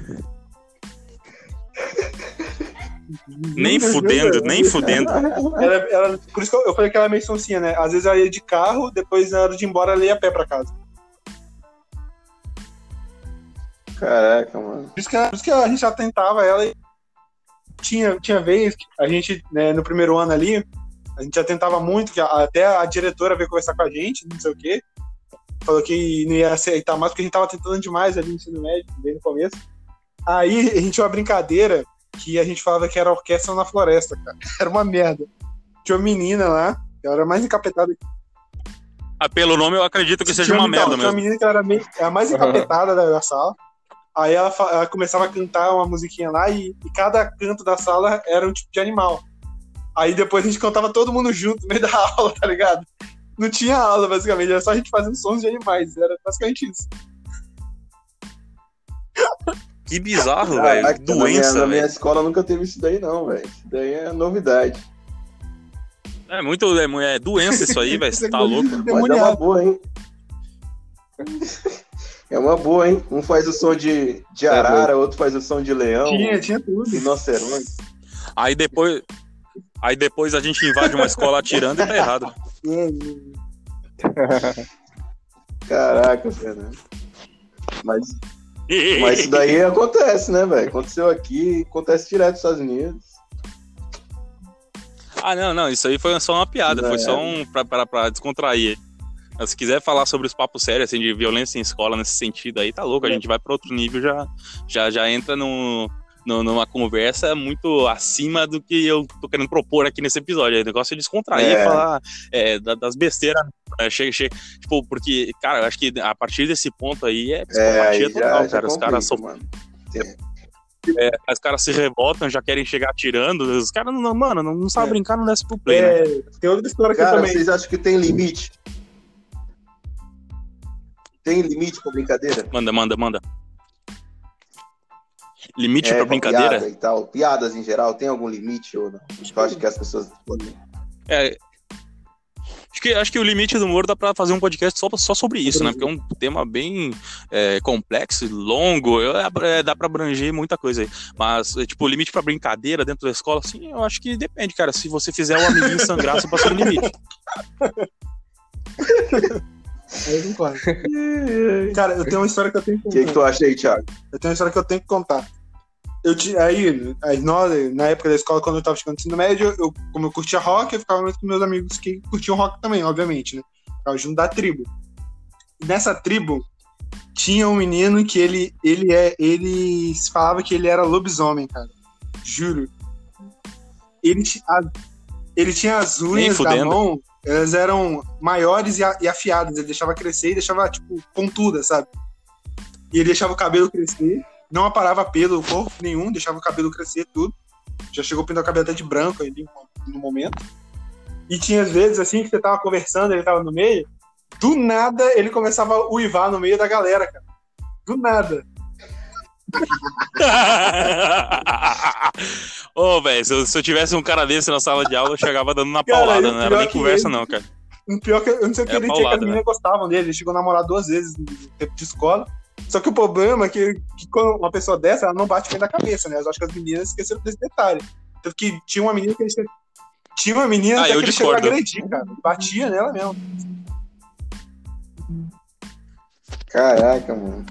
Nem 3.57 3.81
fudendo, 3.81 4.41
nem 4.43 4.63
fudendo. 4.65 5.11
Ela, 5.11 5.75
ela- 5.91 6.19
por 6.33 6.43
isso 6.43 6.51
que 6.51 6.57
eu, 6.57 6.67
eu 6.67 6.75
falei 6.75 6.91
que 6.91 6.97
ela 6.97 7.07
é 7.07 7.09
meio 7.09 7.25
sonsinha, 7.25 7.59
né? 7.61 7.75
Às 7.77 7.93
vezes 7.93 8.07
ela 8.07 8.17
ia 8.19 8.29
de 8.31 8.41
carro, 8.41 8.91
depois 8.91 9.31
na 9.31 9.41
hora 9.41 9.57
de 9.57 9.65
ir 9.65 9.69
embora 9.69 9.93
ela 9.93 10.05
ia 10.05 10.15
a 10.15 10.19
pé 10.21 10.31
pra 10.31 10.47
casa. 10.47 10.75
Caraca, 13.99 14.59
mano. 14.61 14.89
Por 14.91 15.01
isso 15.01 15.09
que, 15.09 15.17
por 15.19 15.35
isso 15.35 15.45
que 15.45 15.51
a 15.51 15.67
gente 15.67 15.81
já 15.81 15.91
tentava 15.91 16.45
ela 16.45 16.65
e 16.65 16.73
tinha, 17.83 18.19
tinha 18.21 18.41
vez 18.41 18.77
que 18.77 18.85
a 19.01 19.09
gente, 19.09 19.43
né, 19.51 19.73
no 19.73 19.83
primeiro 19.83 20.17
ano 20.17 20.33
ali, 20.33 20.65
a 21.19 21.23
gente 21.23 21.35
já 21.35 21.43
tentava 21.45 21.81
muito, 21.81 22.13
que 22.13 22.21
a- 22.21 22.27
até 22.45 22.65
a 22.65 22.85
diretora 22.85 23.35
veio 23.37 23.49
conversar 23.49 23.75
com 23.75 23.83
a 23.83 23.91
gente, 23.91 24.27
não 24.31 24.39
sei 24.39 24.53
o 24.53 24.57
quê. 24.57 24.83
Falou 25.65 25.83
que 25.83 26.25
não 26.27 26.35
ia 26.37 26.53
aceitar 26.53 26.97
mais, 26.97 27.11
porque 27.13 27.23
a 27.23 27.25
gente 27.25 27.33
tava 27.33 27.49
tentando 27.49 27.81
demais 27.81 28.17
ali 28.17 28.29
no 28.29 28.35
ensino 28.35 28.61
médio, 28.63 28.87
bem 28.99 29.15
no 29.15 29.21
começo. 29.21 29.57
Aí 30.27 30.71
a 30.71 30.81
gente 30.81 30.93
tinha 30.93 31.05
uma 31.05 31.11
brincadeira 31.11 31.85
que 32.19 32.39
a 32.39 32.45
gente 32.45 32.63
falava 32.63 32.89
que 32.89 32.99
era 32.99 33.11
orquestra 33.11 33.55
na 33.55 33.65
floresta, 33.65 34.17
cara. 34.25 34.37
Era 34.61 34.71
uma 34.71 34.85
merda. 34.85 35.25
Tinha 35.85 35.97
uma 35.97 36.05
menina 36.05 36.49
lá, 36.49 36.77
ela 37.03 37.15
era 37.15 37.27
mais 37.27 37.45
encapetada. 37.45 37.97
Ah, 39.19 39.29
pelo 39.29 39.57
nome 39.57 39.77
eu 39.77 39.83
acredito 39.83 40.25
que 40.25 40.35
seja 40.35 40.53
uma 40.53 40.69
então, 40.69 40.69
merda 40.69 40.95
tinha 40.95 40.97
uma 40.97 41.13
mesmo. 41.13 41.17
menina 41.17 41.39
que 41.39 41.45
ela 41.45 41.53
era 41.55 41.63
meio, 41.63 41.85
a 42.01 42.11
mais 42.11 42.31
encapetada 42.31 42.95
da, 42.95 43.11
da 43.11 43.23
sala. 43.23 43.55
Aí 44.15 44.35
ela, 44.35 44.55
ela 44.71 44.87
começava 44.87 45.25
a 45.25 45.29
cantar 45.29 45.73
uma 45.75 45.87
musiquinha 45.87 46.31
lá 46.31 46.51
e, 46.51 46.77
e 46.85 46.93
cada 46.95 47.31
canto 47.31 47.65
da 47.65 47.77
sala 47.77 48.23
era 48.27 48.47
um 48.47 48.53
tipo 48.53 48.71
de 48.71 48.81
animal. 48.81 49.23
Aí 49.97 50.15
depois 50.15 50.45
a 50.45 50.49
gente 50.49 50.61
cantava 50.61 50.93
todo 50.93 51.13
mundo 51.13 51.33
junto 51.33 51.63
no 51.63 51.69
meio 51.69 51.81
da 51.81 51.91
aula, 52.19 52.35
tá 52.39 52.47
ligado? 52.47 52.85
Não 53.39 53.49
tinha 53.49 53.77
aula, 53.77 54.09
basicamente, 54.09 54.51
era 54.51 54.61
só 54.61 54.73
a 54.73 54.77
gente 54.77 54.91
fazendo 54.91 55.17
sons 55.17 55.41
de 55.41 55.49
animais. 55.49 55.97
Era 55.97 56.17
basicamente 56.25 56.69
isso. 56.69 56.89
Que 59.89 59.99
bizarro, 59.99 60.57
Caraca, 60.57 60.75
velho. 60.75 60.83
na 60.83 60.93
minha, 60.93 61.19
Doença, 61.19 61.53
na 61.61 61.67
minha 61.67 61.81
velho. 61.83 61.91
escola 61.93 62.23
nunca 62.23 62.45
teve 62.45 62.65
isso 62.65 62.81
daí, 62.81 62.99
não, 62.99 63.27
velho. 63.27 63.47
Isso 63.47 63.63
daí 63.67 63.95
é 63.95 64.13
novidade. 64.13 64.79
É 66.29 66.43
muito. 66.43 66.79
É, 66.79 67.15
é 67.15 67.19
doença 67.19 67.65
isso 67.65 67.81
aí, 67.81 67.97
velho. 67.97 68.13
Você 68.15 68.29
tá 68.29 68.41
louco. 68.41 68.69
Mas 68.69 68.73
é 68.73 68.77
uma 68.77 68.85
Demoniado. 68.85 69.37
boa, 69.39 69.65
hein? 69.65 69.81
É 72.31 72.39
uma 72.39 72.59
boa, 72.59 72.87
hein? 72.87 73.03
Um 73.11 73.23
faz 73.23 73.49
o 73.49 73.53
som 73.55 73.75
de, 73.75 74.23
de 74.35 74.47
arara, 74.47 74.95
outro 74.99 75.17
faz 75.17 75.35
o 75.35 75.41
som 75.41 75.63
de 75.63 75.73
leão, 75.73 76.09
Tinha, 76.11 76.39
tinha 76.39 76.61
tudo. 76.61 76.85
rinoceronte. 76.91 77.65
Aí 78.37 78.55
depois. 78.55 79.01
Aí 79.81 79.97
depois 79.97 80.35
a 80.35 80.41
gente 80.41 80.63
invade 80.67 80.95
uma 80.95 81.07
escola 81.07 81.39
atirando 81.39 81.81
e 81.83 81.87
tá 81.87 81.97
errado. 81.97 82.31
Caraca, 85.69 86.31
Fernando. 86.31 86.77
Mas, 87.85 88.09
mas 89.01 89.21
isso 89.21 89.31
daí 89.31 89.63
acontece, 89.65 90.31
né, 90.31 90.45
velho? 90.47 90.69
Aconteceu 90.69 91.09
aqui, 91.09 91.65
acontece 91.69 92.09
direto 92.11 92.31
nos 92.31 92.39
Estados 92.39 92.61
Unidos. 92.61 93.05
Ah, 95.23 95.35
não, 95.35 95.53
não. 95.53 95.69
Isso 95.69 95.89
aí 95.89 95.99
foi 95.99 96.19
só 96.21 96.35
uma 96.35 96.47
piada. 96.47 96.81
Não, 96.81 96.89
Foi 96.89 96.97
é. 96.97 97.01
só 97.01 97.19
um. 97.21 97.45
Pra, 97.47 97.65
pra, 97.65 97.85
pra 97.87 98.09
descontrair. 98.09 98.79
Mas 99.39 99.51
se 99.51 99.57
quiser 99.57 99.81
falar 99.81 100.07
sobre 100.07 100.27
os 100.27 100.35
papos 100.35 100.63
sérios, 100.63 100.89
assim, 100.91 101.01
de 101.01 101.13
violência 101.15 101.59
em 101.59 101.63
escola 101.63 101.97
nesse 101.97 102.13
sentido 102.17 102.61
aí, 102.61 102.73
tá 102.73 102.83
louco. 102.83 103.07
A 103.07 103.11
gente 103.11 103.27
vai 103.27 103.39
pra 103.39 103.53
outro 103.53 103.73
nível, 103.75 104.01
já, 104.01 104.27
já, 104.67 104.91
já 104.91 105.11
entra 105.11 105.37
no- 105.37 105.89
numa 106.43 106.67
conversa 106.67 107.35
muito 107.35 107.87
acima 107.89 108.47
do 108.47 108.61
que 108.63 108.87
eu 108.87 109.07
tô 109.21 109.29
querendo 109.29 109.49
propor 109.49 109.87
aqui 109.87 110.01
nesse 110.03 110.19
episódio. 110.19 110.61
O 110.61 110.65
negócio 110.65 110.95
é 110.95 110.97
descontrair, 110.97 111.57
É. 111.57 111.65
falar 111.65 112.01
é, 112.31 112.59
da- 112.59 112.75
das 112.75 112.95
besteiras. 112.95 113.43
né? 113.79 113.89
Chega, 113.91 114.13
chega, 114.13 114.37
tipo, 114.61 114.85
porque, 114.87 115.31
cara, 115.43 115.61
eu 115.61 115.65
acho 115.65 115.79
que 115.79 115.93
a 116.01 116.15
partir 116.15 116.47
desse 116.47 116.71
ponto 116.71 117.07
aí 117.07 117.33
é 117.33 117.43
É, 117.43 117.45
psicopatia 117.47 118.07
aí 118.07 118.13
total, 118.13 118.31
já, 118.31 118.43
já 118.45 118.51
cara. 118.51 118.67
Os 118.67 118.77
caras 118.77 119.09
complica, 119.09 119.33
mano. 119.33 119.49
os 121.31 121.39
caras 121.39 121.63
se 121.63 121.73
revoltam, 121.73 122.29
já 122.31 122.41
querem 122.43 122.65
chegar 122.65 122.91
atirando. 122.91 123.43
Os 123.43 123.71
caras, 123.71 123.93
não, 123.95 124.15
mano, 124.15 124.43
não, 124.43 124.55
não 124.55 124.69
sabem 124.71 124.89
É. 124.89 124.93
brincar, 124.95 125.17
não 125.17 125.27
desce 125.27 125.47
pro 125.47 125.59
play, 125.59 125.81
né? 125.83 125.89
É, 126.01 126.23
tem 126.41 126.49
outra 126.51 126.67
história 126.67 126.93
aqui 126.93 127.03
Cara, 127.03 127.17
também. 127.17 127.33
vocês 127.33 127.49
acham 127.49 127.69
que 127.69 127.79
tem 127.79 127.97
limite? 127.97 128.51
Tem 131.23 131.43
limite 131.43 131.81
pra 131.83 131.93
brincadeira? 131.93 132.47
Manda, 132.53 132.73
manda, 132.73 132.97
manda. 132.97 133.21
Limite 135.57 135.91
É, 135.91 135.95
pra 135.95 136.03
com 136.05 136.09
brincadeira? 136.09 136.49
Piada 136.51 136.69
e 136.69 136.75
tal. 136.77 137.07
Piadas 137.07 137.57
em 137.57 137.63
geral, 137.65 137.95
tem 137.95 138.09
algum 138.09 138.29
limite 138.29 138.77
ou 138.77 138.91
não? 138.91 139.01
Eu 139.37 139.43
acho 139.43 139.57
que 139.57 139.67
as 139.67 139.79
pessoas 139.79 140.11
podem. 140.27 140.49
É. 141.09 141.37
Acho 142.71 142.83
que, 142.83 142.95
acho 142.95 143.11
que 143.11 143.19
o 143.19 143.25
limite 143.25 143.59
do 143.59 143.65
humor 143.65 143.87
dá 143.87 143.97
pra 143.97 144.15
fazer 144.15 144.33
um 144.33 144.39
podcast 144.39 144.79
só, 144.79 144.89
só 144.97 145.13
sobre 145.15 145.41
isso, 145.41 145.65
né? 145.65 145.73
Porque 145.73 145.85
é 145.85 145.89
um 145.89 145.99
tema 146.21 146.47
bem 146.47 146.93
é, 147.31 147.59
complexo, 147.61 148.29
longo, 148.31 149.01
eu- 149.01 149.17
é, 149.17 149.63
dá 149.65 149.75
pra 149.75 149.87
abranger 149.87 150.33
muita 150.33 150.57
coisa 150.57 150.83
aí. 150.83 150.89
Mas, 151.19 151.57
é, 151.57 151.67
tipo, 151.67 151.85
o 151.85 151.89
limite 151.89 152.13
pra 152.13 152.23
brincadeira 152.23 152.85
dentro 152.85 153.07
da 153.07 153.11
escola, 153.11 153.41
assim, 153.43 153.71
eu 153.73 153.83
acho 153.83 154.01
que 154.01 154.17
depende, 154.17 154.55
cara. 154.55 154.73
Se 154.73 154.89
você 154.89 155.11
fizer 155.11 155.37
o 155.39 155.47
amiguinho 155.47 155.85
sangrar, 155.85 156.21
você 156.21 156.29
passa 156.29 156.51
do 156.51 156.55
limite. 156.55 156.93
Aí 160.07 160.17
eu 160.17 160.23
concordo. 160.25 160.59
Cara, 161.75 161.95
eu 161.95 162.05
tenho 162.05 162.21
uma 162.21 162.27
história 162.27 162.51
que 162.51 162.59
eu 162.59 162.63
tenho 162.63 162.81
que 162.81 162.89
O 162.89 162.91
que, 162.91 163.05
que 163.07 163.13
tu 163.13 163.23
acha 163.23 163.45
aí, 163.45 163.57
Thiago? 163.57 163.85
Eu 164.13 164.19
tenho 164.19 164.31
uma 164.31 164.35
história 164.35 164.53
que 164.53 164.59
eu 164.59 164.65
tenho 164.65 164.81
que 164.81 164.87
contar. 164.87 165.27
Eu 166.05 166.15
aí, 166.41 166.97
aí 167.03 167.19
nós, 167.21 167.75
na 167.75 167.89
época 167.89 168.09
da 168.09 168.15
escola, 168.15 168.41
quando 168.41 168.57
eu 168.57 168.63
tava 168.63 168.77
chegando 168.77 168.95
no 168.95 169.01
ensino 169.01 169.17
médio, 169.17 169.55
eu, 169.59 169.73
como 169.93 170.07
eu 170.07 170.13
curtia 170.13 170.39
rock, 170.39 170.73
eu 170.75 170.81
ficava 170.81 171.03
muito 171.03 171.19
com 171.19 171.27
meus 171.27 171.43
amigos 171.43 171.77
que 171.79 172.01
curtiam 172.09 172.37
rock 172.37 172.61
também, 172.63 172.85
obviamente, 172.85 173.37
né? 173.37 173.43
Ficava 173.79 173.99
junto 173.99 174.15
da 174.15 174.29
tribo. 174.29 174.63
E 175.61 175.67
nessa 175.67 175.95
tribo 175.95 176.45
tinha 177.15 177.49
um 177.49 177.57
menino 177.57 178.05
que 178.05 178.19
ele, 178.19 178.55
ele 178.63 178.93
é, 178.93 179.15
ele 179.19 179.93
se 179.95 180.11
falava 180.11 180.41
que 180.43 180.55
ele 180.55 180.69
era 180.69 180.85
lobisomem, 180.85 181.49
cara. 181.49 181.69
Juro. 182.25 182.69
Ele, 184.03 184.23
a- 184.49 184.61
ele 185.37 185.53
tinha 185.53 185.79
as 185.79 186.01
unhas 186.01 186.37
da 186.39 186.51
mão, 186.65 187.01
elas 187.27 187.55
eram 187.55 188.03
maiores 188.21 188.79
e, 188.79 188.85
a- 188.85 188.97
e 189.01 189.09
afiadas. 189.09 189.57
Ele 189.57 189.67
deixava 189.67 189.95
crescer 189.95 190.31
e 190.31 190.35
deixava, 190.35 190.69
tipo, 190.71 191.03
pontuda, 191.13 191.61
sabe? 191.65 191.89
E 192.93 192.99
ele 192.99 193.07
deixava 193.07 193.33
o 193.33 193.37
cabelo 193.37 193.69
crescer, 193.71 194.23
não 194.51 194.65
aparava 194.65 195.05
pelo 195.05 195.43
corpo 195.43 195.73
nenhum, 195.83 196.11
deixava 196.13 196.39
o 196.39 196.43
cabelo 196.43 196.71
crescer 196.71 197.07
tudo. 197.13 197.35
Já 197.93 198.03
chegou 198.03 198.25
a 198.25 198.27
pintar 198.27 198.43
o 198.43 198.47
cabelo 198.47 198.65
até 198.65 198.73
de 198.73 198.83
branco 198.83 199.23
ali 199.23 199.47
no 199.87 199.99
momento. 199.99 200.43
E 201.31 201.39
tinha 201.39 201.63
às 201.63 201.71
vezes 201.71 201.99
assim 201.99 202.23
que 202.23 202.29
você 202.31 202.41
tava 202.41 202.59
conversando, 202.59 203.13
ele 203.13 203.23
tava 203.23 203.43
no 203.45 203.53
meio, 203.53 203.87
do 204.41 204.57
nada 204.57 205.05
ele 205.19 205.31
começava 205.31 205.75
a 205.75 205.89
uivar 205.93 206.31
no 206.31 206.41
meio 206.41 206.57
da 206.59 206.67
galera, 206.67 207.07
cara. 207.11 207.25
Do 207.87 207.97
nada. 207.97 208.45
Ô, 212.75 213.01
velho, 213.01 213.25
se, 213.25 213.33
eu- 213.35 213.47
se 213.47 213.57
eu 213.59 213.63
tivesse 213.63 213.95
um 213.97 214.03
cara 214.03 214.27
desse 214.27 214.51
na 214.51 214.61
sala 214.61 214.85
de 214.85 214.95
aula, 214.97 215.11
eu 215.13 215.17
chegava 215.17 215.55
dando 215.55 215.69
uma 215.69 215.83
Cara, 215.85 215.99
paulada, 215.99 216.33
não 216.33 216.41
era 216.43 216.59
nem 216.59 216.69
conversa, 216.69 217.09
ele- 217.09 217.17
não, 217.17 217.27
cara. 217.27 217.43
O 217.89 217.99
pior 218.01 218.21
que 218.21 218.29
eu 218.31 218.47
não 218.47 218.55
sei 218.55 218.65
o 218.65 218.67
que 218.67 218.73
É 218.75 218.77
ele 218.77 218.85
tinha 218.87 218.97
que 218.97 219.03
paulada, 219.03 219.17
as 219.17 219.21
meninas 219.23 219.45
gostavam 219.45 219.89
dele. 219.89 220.07
Ele 220.07 220.13
chegou 220.13 220.33
a 220.33 220.35
namorar 220.35 220.63
duas 220.65 220.87
vezes 220.89 221.17
no 221.17 221.25
tempo 221.59 221.75
de 221.75 221.85
escola. 221.85 222.27
Só 222.69 222.81
que 222.81 222.89
o 222.89 222.93
problema 222.93 223.47
é 223.47 223.49
que, 223.49 223.75
que 223.97 224.09
quando 224.11 224.37
uma 224.37 224.51
pessoa 224.51 224.79
dessa, 224.79 225.07
ela 225.07 225.15
não 225.15 225.27
bate 225.27 225.51
bem 225.51 225.59
da 225.59 225.69
cabeça, 225.69 226.09
né? 226.09 226.21
Eu 226.21 226.29
acho 226.29 226.39
que 226.39 226.45
as 226.45 226.55
meninas 226.55 226.89
esqueceram 226.89 227.21
desse 227.23 227.39
detalhe. 227.39 227.81
Tanto 228.23 228.35
que 228.35 228.59
tinha 228.67 228.83
uma 228.83 228.93
menina 228.93 229.15
que 229.15 229.23
ele 229.23 229.33
tinha 230.17 230.35
uma 230.35 230.49
menina 230.49 230.81
Ah, 230.81 230.85
até 230.85 230.95
eu 230.95 230.99
que 230.99 231.05
ele 231.05 231.13
chegou 231.13 231.33
a 231.33 231.37
agredir, 231.37 231.89
cara. 231.89 232.05
Batia 232.23 232.69
nela 232.69 232.93
mesmo. 232.93 233.17
Caraca, 236.49 237.15
mano. 237.15 237.47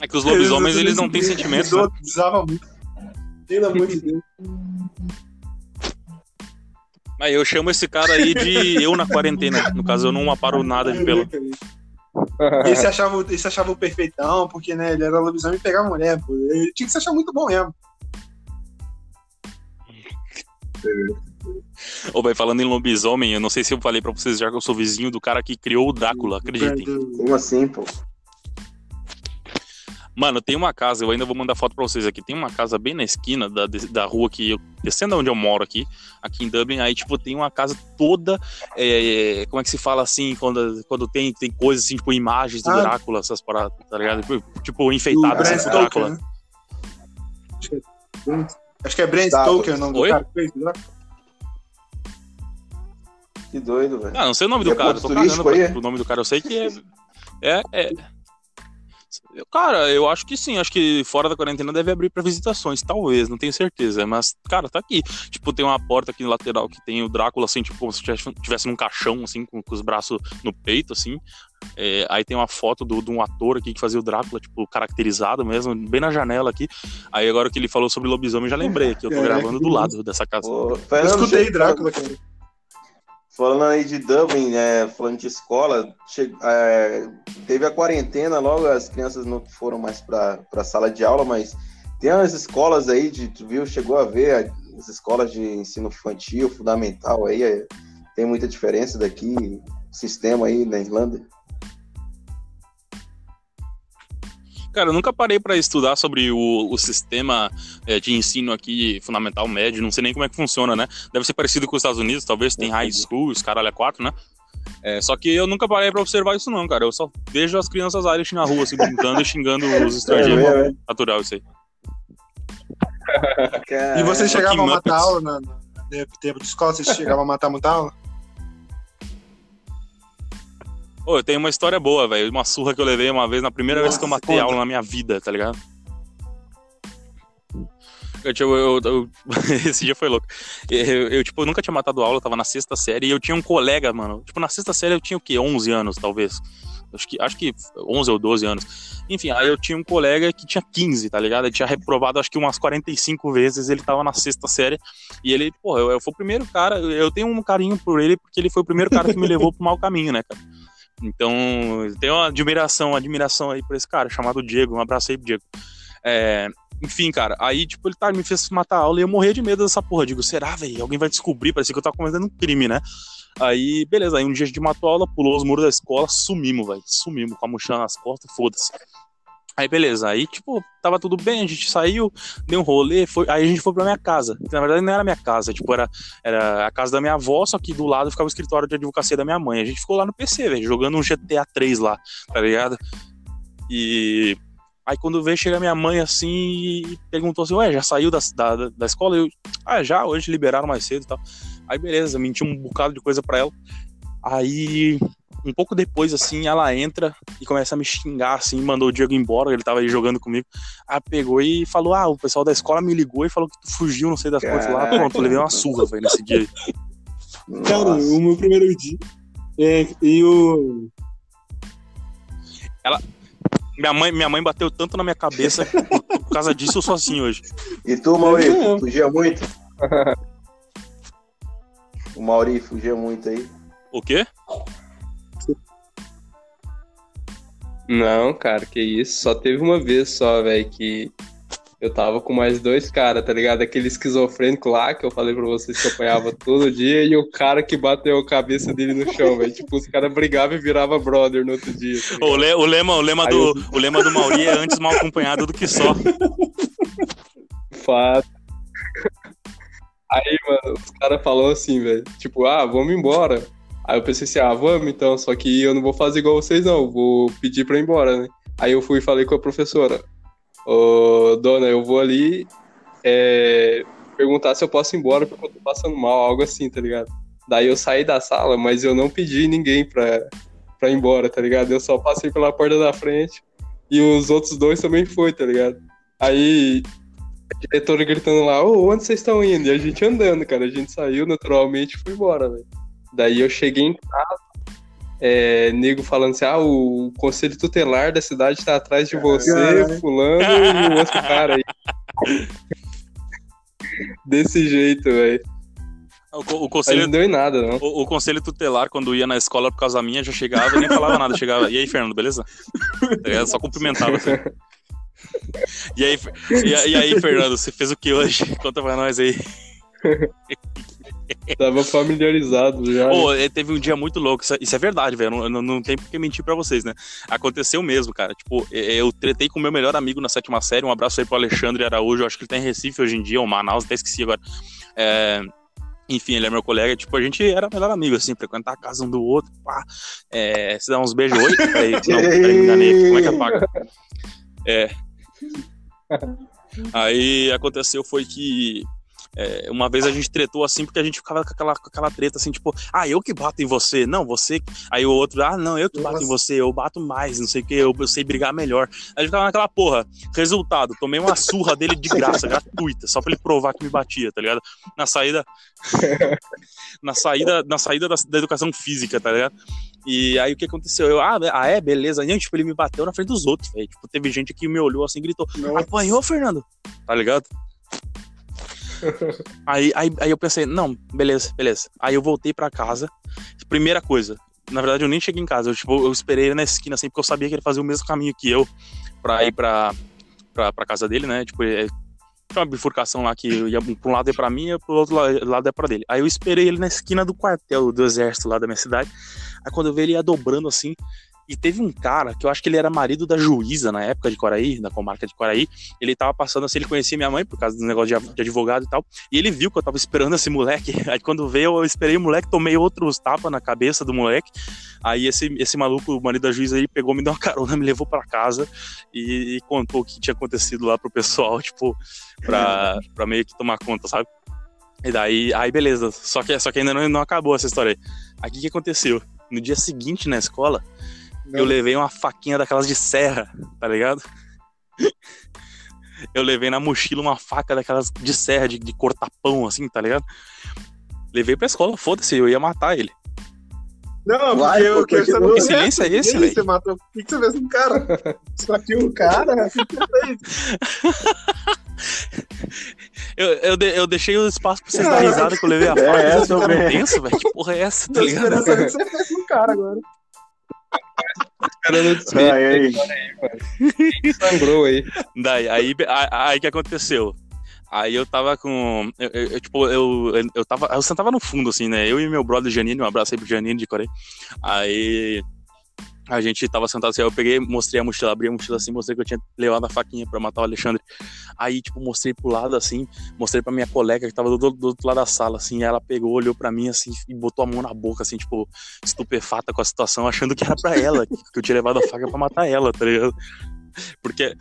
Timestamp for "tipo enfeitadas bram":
44.62-45.56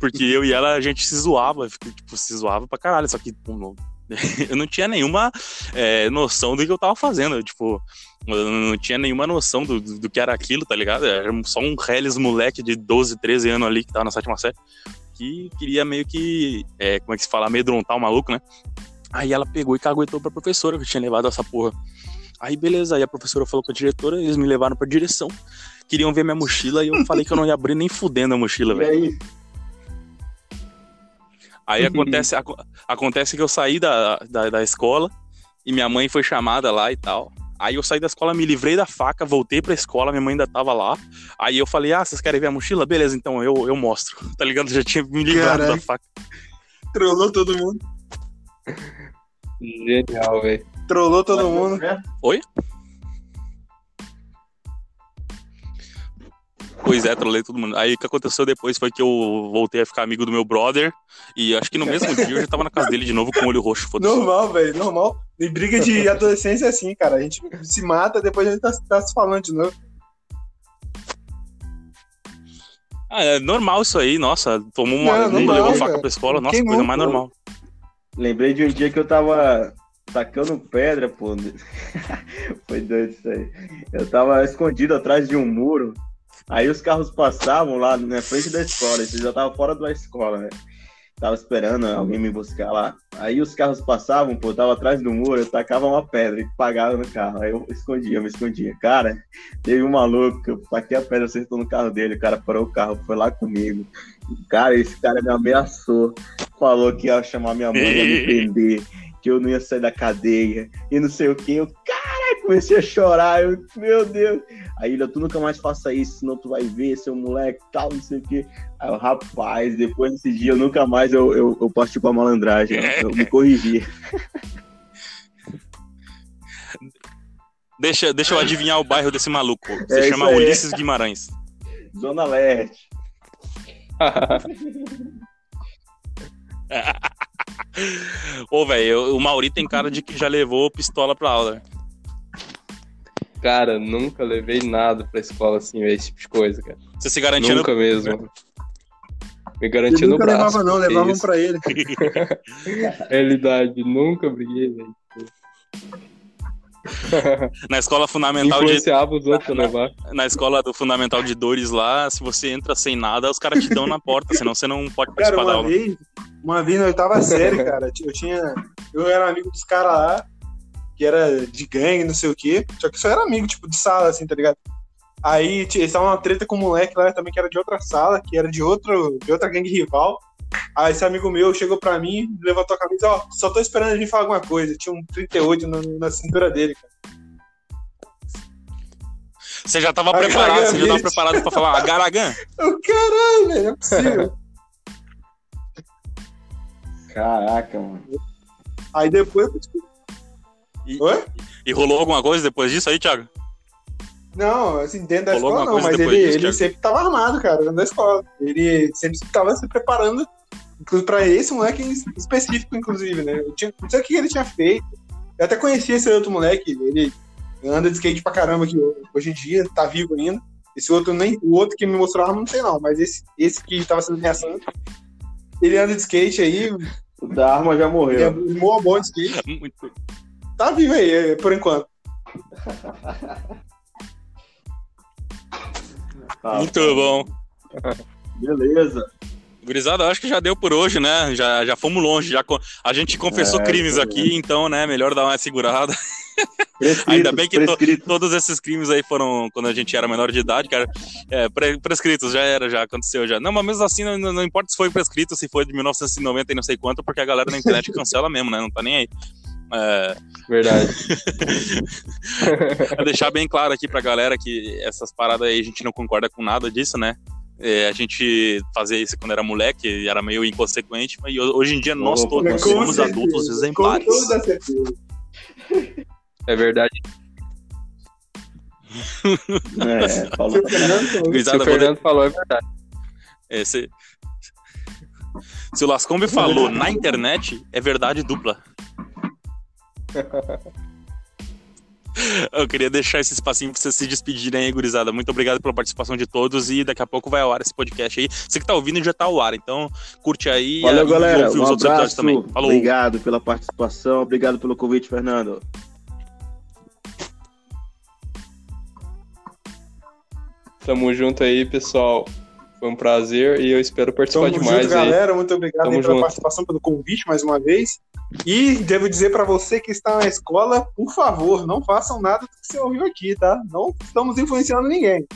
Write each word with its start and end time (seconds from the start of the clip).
porque 0.00 0.22
eu 0.22 0.44
e 0.44 0.52
ela, 0.52 0.74
a 0.74 0.80
gente 0.80 1.04
se 1.04 1.16
zoava, 1.16 1.68
tipo, 1.68 2.16
se 2.16 2.36
zoava 2.36 2.68
pra 2.68 2.78
caralho, 2.78 3.08
só 3.08 3.18
que 3.18 3.32
pô, 3.32 3.74
eu 4.48 4.56
não 4.56 4.66
tinha 4.66 4.88
nenhuma 4.88 5.30
é, 5.74 6.08
noção 6.10 6.56
do 6.56 6.64
que 6.64 6.72
eu 6.72 6.78
tava 6.78 6.96
fazendo, 6.96 7.42
tipo, 7.42 7.80
eu 8.26 8.50
não 8.50 8.78
tinha 8.78 8.98
nenhuma 8.98 9.26
noção 9.26 9.64
do, 9.64 9.80
do, 9.80 10.10
que 10.10 10.20
era 10.20 10.32
aquilo, 10.32 10.64
tá 10.64 10.74
ligado? 10.74 11.06
Era 11.06 11.30
só 11.44 11.60
um 11.60 11.74
reles 11.78 12.16
moleque 12.16 12.62
de 12.62 12.76
12, 12.76 13.18
13 13.18 13.50
anos 13.50 13.68
ali 13.68 13.84
que 13.84 13.92
tava 13.92 14.04
na 14.04 14.10
sétima 14.10 14.36
série, 14.36 14.56
que 15.14 15.50
queria 15.58 15.84
meio 15.84 16.06
que, 16.06 16.64
é, 16.78 17.00
como 17.00 17.14
é 17.14 17.16
que 17.16 17.22
se 17.22 17.28
fala, 17.28 17.46
amedrontar 17.46 17.96
o 17.96 18.00
maluco, 18.00 18.32
né? 18.32 18.40
Aí 19.12 19.32
ela 19.32 19.46
pegou 19.46 19.74
e 19.74 19.78
caguetou 19.78 20.20
pra 20.20 20.30
professora 20.30 20.78
que 20.78 20.84
tinha 20.84 21.00
levado 21.00 21.28
essa 21.28 21.42
porra. 21.42 21.72
Aí 22.40 22.56
beleza, 22.56 22.96
aí 22.96 23.02
a 23.02 23.08
professora 23.08 23.44
falou 23.44 23.64
com 23.64 23.72
a 23.72 23.74
diretora, 23.74 24.20
eles 24.20 24.36
me 24.36 24.46
levaram 24.46 24.76
pra 24.76 24.86
direção, 24.86 25.28
queriam 25.88 26.12
ver 26.12 26.22
minha 26.22 26.36
mochila 26.36 26.84
e 26.84 26.88
eu 26.88 27.04
falei 27.04 27.24
que 27.24 27.32
eu 27.32 27.36
não 27.36 27.46
ia 27.46 27.54
abrir 27.54 27.74
nem 27.74 27.88
fudendo 27.88 28.34
a 28.34 28.38
mochila, 28.38 28.74
E 28.74 28.76
velho. 28.76 29.18
Aí? 31.68 31.80
Aí 31.82 31.86
acontece, 31.86 32.34
aco- 32.34 32.56
acontece 32.86 33.36
que 33.36 33.42
eu 33.42 33.48
saí 33.48 33.78
da, 33.78 34.16
da, 34.30 34.50
da 34.50 34.62
escola 34.62 35.10
e 35.64 35.72
minha 35.72 35.88
mãe 35.88 36.08
foi 36.08 36.22
chamada 36.22 36.70
lá 36.72 36.90
e 36.90 36.96
tal. 36.96 37.32
Aí 37.58 37.74
eu 37.74 37.82
saí 37.82 37.98
da 37.98 38.06
escola, 38.06 38.32
me 38.32 38.46
livrei 38.46 38.76
da 38.76 38.86
faca, 38.86 39.24
voltei 39.26 39.60
pra 39.60 39.74
escola, 39.74 40.12
minha 40.12 40.20
mãe 40.20 40.32
ainda 40.32 40.46
tava 40.46 40.72
lá. 40.72 40.96
Aí 41.38 41.58
eu 41.58 41.66
falei, 41.66 41.92
ah, 41.92 42.04
vocês 42.04 42.20
querem 42.20 42.40
ver 42.40 42.46
a 42.46 42.50
mochila? 42.52 42.86
Beleza, 42.86 43.16
então 43.16 43.42
eu, 43.42 43.66
eu 43.68 43.74
mostro. 43.76 44.16
Tá 44.38 44.44
ligado? 44.44 44.70
Já 44.70 44.82
tinha 44.84 45.02
me 45.04 45.24
livrado 45.24 45.58
Caralho. 45.58 45.74
da 45.76 45.80
faca. 45.82 46.04
Trollou 46.92 47.30
todo 47.32 47.56
mundo. 47.58 47.78
Genial, 49.60 50.40
velho. 50.42 50.66
Trollou 50.86 51.24
todo 51.24 51.48
mundo. 51.50 51.80
Pois 56.84 57.04
é, 57.04 57.14
trolei 57.14 57.42
todo 57.42 57.58
mundo. 57.58 57.76
Aí 57.76 57.94
o 57.94 57.98
que 57.98 58.06
aconteceu 58.06 58.46
depois 58.46 58.78
foi 58.78 58.90
que 58.90 59.02
eu 59.02 59.50
voltei 59.52 59.82
a 59.82 59.86
ficar 59.86 60.02
amigo 60.02 60.24
do 60.24 60.32
meu 60.32 60.44
brother. 60.44 60.92
E 61.36 61.54
acho 61.56 61.70
que 61.70 61.78
no 61.78 61.86
mesmo 61.86 62.14
dia 62.14 62.30
eu 62.30 62.40
já 62.40 62.46
tava 62.46 62.64
na 62.64 62.70
casa 62.70 62.88
dele 62.88 63.04
de 63.04 63.12
novo 63.12 63.30
com 63.32 63.44
o 63.44 63.48
olho 63.48 63.60
roxo. 63.60 63.88
Normal, 64.00 64.52
velho, 64.52 64.76
normal. 64.76 65.16
E 65.38 65.48
briga 65.48 65.80
de 65.80 66.08
adolescência 66.08 66.66
é 66.66 66.68
assim, 66.68 66.94
cara. 66.94 67.16
A 67.16 67.20
gente 67.20 67.40
se 67.62 67.82
mata, 67.82 68.22
depois 68.22 68.48
a 68.48 68.52
gente 68.52 68.60
tá, 68.60 68.72
tá 68.88 69.02
se 69.02 69.12
falando 69.12 69.44
de 69.44 69.52
novo. 69.52 69.72
Ah, 73.10 73.24
é 73.24 73.38
normal 73.38 73.82
isso 73.82 73.98
aí, 73.98 74.18
nossa. 74.18 74.62
Tomou 74.74 74.98
uma. 74.98 75.28
Não, 75.28 75.40
normal, 75.40 75.56
levou 75.56 75.74
faca 75.74 75.98
pra 75.98 76.08
escola, 76.08 76.40
nossa, 76.40 76.56
Queimou, 76.56 76.74
coisa 76.74 76.86
mais 76.86 76.98
pô. 76.98 77.04
normal. 77.04 77.32
Lembrei 78.16 78.52
de 78.52 78.64
um 78.64 78.68
dia 78.68 78.90
que 78.90 78.98
eu 78.98 79.06
tava 79.06 79.72
tacando 80.12 80.58
pedra, 80.58 81.08
pô. 81.08 81.34
Foi 82.68 82.80
doido 82.80 83.10
isso 83.10 83.28
aí. 83.28 83.50
Eu 83.92 84.08
tava 84.08 84.44
escondido 84.44 84.94
atrás 84.94 85.28
de 85.28 85.36
um 85.36 85.46
muro. 85.46 85.94
Aí 86.48 86.68
os 86.68 86.80
carros 86.80 87.10
passavam 87.10 87.76
lá 87.76 87.96
na 87.96 88.22
frente 88.22 88.50
da 88.50 88.62
escola. 88.62 89.02
Isso 89.02 89.18
já 89.18 89.32
tava 89.32 89.54
fora 89.54 89.74
da 89.74 89.92
escola, 89.92 90.38
né? 90.38 90.48
Tava 91.20 91.34
esperando 91.34 91.84
alguém 91.86 92.18
me 92.18 92.30
buscar 92.30 92.70
lá. 92.70 92.94
Aí 93.18 93.40
os 93.40 93.52
carros 93.54 93.80
passavam, 93.80 94.36
pô, 94.36 94.50
eu 94.50 94.54
tava 94.54 94.72
atrás 94.72 95.02
do 95.02 95.12
muro, 95.12 95.40
eu 95.40 95.46
tacava 95.46 95.84
uma 95.84 96.06
pedra 96.06 96.40
e 96.40 96.48
pagava 96.56 96.96
no 96.96 97.06
carro. 97.08 97.42
Aí 97.42 97.50
eu 97.50 97.66
escondia, 97.68 98.18
eu 98.18 98.22
me 98.22 98.28
escondia. 98.28 98.72
Cara, 98.80 99.18
teve 99.62 99.82
um 99.82 99.90
maluco 99.90 100.40
que 100.42 100.50
eu 100.50 100.62
taquei 100.70 100.96
a 100.96 101.02
pedra, 101.02 101.24
acertou 101.24 101.58
no 101.58 101.68
carro 101.68 101.90
dele, 101.90 102.14
o 102.14 102.20
cara 102.20 102.36
parou 102.36 102.64
o 102.64 102.72
carro, 102.72 103.00
foi 103.04 103.16
lá 103.16 103.32
comigo. 103.32 103.84
Cara, 104.48 104.76
esse 104.76 104.98
cara 105.00 105.20
me 105.20 105.30
ameaçou. 105.30 106.14
Falou 106.58 106.94
que 106.94 107.08
ia 107.08 107.20
chamar 107.22 107.54
minha 107.54 107.72
mãe 107.72 107.82
ia 107.82 108.04
me 108.04 108.22
prender, 108.24 108.82
que 109.20 109.28
eu 109.28 109.40
não 109.40 109.50
ia 109.50 109.60
sair 109.60 109.80
da 109.80 109.90
cadeia, 109.90 110.70
e 110.88 111.00
não 111.00 111.08
sei 111.08 111.28
o 111.28 111.34
que. 111.34 111.56
Eu, 111.56 111.66
caralho, 111.66 112.42
comecei 112.42 112.76
a 112.76 112.82
chorar. 112.82 113.42
Eu, 113.42 113.58
meu 113.76 114.06
Deus. 114.06 114.40
Aí 114.80 114.92
ele, 114.92 115.06
tu 115.08 115.18
nunca 115.20 115.40
mais 115.40 115.58
faça 115.58 115.92
isso, 115.92 116.20
senão 116.20 116.36
tu 116.36 116.48
vai 116.50 116.62
ver, 116.62 116.96
seu 116.96 117.14
moleque, 117.14 117.58
tal, 117.72 117.88
não 117.92 118.00
sei 118.00 118.18
o 118.18 118.22
que. 118.22 118.46
Aí 118.78 118.88
eu, 118.88 118.96
rapaz, 118.96 119.76
depois 119.76 120.12
desse 120.12 120.32
dia, 120.32 120.52
eu 120.52 120.56
nunca 120.56 120.86
mais 120.86 121.12
eu, 121.12 121.34
eu, 121.34 121.58
eu 121.60 121.70
parti 121.70 121.98
pra 121.98 122.12
malandragem. 122.12 122.78
Eu, 122.78 123.02
eu 123.02 123.10
me 123.10 123.26
corrigi. 123.26 123.84
Deixa, 127.80 128.12
deixa 128.12 128.34
eu 128.34 128.40
adivinhar 128.40 128.80
o 128.80 128.84
bairro 128.84 129.08
desse 129.10 129.30
maluco. 129.30 129.68
Se 129.88 130.00
É 130.00 130.08
chama. 130.08 130.28
Ulisses 130.30 130.72
Guimarães. 130.72 131.28
Zona 131.96 132.24
Leste. 132.24 132.88
Ô, 138.50 138.66
velho, 138.66 139.16
o 139.16 139.20
Mauri 139.20 139.50
tem 139.50 139.66
cara 139.66 139.90
de 139.90 140.02
que 140.02 140.16
já 140.18 140.28
levou 140.28 140.70
pistola 140.70 141.14
pra 141.14 141.30
aula. 141.30 141.62
Cara, 143.42 143.78
nunca 143.78 144.24
levei 144.24 144.60
nada 144.60 145.06
pra 145.10 145.20
escola 145.20 145.58
assim, 145.58 145.80
velho, 145.80 145.92
esse 145.94 146.08
tipo 146.08 146.20
de 146.20 146.28
coisa, 146.28 146.60
cara. 146.62 146.78
Você 146.98 147.08
se 147.10 147.20
garantia 147.20 147.50
no 147.50 147.58
Nunca 147.58 147.74
mesmo. 147.74 148.18
Me 148.18 148.28
Ele 149.66 149.68
garantia 149.72 150.06
no 150.06 150.12
nunca 150.14 150.24
braço. 150.26 150.58
levava, 150.58 150.64
não, 150.64 150.76
levavam 150.76 151.12
isso. 151.12 151.20
pra 151.22 151.36
ele. 151.38 151.58
Realidade, 153.08 153.82
nunca 153.84 154.28
briguei, 154.30 154.70
velho. 154.70 154.94
Na 157.68 157.78
escola 157.78 158.06
fundamental 158.08 158.64
de, 158.64 158.72
os 158.72 159.26
outros 159.26 159.56
Na- 159.56 159.64
levar. 159.64 159.90
na 160.12 160.24
escola 160.26 160.62
do 160.62 160.72
fundamental 160.72 161.22
de 161.22 161.34
Dores 161.34 161.70
lá, 161.70 162.08
se 162.10 162.20
você 162.20 162.50
entra 162.50 162.74
sem 162.74 162.96
nada, 162.96 163.30
os 163.30 163.38
caras 163.38 163.62
te 163.62 163.68
dão 163.68 163.86
na 163.86 163.98
porta, 163.98 164.34
senão 164.34 164.54
você 164.54 164.66
não 164.66 164.88
pode 164.88 165.12
Cara, 165.14 165.36
participar 165.36 165.44
da 165.44 165.50
uma 165.50 165.56
aula. 165.58 165.68
vez, 165.68 165.96
uma 166.42 166.62
vez 166.62 166.78
na 166.80 166.86
oitava 166.86 167.20
série, 167.20 167.62
cara, 167.62 167.90
eu 168.04 168.12
tinha. 168.12 168.54
Eu 168.94 169.06
era 169.08 169.28
amigo 169.28 169.50
dos 169.50 169.64
caras 169.64 169.92
lá, 169.92 170.26
que 170.98 171.06
era 171.06 171.46
de 171.46 171.64
gangue, 171.66 172.02
não 172.04 172.14
sei 172.14 172.28
o 172.28 172.34
quê. 172.34 172.66
Só 172.80 172.90
que 172.90 172.98
só 172.98 173.08
era 173.08 173.22
amigo, 173.22 173.46
tipo, 173.46 173.70
de 173.70 173.76
sala, 173.78 174.08
assim, 174.08 174.26
tá 174.26 174.34
ligado? 174.34 174.56
Aí 175.22 175.60
eles 175.60 175.74
estavam 175.76 176.08
uma 176.08 176.16
treta 176.18 176.44
com 176.44 176.56
um 176.56 176.60
moleque 176.60 176.94
lá 176.96 177.12
também, 177.12 177.32
que 177.32 177.38
era 177.38 177.48
de 177.48 177.56
outra 177.56 177.80
sala, 177.80 178.20
que 178.20 178.36
era 178.36 178.50
de, 178.50 178.62
outro, 178.62 179.16
de 179.24 179.30
outra 179.32 179.48
gangue 179.48 179.70
rival. 179.70 180.18
Aí 180.76 180.92
esse 180.92 181.04
amigo 181.04 181.30
meu 181.30 181.54
chegou 181.54 181.78
pra 181.78 181.98
mim, 181.98 182.28
levantou 182.42 182.74
a 182.76 182.78
camisa, 182.80 183.08
ó, 183.08 183.26
só 183.30 183.50
tô 183.50 183.60
esperando 183.60 183.90
ele 183.90 184.00
vir 184.00 184.06
falar 184.08 184.24
alguma 184.24 184.40
coisa. 184.40 184.74
Tinha 184.76 184.94
um 184.94 185.04
38 185.06 185.66
no- 185.68 185.98
na 185.98 186.10
cintura 186.10 186.50
dele, 186.50 186.74
cara. 186.74 186.88
Você 189.64 189.80
já 189.80 189.92
tava 189.92 190.10
eu 190.10 190.18
preparado, 190.18 190.62
a 190.62 190.66
você 190.66 190.78
já 190.78 190.86
tava 190.86 191.00
preparado 191.00 191.42
pra 191.42 191.50
falar, 191.50 191.76
"Ah, 191.78 191.80
Garagan, 191.80 192.34
Eu, 192.58 192.80
caralho, 192.80 193.48
velho, 193.48 193.68
é 193.68 193.76
possível. 193.76 194.38
Caraca, 197.12 197.78
mano. 197.78 198.02
Aí 198.94 199.10
depois. 199.10 199.48
E, 200.88 200.96
Oi? 201.02 201.24
e 201.66 201.72
rolou 201.72 201.98
alguma 201.98 202.22
coisa 202.22 202.42
depois 202.42 202.72
disso 202.72 202.88
aí, 202.88 202.98
Thiago? 202.98 203.28
Não, 204.34 204.78
assim, 204.80 205.04
dentro 205.04 205.26
da 205.26 205.32
Rolou 205.34 205.50
escola 205.50 205.64
não, 205.66 205.82
mas 205.82 205.98
ele, 205.98 206.06
disso, 206.16 206.28
ele 206.28 206.38
Thiago? 206.38 206.52
sempre 206.56 206.78
tava 206.80 206.98
armado, 207.00 207.40
cara, 207.42 207.58
dentro 207.58 207.74
da 207.74 207.82
escola. 207.84 208.24
Ele 208.40 208.90
sempre 208.94 209.18
estava 209.22 209.54
se 209.54 209.68
preparando, 209.68 210.26
inclusive 210.80 211.04
pra 211.06 211.26
esse 211.26 211.52
moleque 211.52 211.82
em 211.82 211.92
específico, 212.16 212.74
inclusive, 212.76 213.22
né? 213.22 213.40
Eu 213.40 213.52
tinha, 213.54 213.74
não 213.82 213.90
sei 213.90 214.00
o 214.00 214.02
que 214.02 214.14
ele 214.16 214.28
tinha 214.28 214.44
feito. 214.44 214.86
Eu 215.38 215.44
até 215.44 215.56
conheci 215.56 215.92
esse 215.92 216.08
outro 216.10 216.30
moleque, 216.30 216.70
ele 216.70 217.12
anda 217.64 217.90
de 217.90 217.96
skate 217.96 218.22
pra 218.22 218.32
caramba 218.32 218.64
aqui 218.64 218.76
hoje 219.14 219.30
em 219.30 219.34
dia, 219.34 219.64
tá 219.74 219.84
vivo 219.86 220.14
ainda. 220.14 220.40
Esse 220.76 220.92
outro, 220.92 221.12
nem, 221.12 221.36
o 221.42 221.56
outro 221.56 221.76
que 221.76 221.84
me 221.84 221.96
mostrou 221.96 222.24
a 222.24 222.28
arma, 222.28 222.40
não 222.40 222.46
sei 222.46 222.62
não, 222.62 222.78
mas 222.80 223.00
esse, 223.00 223.24
esse 223.36 223.62
que 223.64 223.84
tava 223.84 224.00
sendo 224.00 224.18
ameaçando, 224.18 224.60
ele 225.60 225.76
anda 225.76 225.92
de 225.94 226.00
skate 226.00 226.40
aí, 226.40 226.70
O 227.20 227.26
da 227.26 227.56
arma 227.56 227.76
já 227.76 227.86
ele 227.88 228.22
é 228.22 228.30
morreu. 228.30 228.82
bom 228.82 229.00
de 229.00 229.06
skate. 229.06 229.42
Muito. 229.58 229.90
Tá 230.58 230.72
vivo 230.72 230.92
aí, 230.92 231.10
é, 231.10 231.36
por 231.36 231.52
enquanto. 231.52 231.86
Tá, 236.42 236.54
Muito 236.58 236.94
bom. 236.94 237.24
Beleza. 238.36 239.08
Gurizada, 239.64 240.08
acho 240.08 240.20
que 240.20 240.28
já 240.28 240.40
deu 240.40 240.56
por 240.56 240.72
hoje, 240.72 240.98
né? 240.98 241.34
Já, 241.34 241.64
já 241.64 241.76
fomos 241.76 242.02
longe. 242.02 242.30
Já 242.30 242.42
a 242.82 242.92
gente 242.92 243.18
confessou 243.18 243.60
É, 243.60 243.64
crimes 243.64 243.92
isso 243.92 244.00
aqui, 244.02 244.34
então, 244.34 244.68
né? 244.68 244.86
Melhor 244.86 245.14
dar 245.14 245.24
uma 245.26 245.36
segurada. 245.38 245.96
Ainda 247.06 247.32
bem 247.32 247.48
que 247.48 247.64
to-. 247.64 247.76
Todos 248.06 248.32
esses 248.32 248.58
crimes 248.60 248.88
aí 248.88 249.02
foram 249.02 249.48
quando 249.52 249.66
a 249.68 249.74
gente 249.74 249.94
era 249.96 250.08
menor 250.08 250.32
de 250.32 250.38
idade, 250.38 250.68
cara. 250.68 250.86
É, 251.30 251.48
pre- 251.48 251.78
prescritos, 251.80 252.32
já 252.32 252.40
era, 252.40 252.70
já 252.70 252.82
aconteceu 252.84 253.26
já. 253.28 253.38
Não, 253.38 253.52
mas 253.52 253.64
mesmo 253.66 253.84
assim, 253.84 254.04
não, 254.04 254.16
não 254.32 254.42
importa 254.42 254.70
se 254.70 254.76
foi 254.76 254.90
prescrito, 254.90 255.36
se 255.36 255.48
foi 255.48 255.64
de 255.64 255.72
1990 255.72 256.50
e 256.52 256.54
não 256.54 256.62
sei 256.62 256.76
quanto, 256.76 257.02
porque 257.02 257.20
a 257.20 257.24
galera 257.24 257.50
na 257.50 257.58
internet 257.58 257.92
cancela 257.92 258.30
mesmo, 258.30 258.50
né? 258.50 258.58
Não 258.58 258.70
tá 258.70 258.82
nem 258.82 258.96
aí. 258.96 259.08
É, 259.72 260.16
Verdade. 260.48 260.88
pra 262.94 263.04
deixar 263.04 263.30
bem 263.30 263.46
claro 263.46 263.72
aqui 263.74 263.86
pra 263.86 264.00
galera 264.00 264.36
que 264.38 264.80
essas 264.82 265.12
paradas 265.12 265.48
aí 265.48 265.60
a 265.60 265.62
gente 265.62 265.84
não 265.84 265.92
concorda 265.92 266.28
com 266.28 266.42
nada 266.42 266.70
disso, 266.70 266.96
né? 266.96 267.16
É, 267.58 267.88
a 267.88 267.92
gente 267.92 268.60
fazia 268.74 268.98
isso 268.98 269.16
quando 269.18 269.32
era 269.32 269.42
moleque, 269.42 270.08
era 270.08 270.22
meio 270.22 270.44
inconsequente, 270.44 271.18
mas 271.20 271.36
hoje 271.36 271.74
em 271.74 271.80
dia 271.80 271.94
nós 271.94 272.24
todos 272.24 272.60
somos 272.62 272.96
certeza, 272.96 273.04
adultos 273.04 273.48
exemplares. 273.48 274.06
Com 274.06 274.12
toda 274.12 274.40
certeza. 274.44 274.94
É 276.46 276.56
verdade. 276.56 277.00
É, 279.86 280.08
falou. 280.36 280.52
Seu 280.52 280.68
Fernando 280.68 281.26
o 281.26 281.30
de- 281.32 281.64
Fernando 281.64 281.96
falou, 281.98 282.24
é 282.24 282.30
verdade. 282.30 282.66
é, 283.50 283.64
se... 283.64 283.90
se 285.74 285.84
o 285.84 285.88
Lascombe 285.88 286.26
falou 286.26 286.70
na 286.70 286.90
internet, 286.90 287.62
é 287.70 287.80
verdade 287.82 288.22
dupla. 288.22 288.62
Eu 292.52 292.66
queria 292.66 292.90
deixar 292.90 293.20
esse 293.20 293.32
espacinho 293.32 293.70
pra 293.72 293.80
vocês 293.80 293.94
se 293.94 294.06
despedirem 294.06 294.66
aí, 294.66 294.72
gurizada. 294.72 295.12
Muito 295.12 295.30
obrigado 295.30 295.60
pela 295.60 295.72
participação 295.72 296.16
de 296.16 296.26
todos 296.26 296.68
e 296.70 296.82
daqui 296.82 297.00
a 297.00 297.06
pouco 297.06 297.30
vai 297.30 297.40
ao 297.42 297.52
ar 297.52 297.60
esse 297.60 297.72
podcast 297.72 298.18
aí. 298.18 298.28
Você 298.28 298.58
que 298.58 298.66
tá 298.66 298.74
ouvindo 298.74 299.02
já 299.02 299.12
tá 299.12 299.26
ao 299.26 299.40
ar, 299.40 299.54
então 299.54 299.88
curte 300.22 300.48
aí 300.48 300.80
Valeu, 300.80 301.06
e 301.06 301.10
galera. 301.10 301.46
ouve 301.46 301.58
Um 301.58 301.62
os 301.62 301.70
outros 301.70 301.84
episódios 301.84 301.94
abraço. 301.94 302.16
também. 302.16 302.44
Falou! 302.52 302.70
Obrigado 302.70 303.20
pela 303.20 303.40
participação. 303.40 304.22
Obrigado 304.22 304.58
pelo 304.58 304.74
convite, 304.74 305.08
Fernando. 305.08 305.60
Tamo 310.84 311.12
junto 311.14 311.44
aí, 311.44 311.64
pessoal. 311.66 312.24
Foi 312.78 312.88
um 312.88 312.96
prazer 312.96 313.60
e 313.60 313.72
eu 313.72 313.80
espero 313.80 314.12
participar 314.12 314.50
Tamo 314.50 314.60
demais 314.60 314.84
junto, 314.84 314.96
aí. 314.96 315.04
galera. 315.10 315.34
Muito 315.34 315.52
obrigado 315.54 315.84
Tamo 315.84 316.00
pela 316.00 316.12
junto. 316.14 316.20
participação, 316.20 316.64
pelo 316.64 316.80
convite 316.80 317.26
mais 317.26 317.42
uma 317.42 317.58
vez. 317.58 317.98
E 318.46 318.76
devo 318.76 319.08
dizer 319.08 319.30
pra 319.30 319.42
você 319.44 319.80
que 319.80 319.90
está 319.90 320.16
na 320.18 320.26
escola, 320.26 320.86
por 320.94 321.12
favor, 321.12 321.66
não 321.66 321.82
façam 321.82 322.20
nada 322.20 322.40
do 322.40 322.48
que 322.48 322.54
você 322.62 322.78
ouviu 322.78 323.04
aqui, 323.06 323.34
tá? 323.34 323.60
Não 323.70 323.92
estamos 324.02 324.38
influenciando 324.38 324.86
ninguém. 324.88 325.26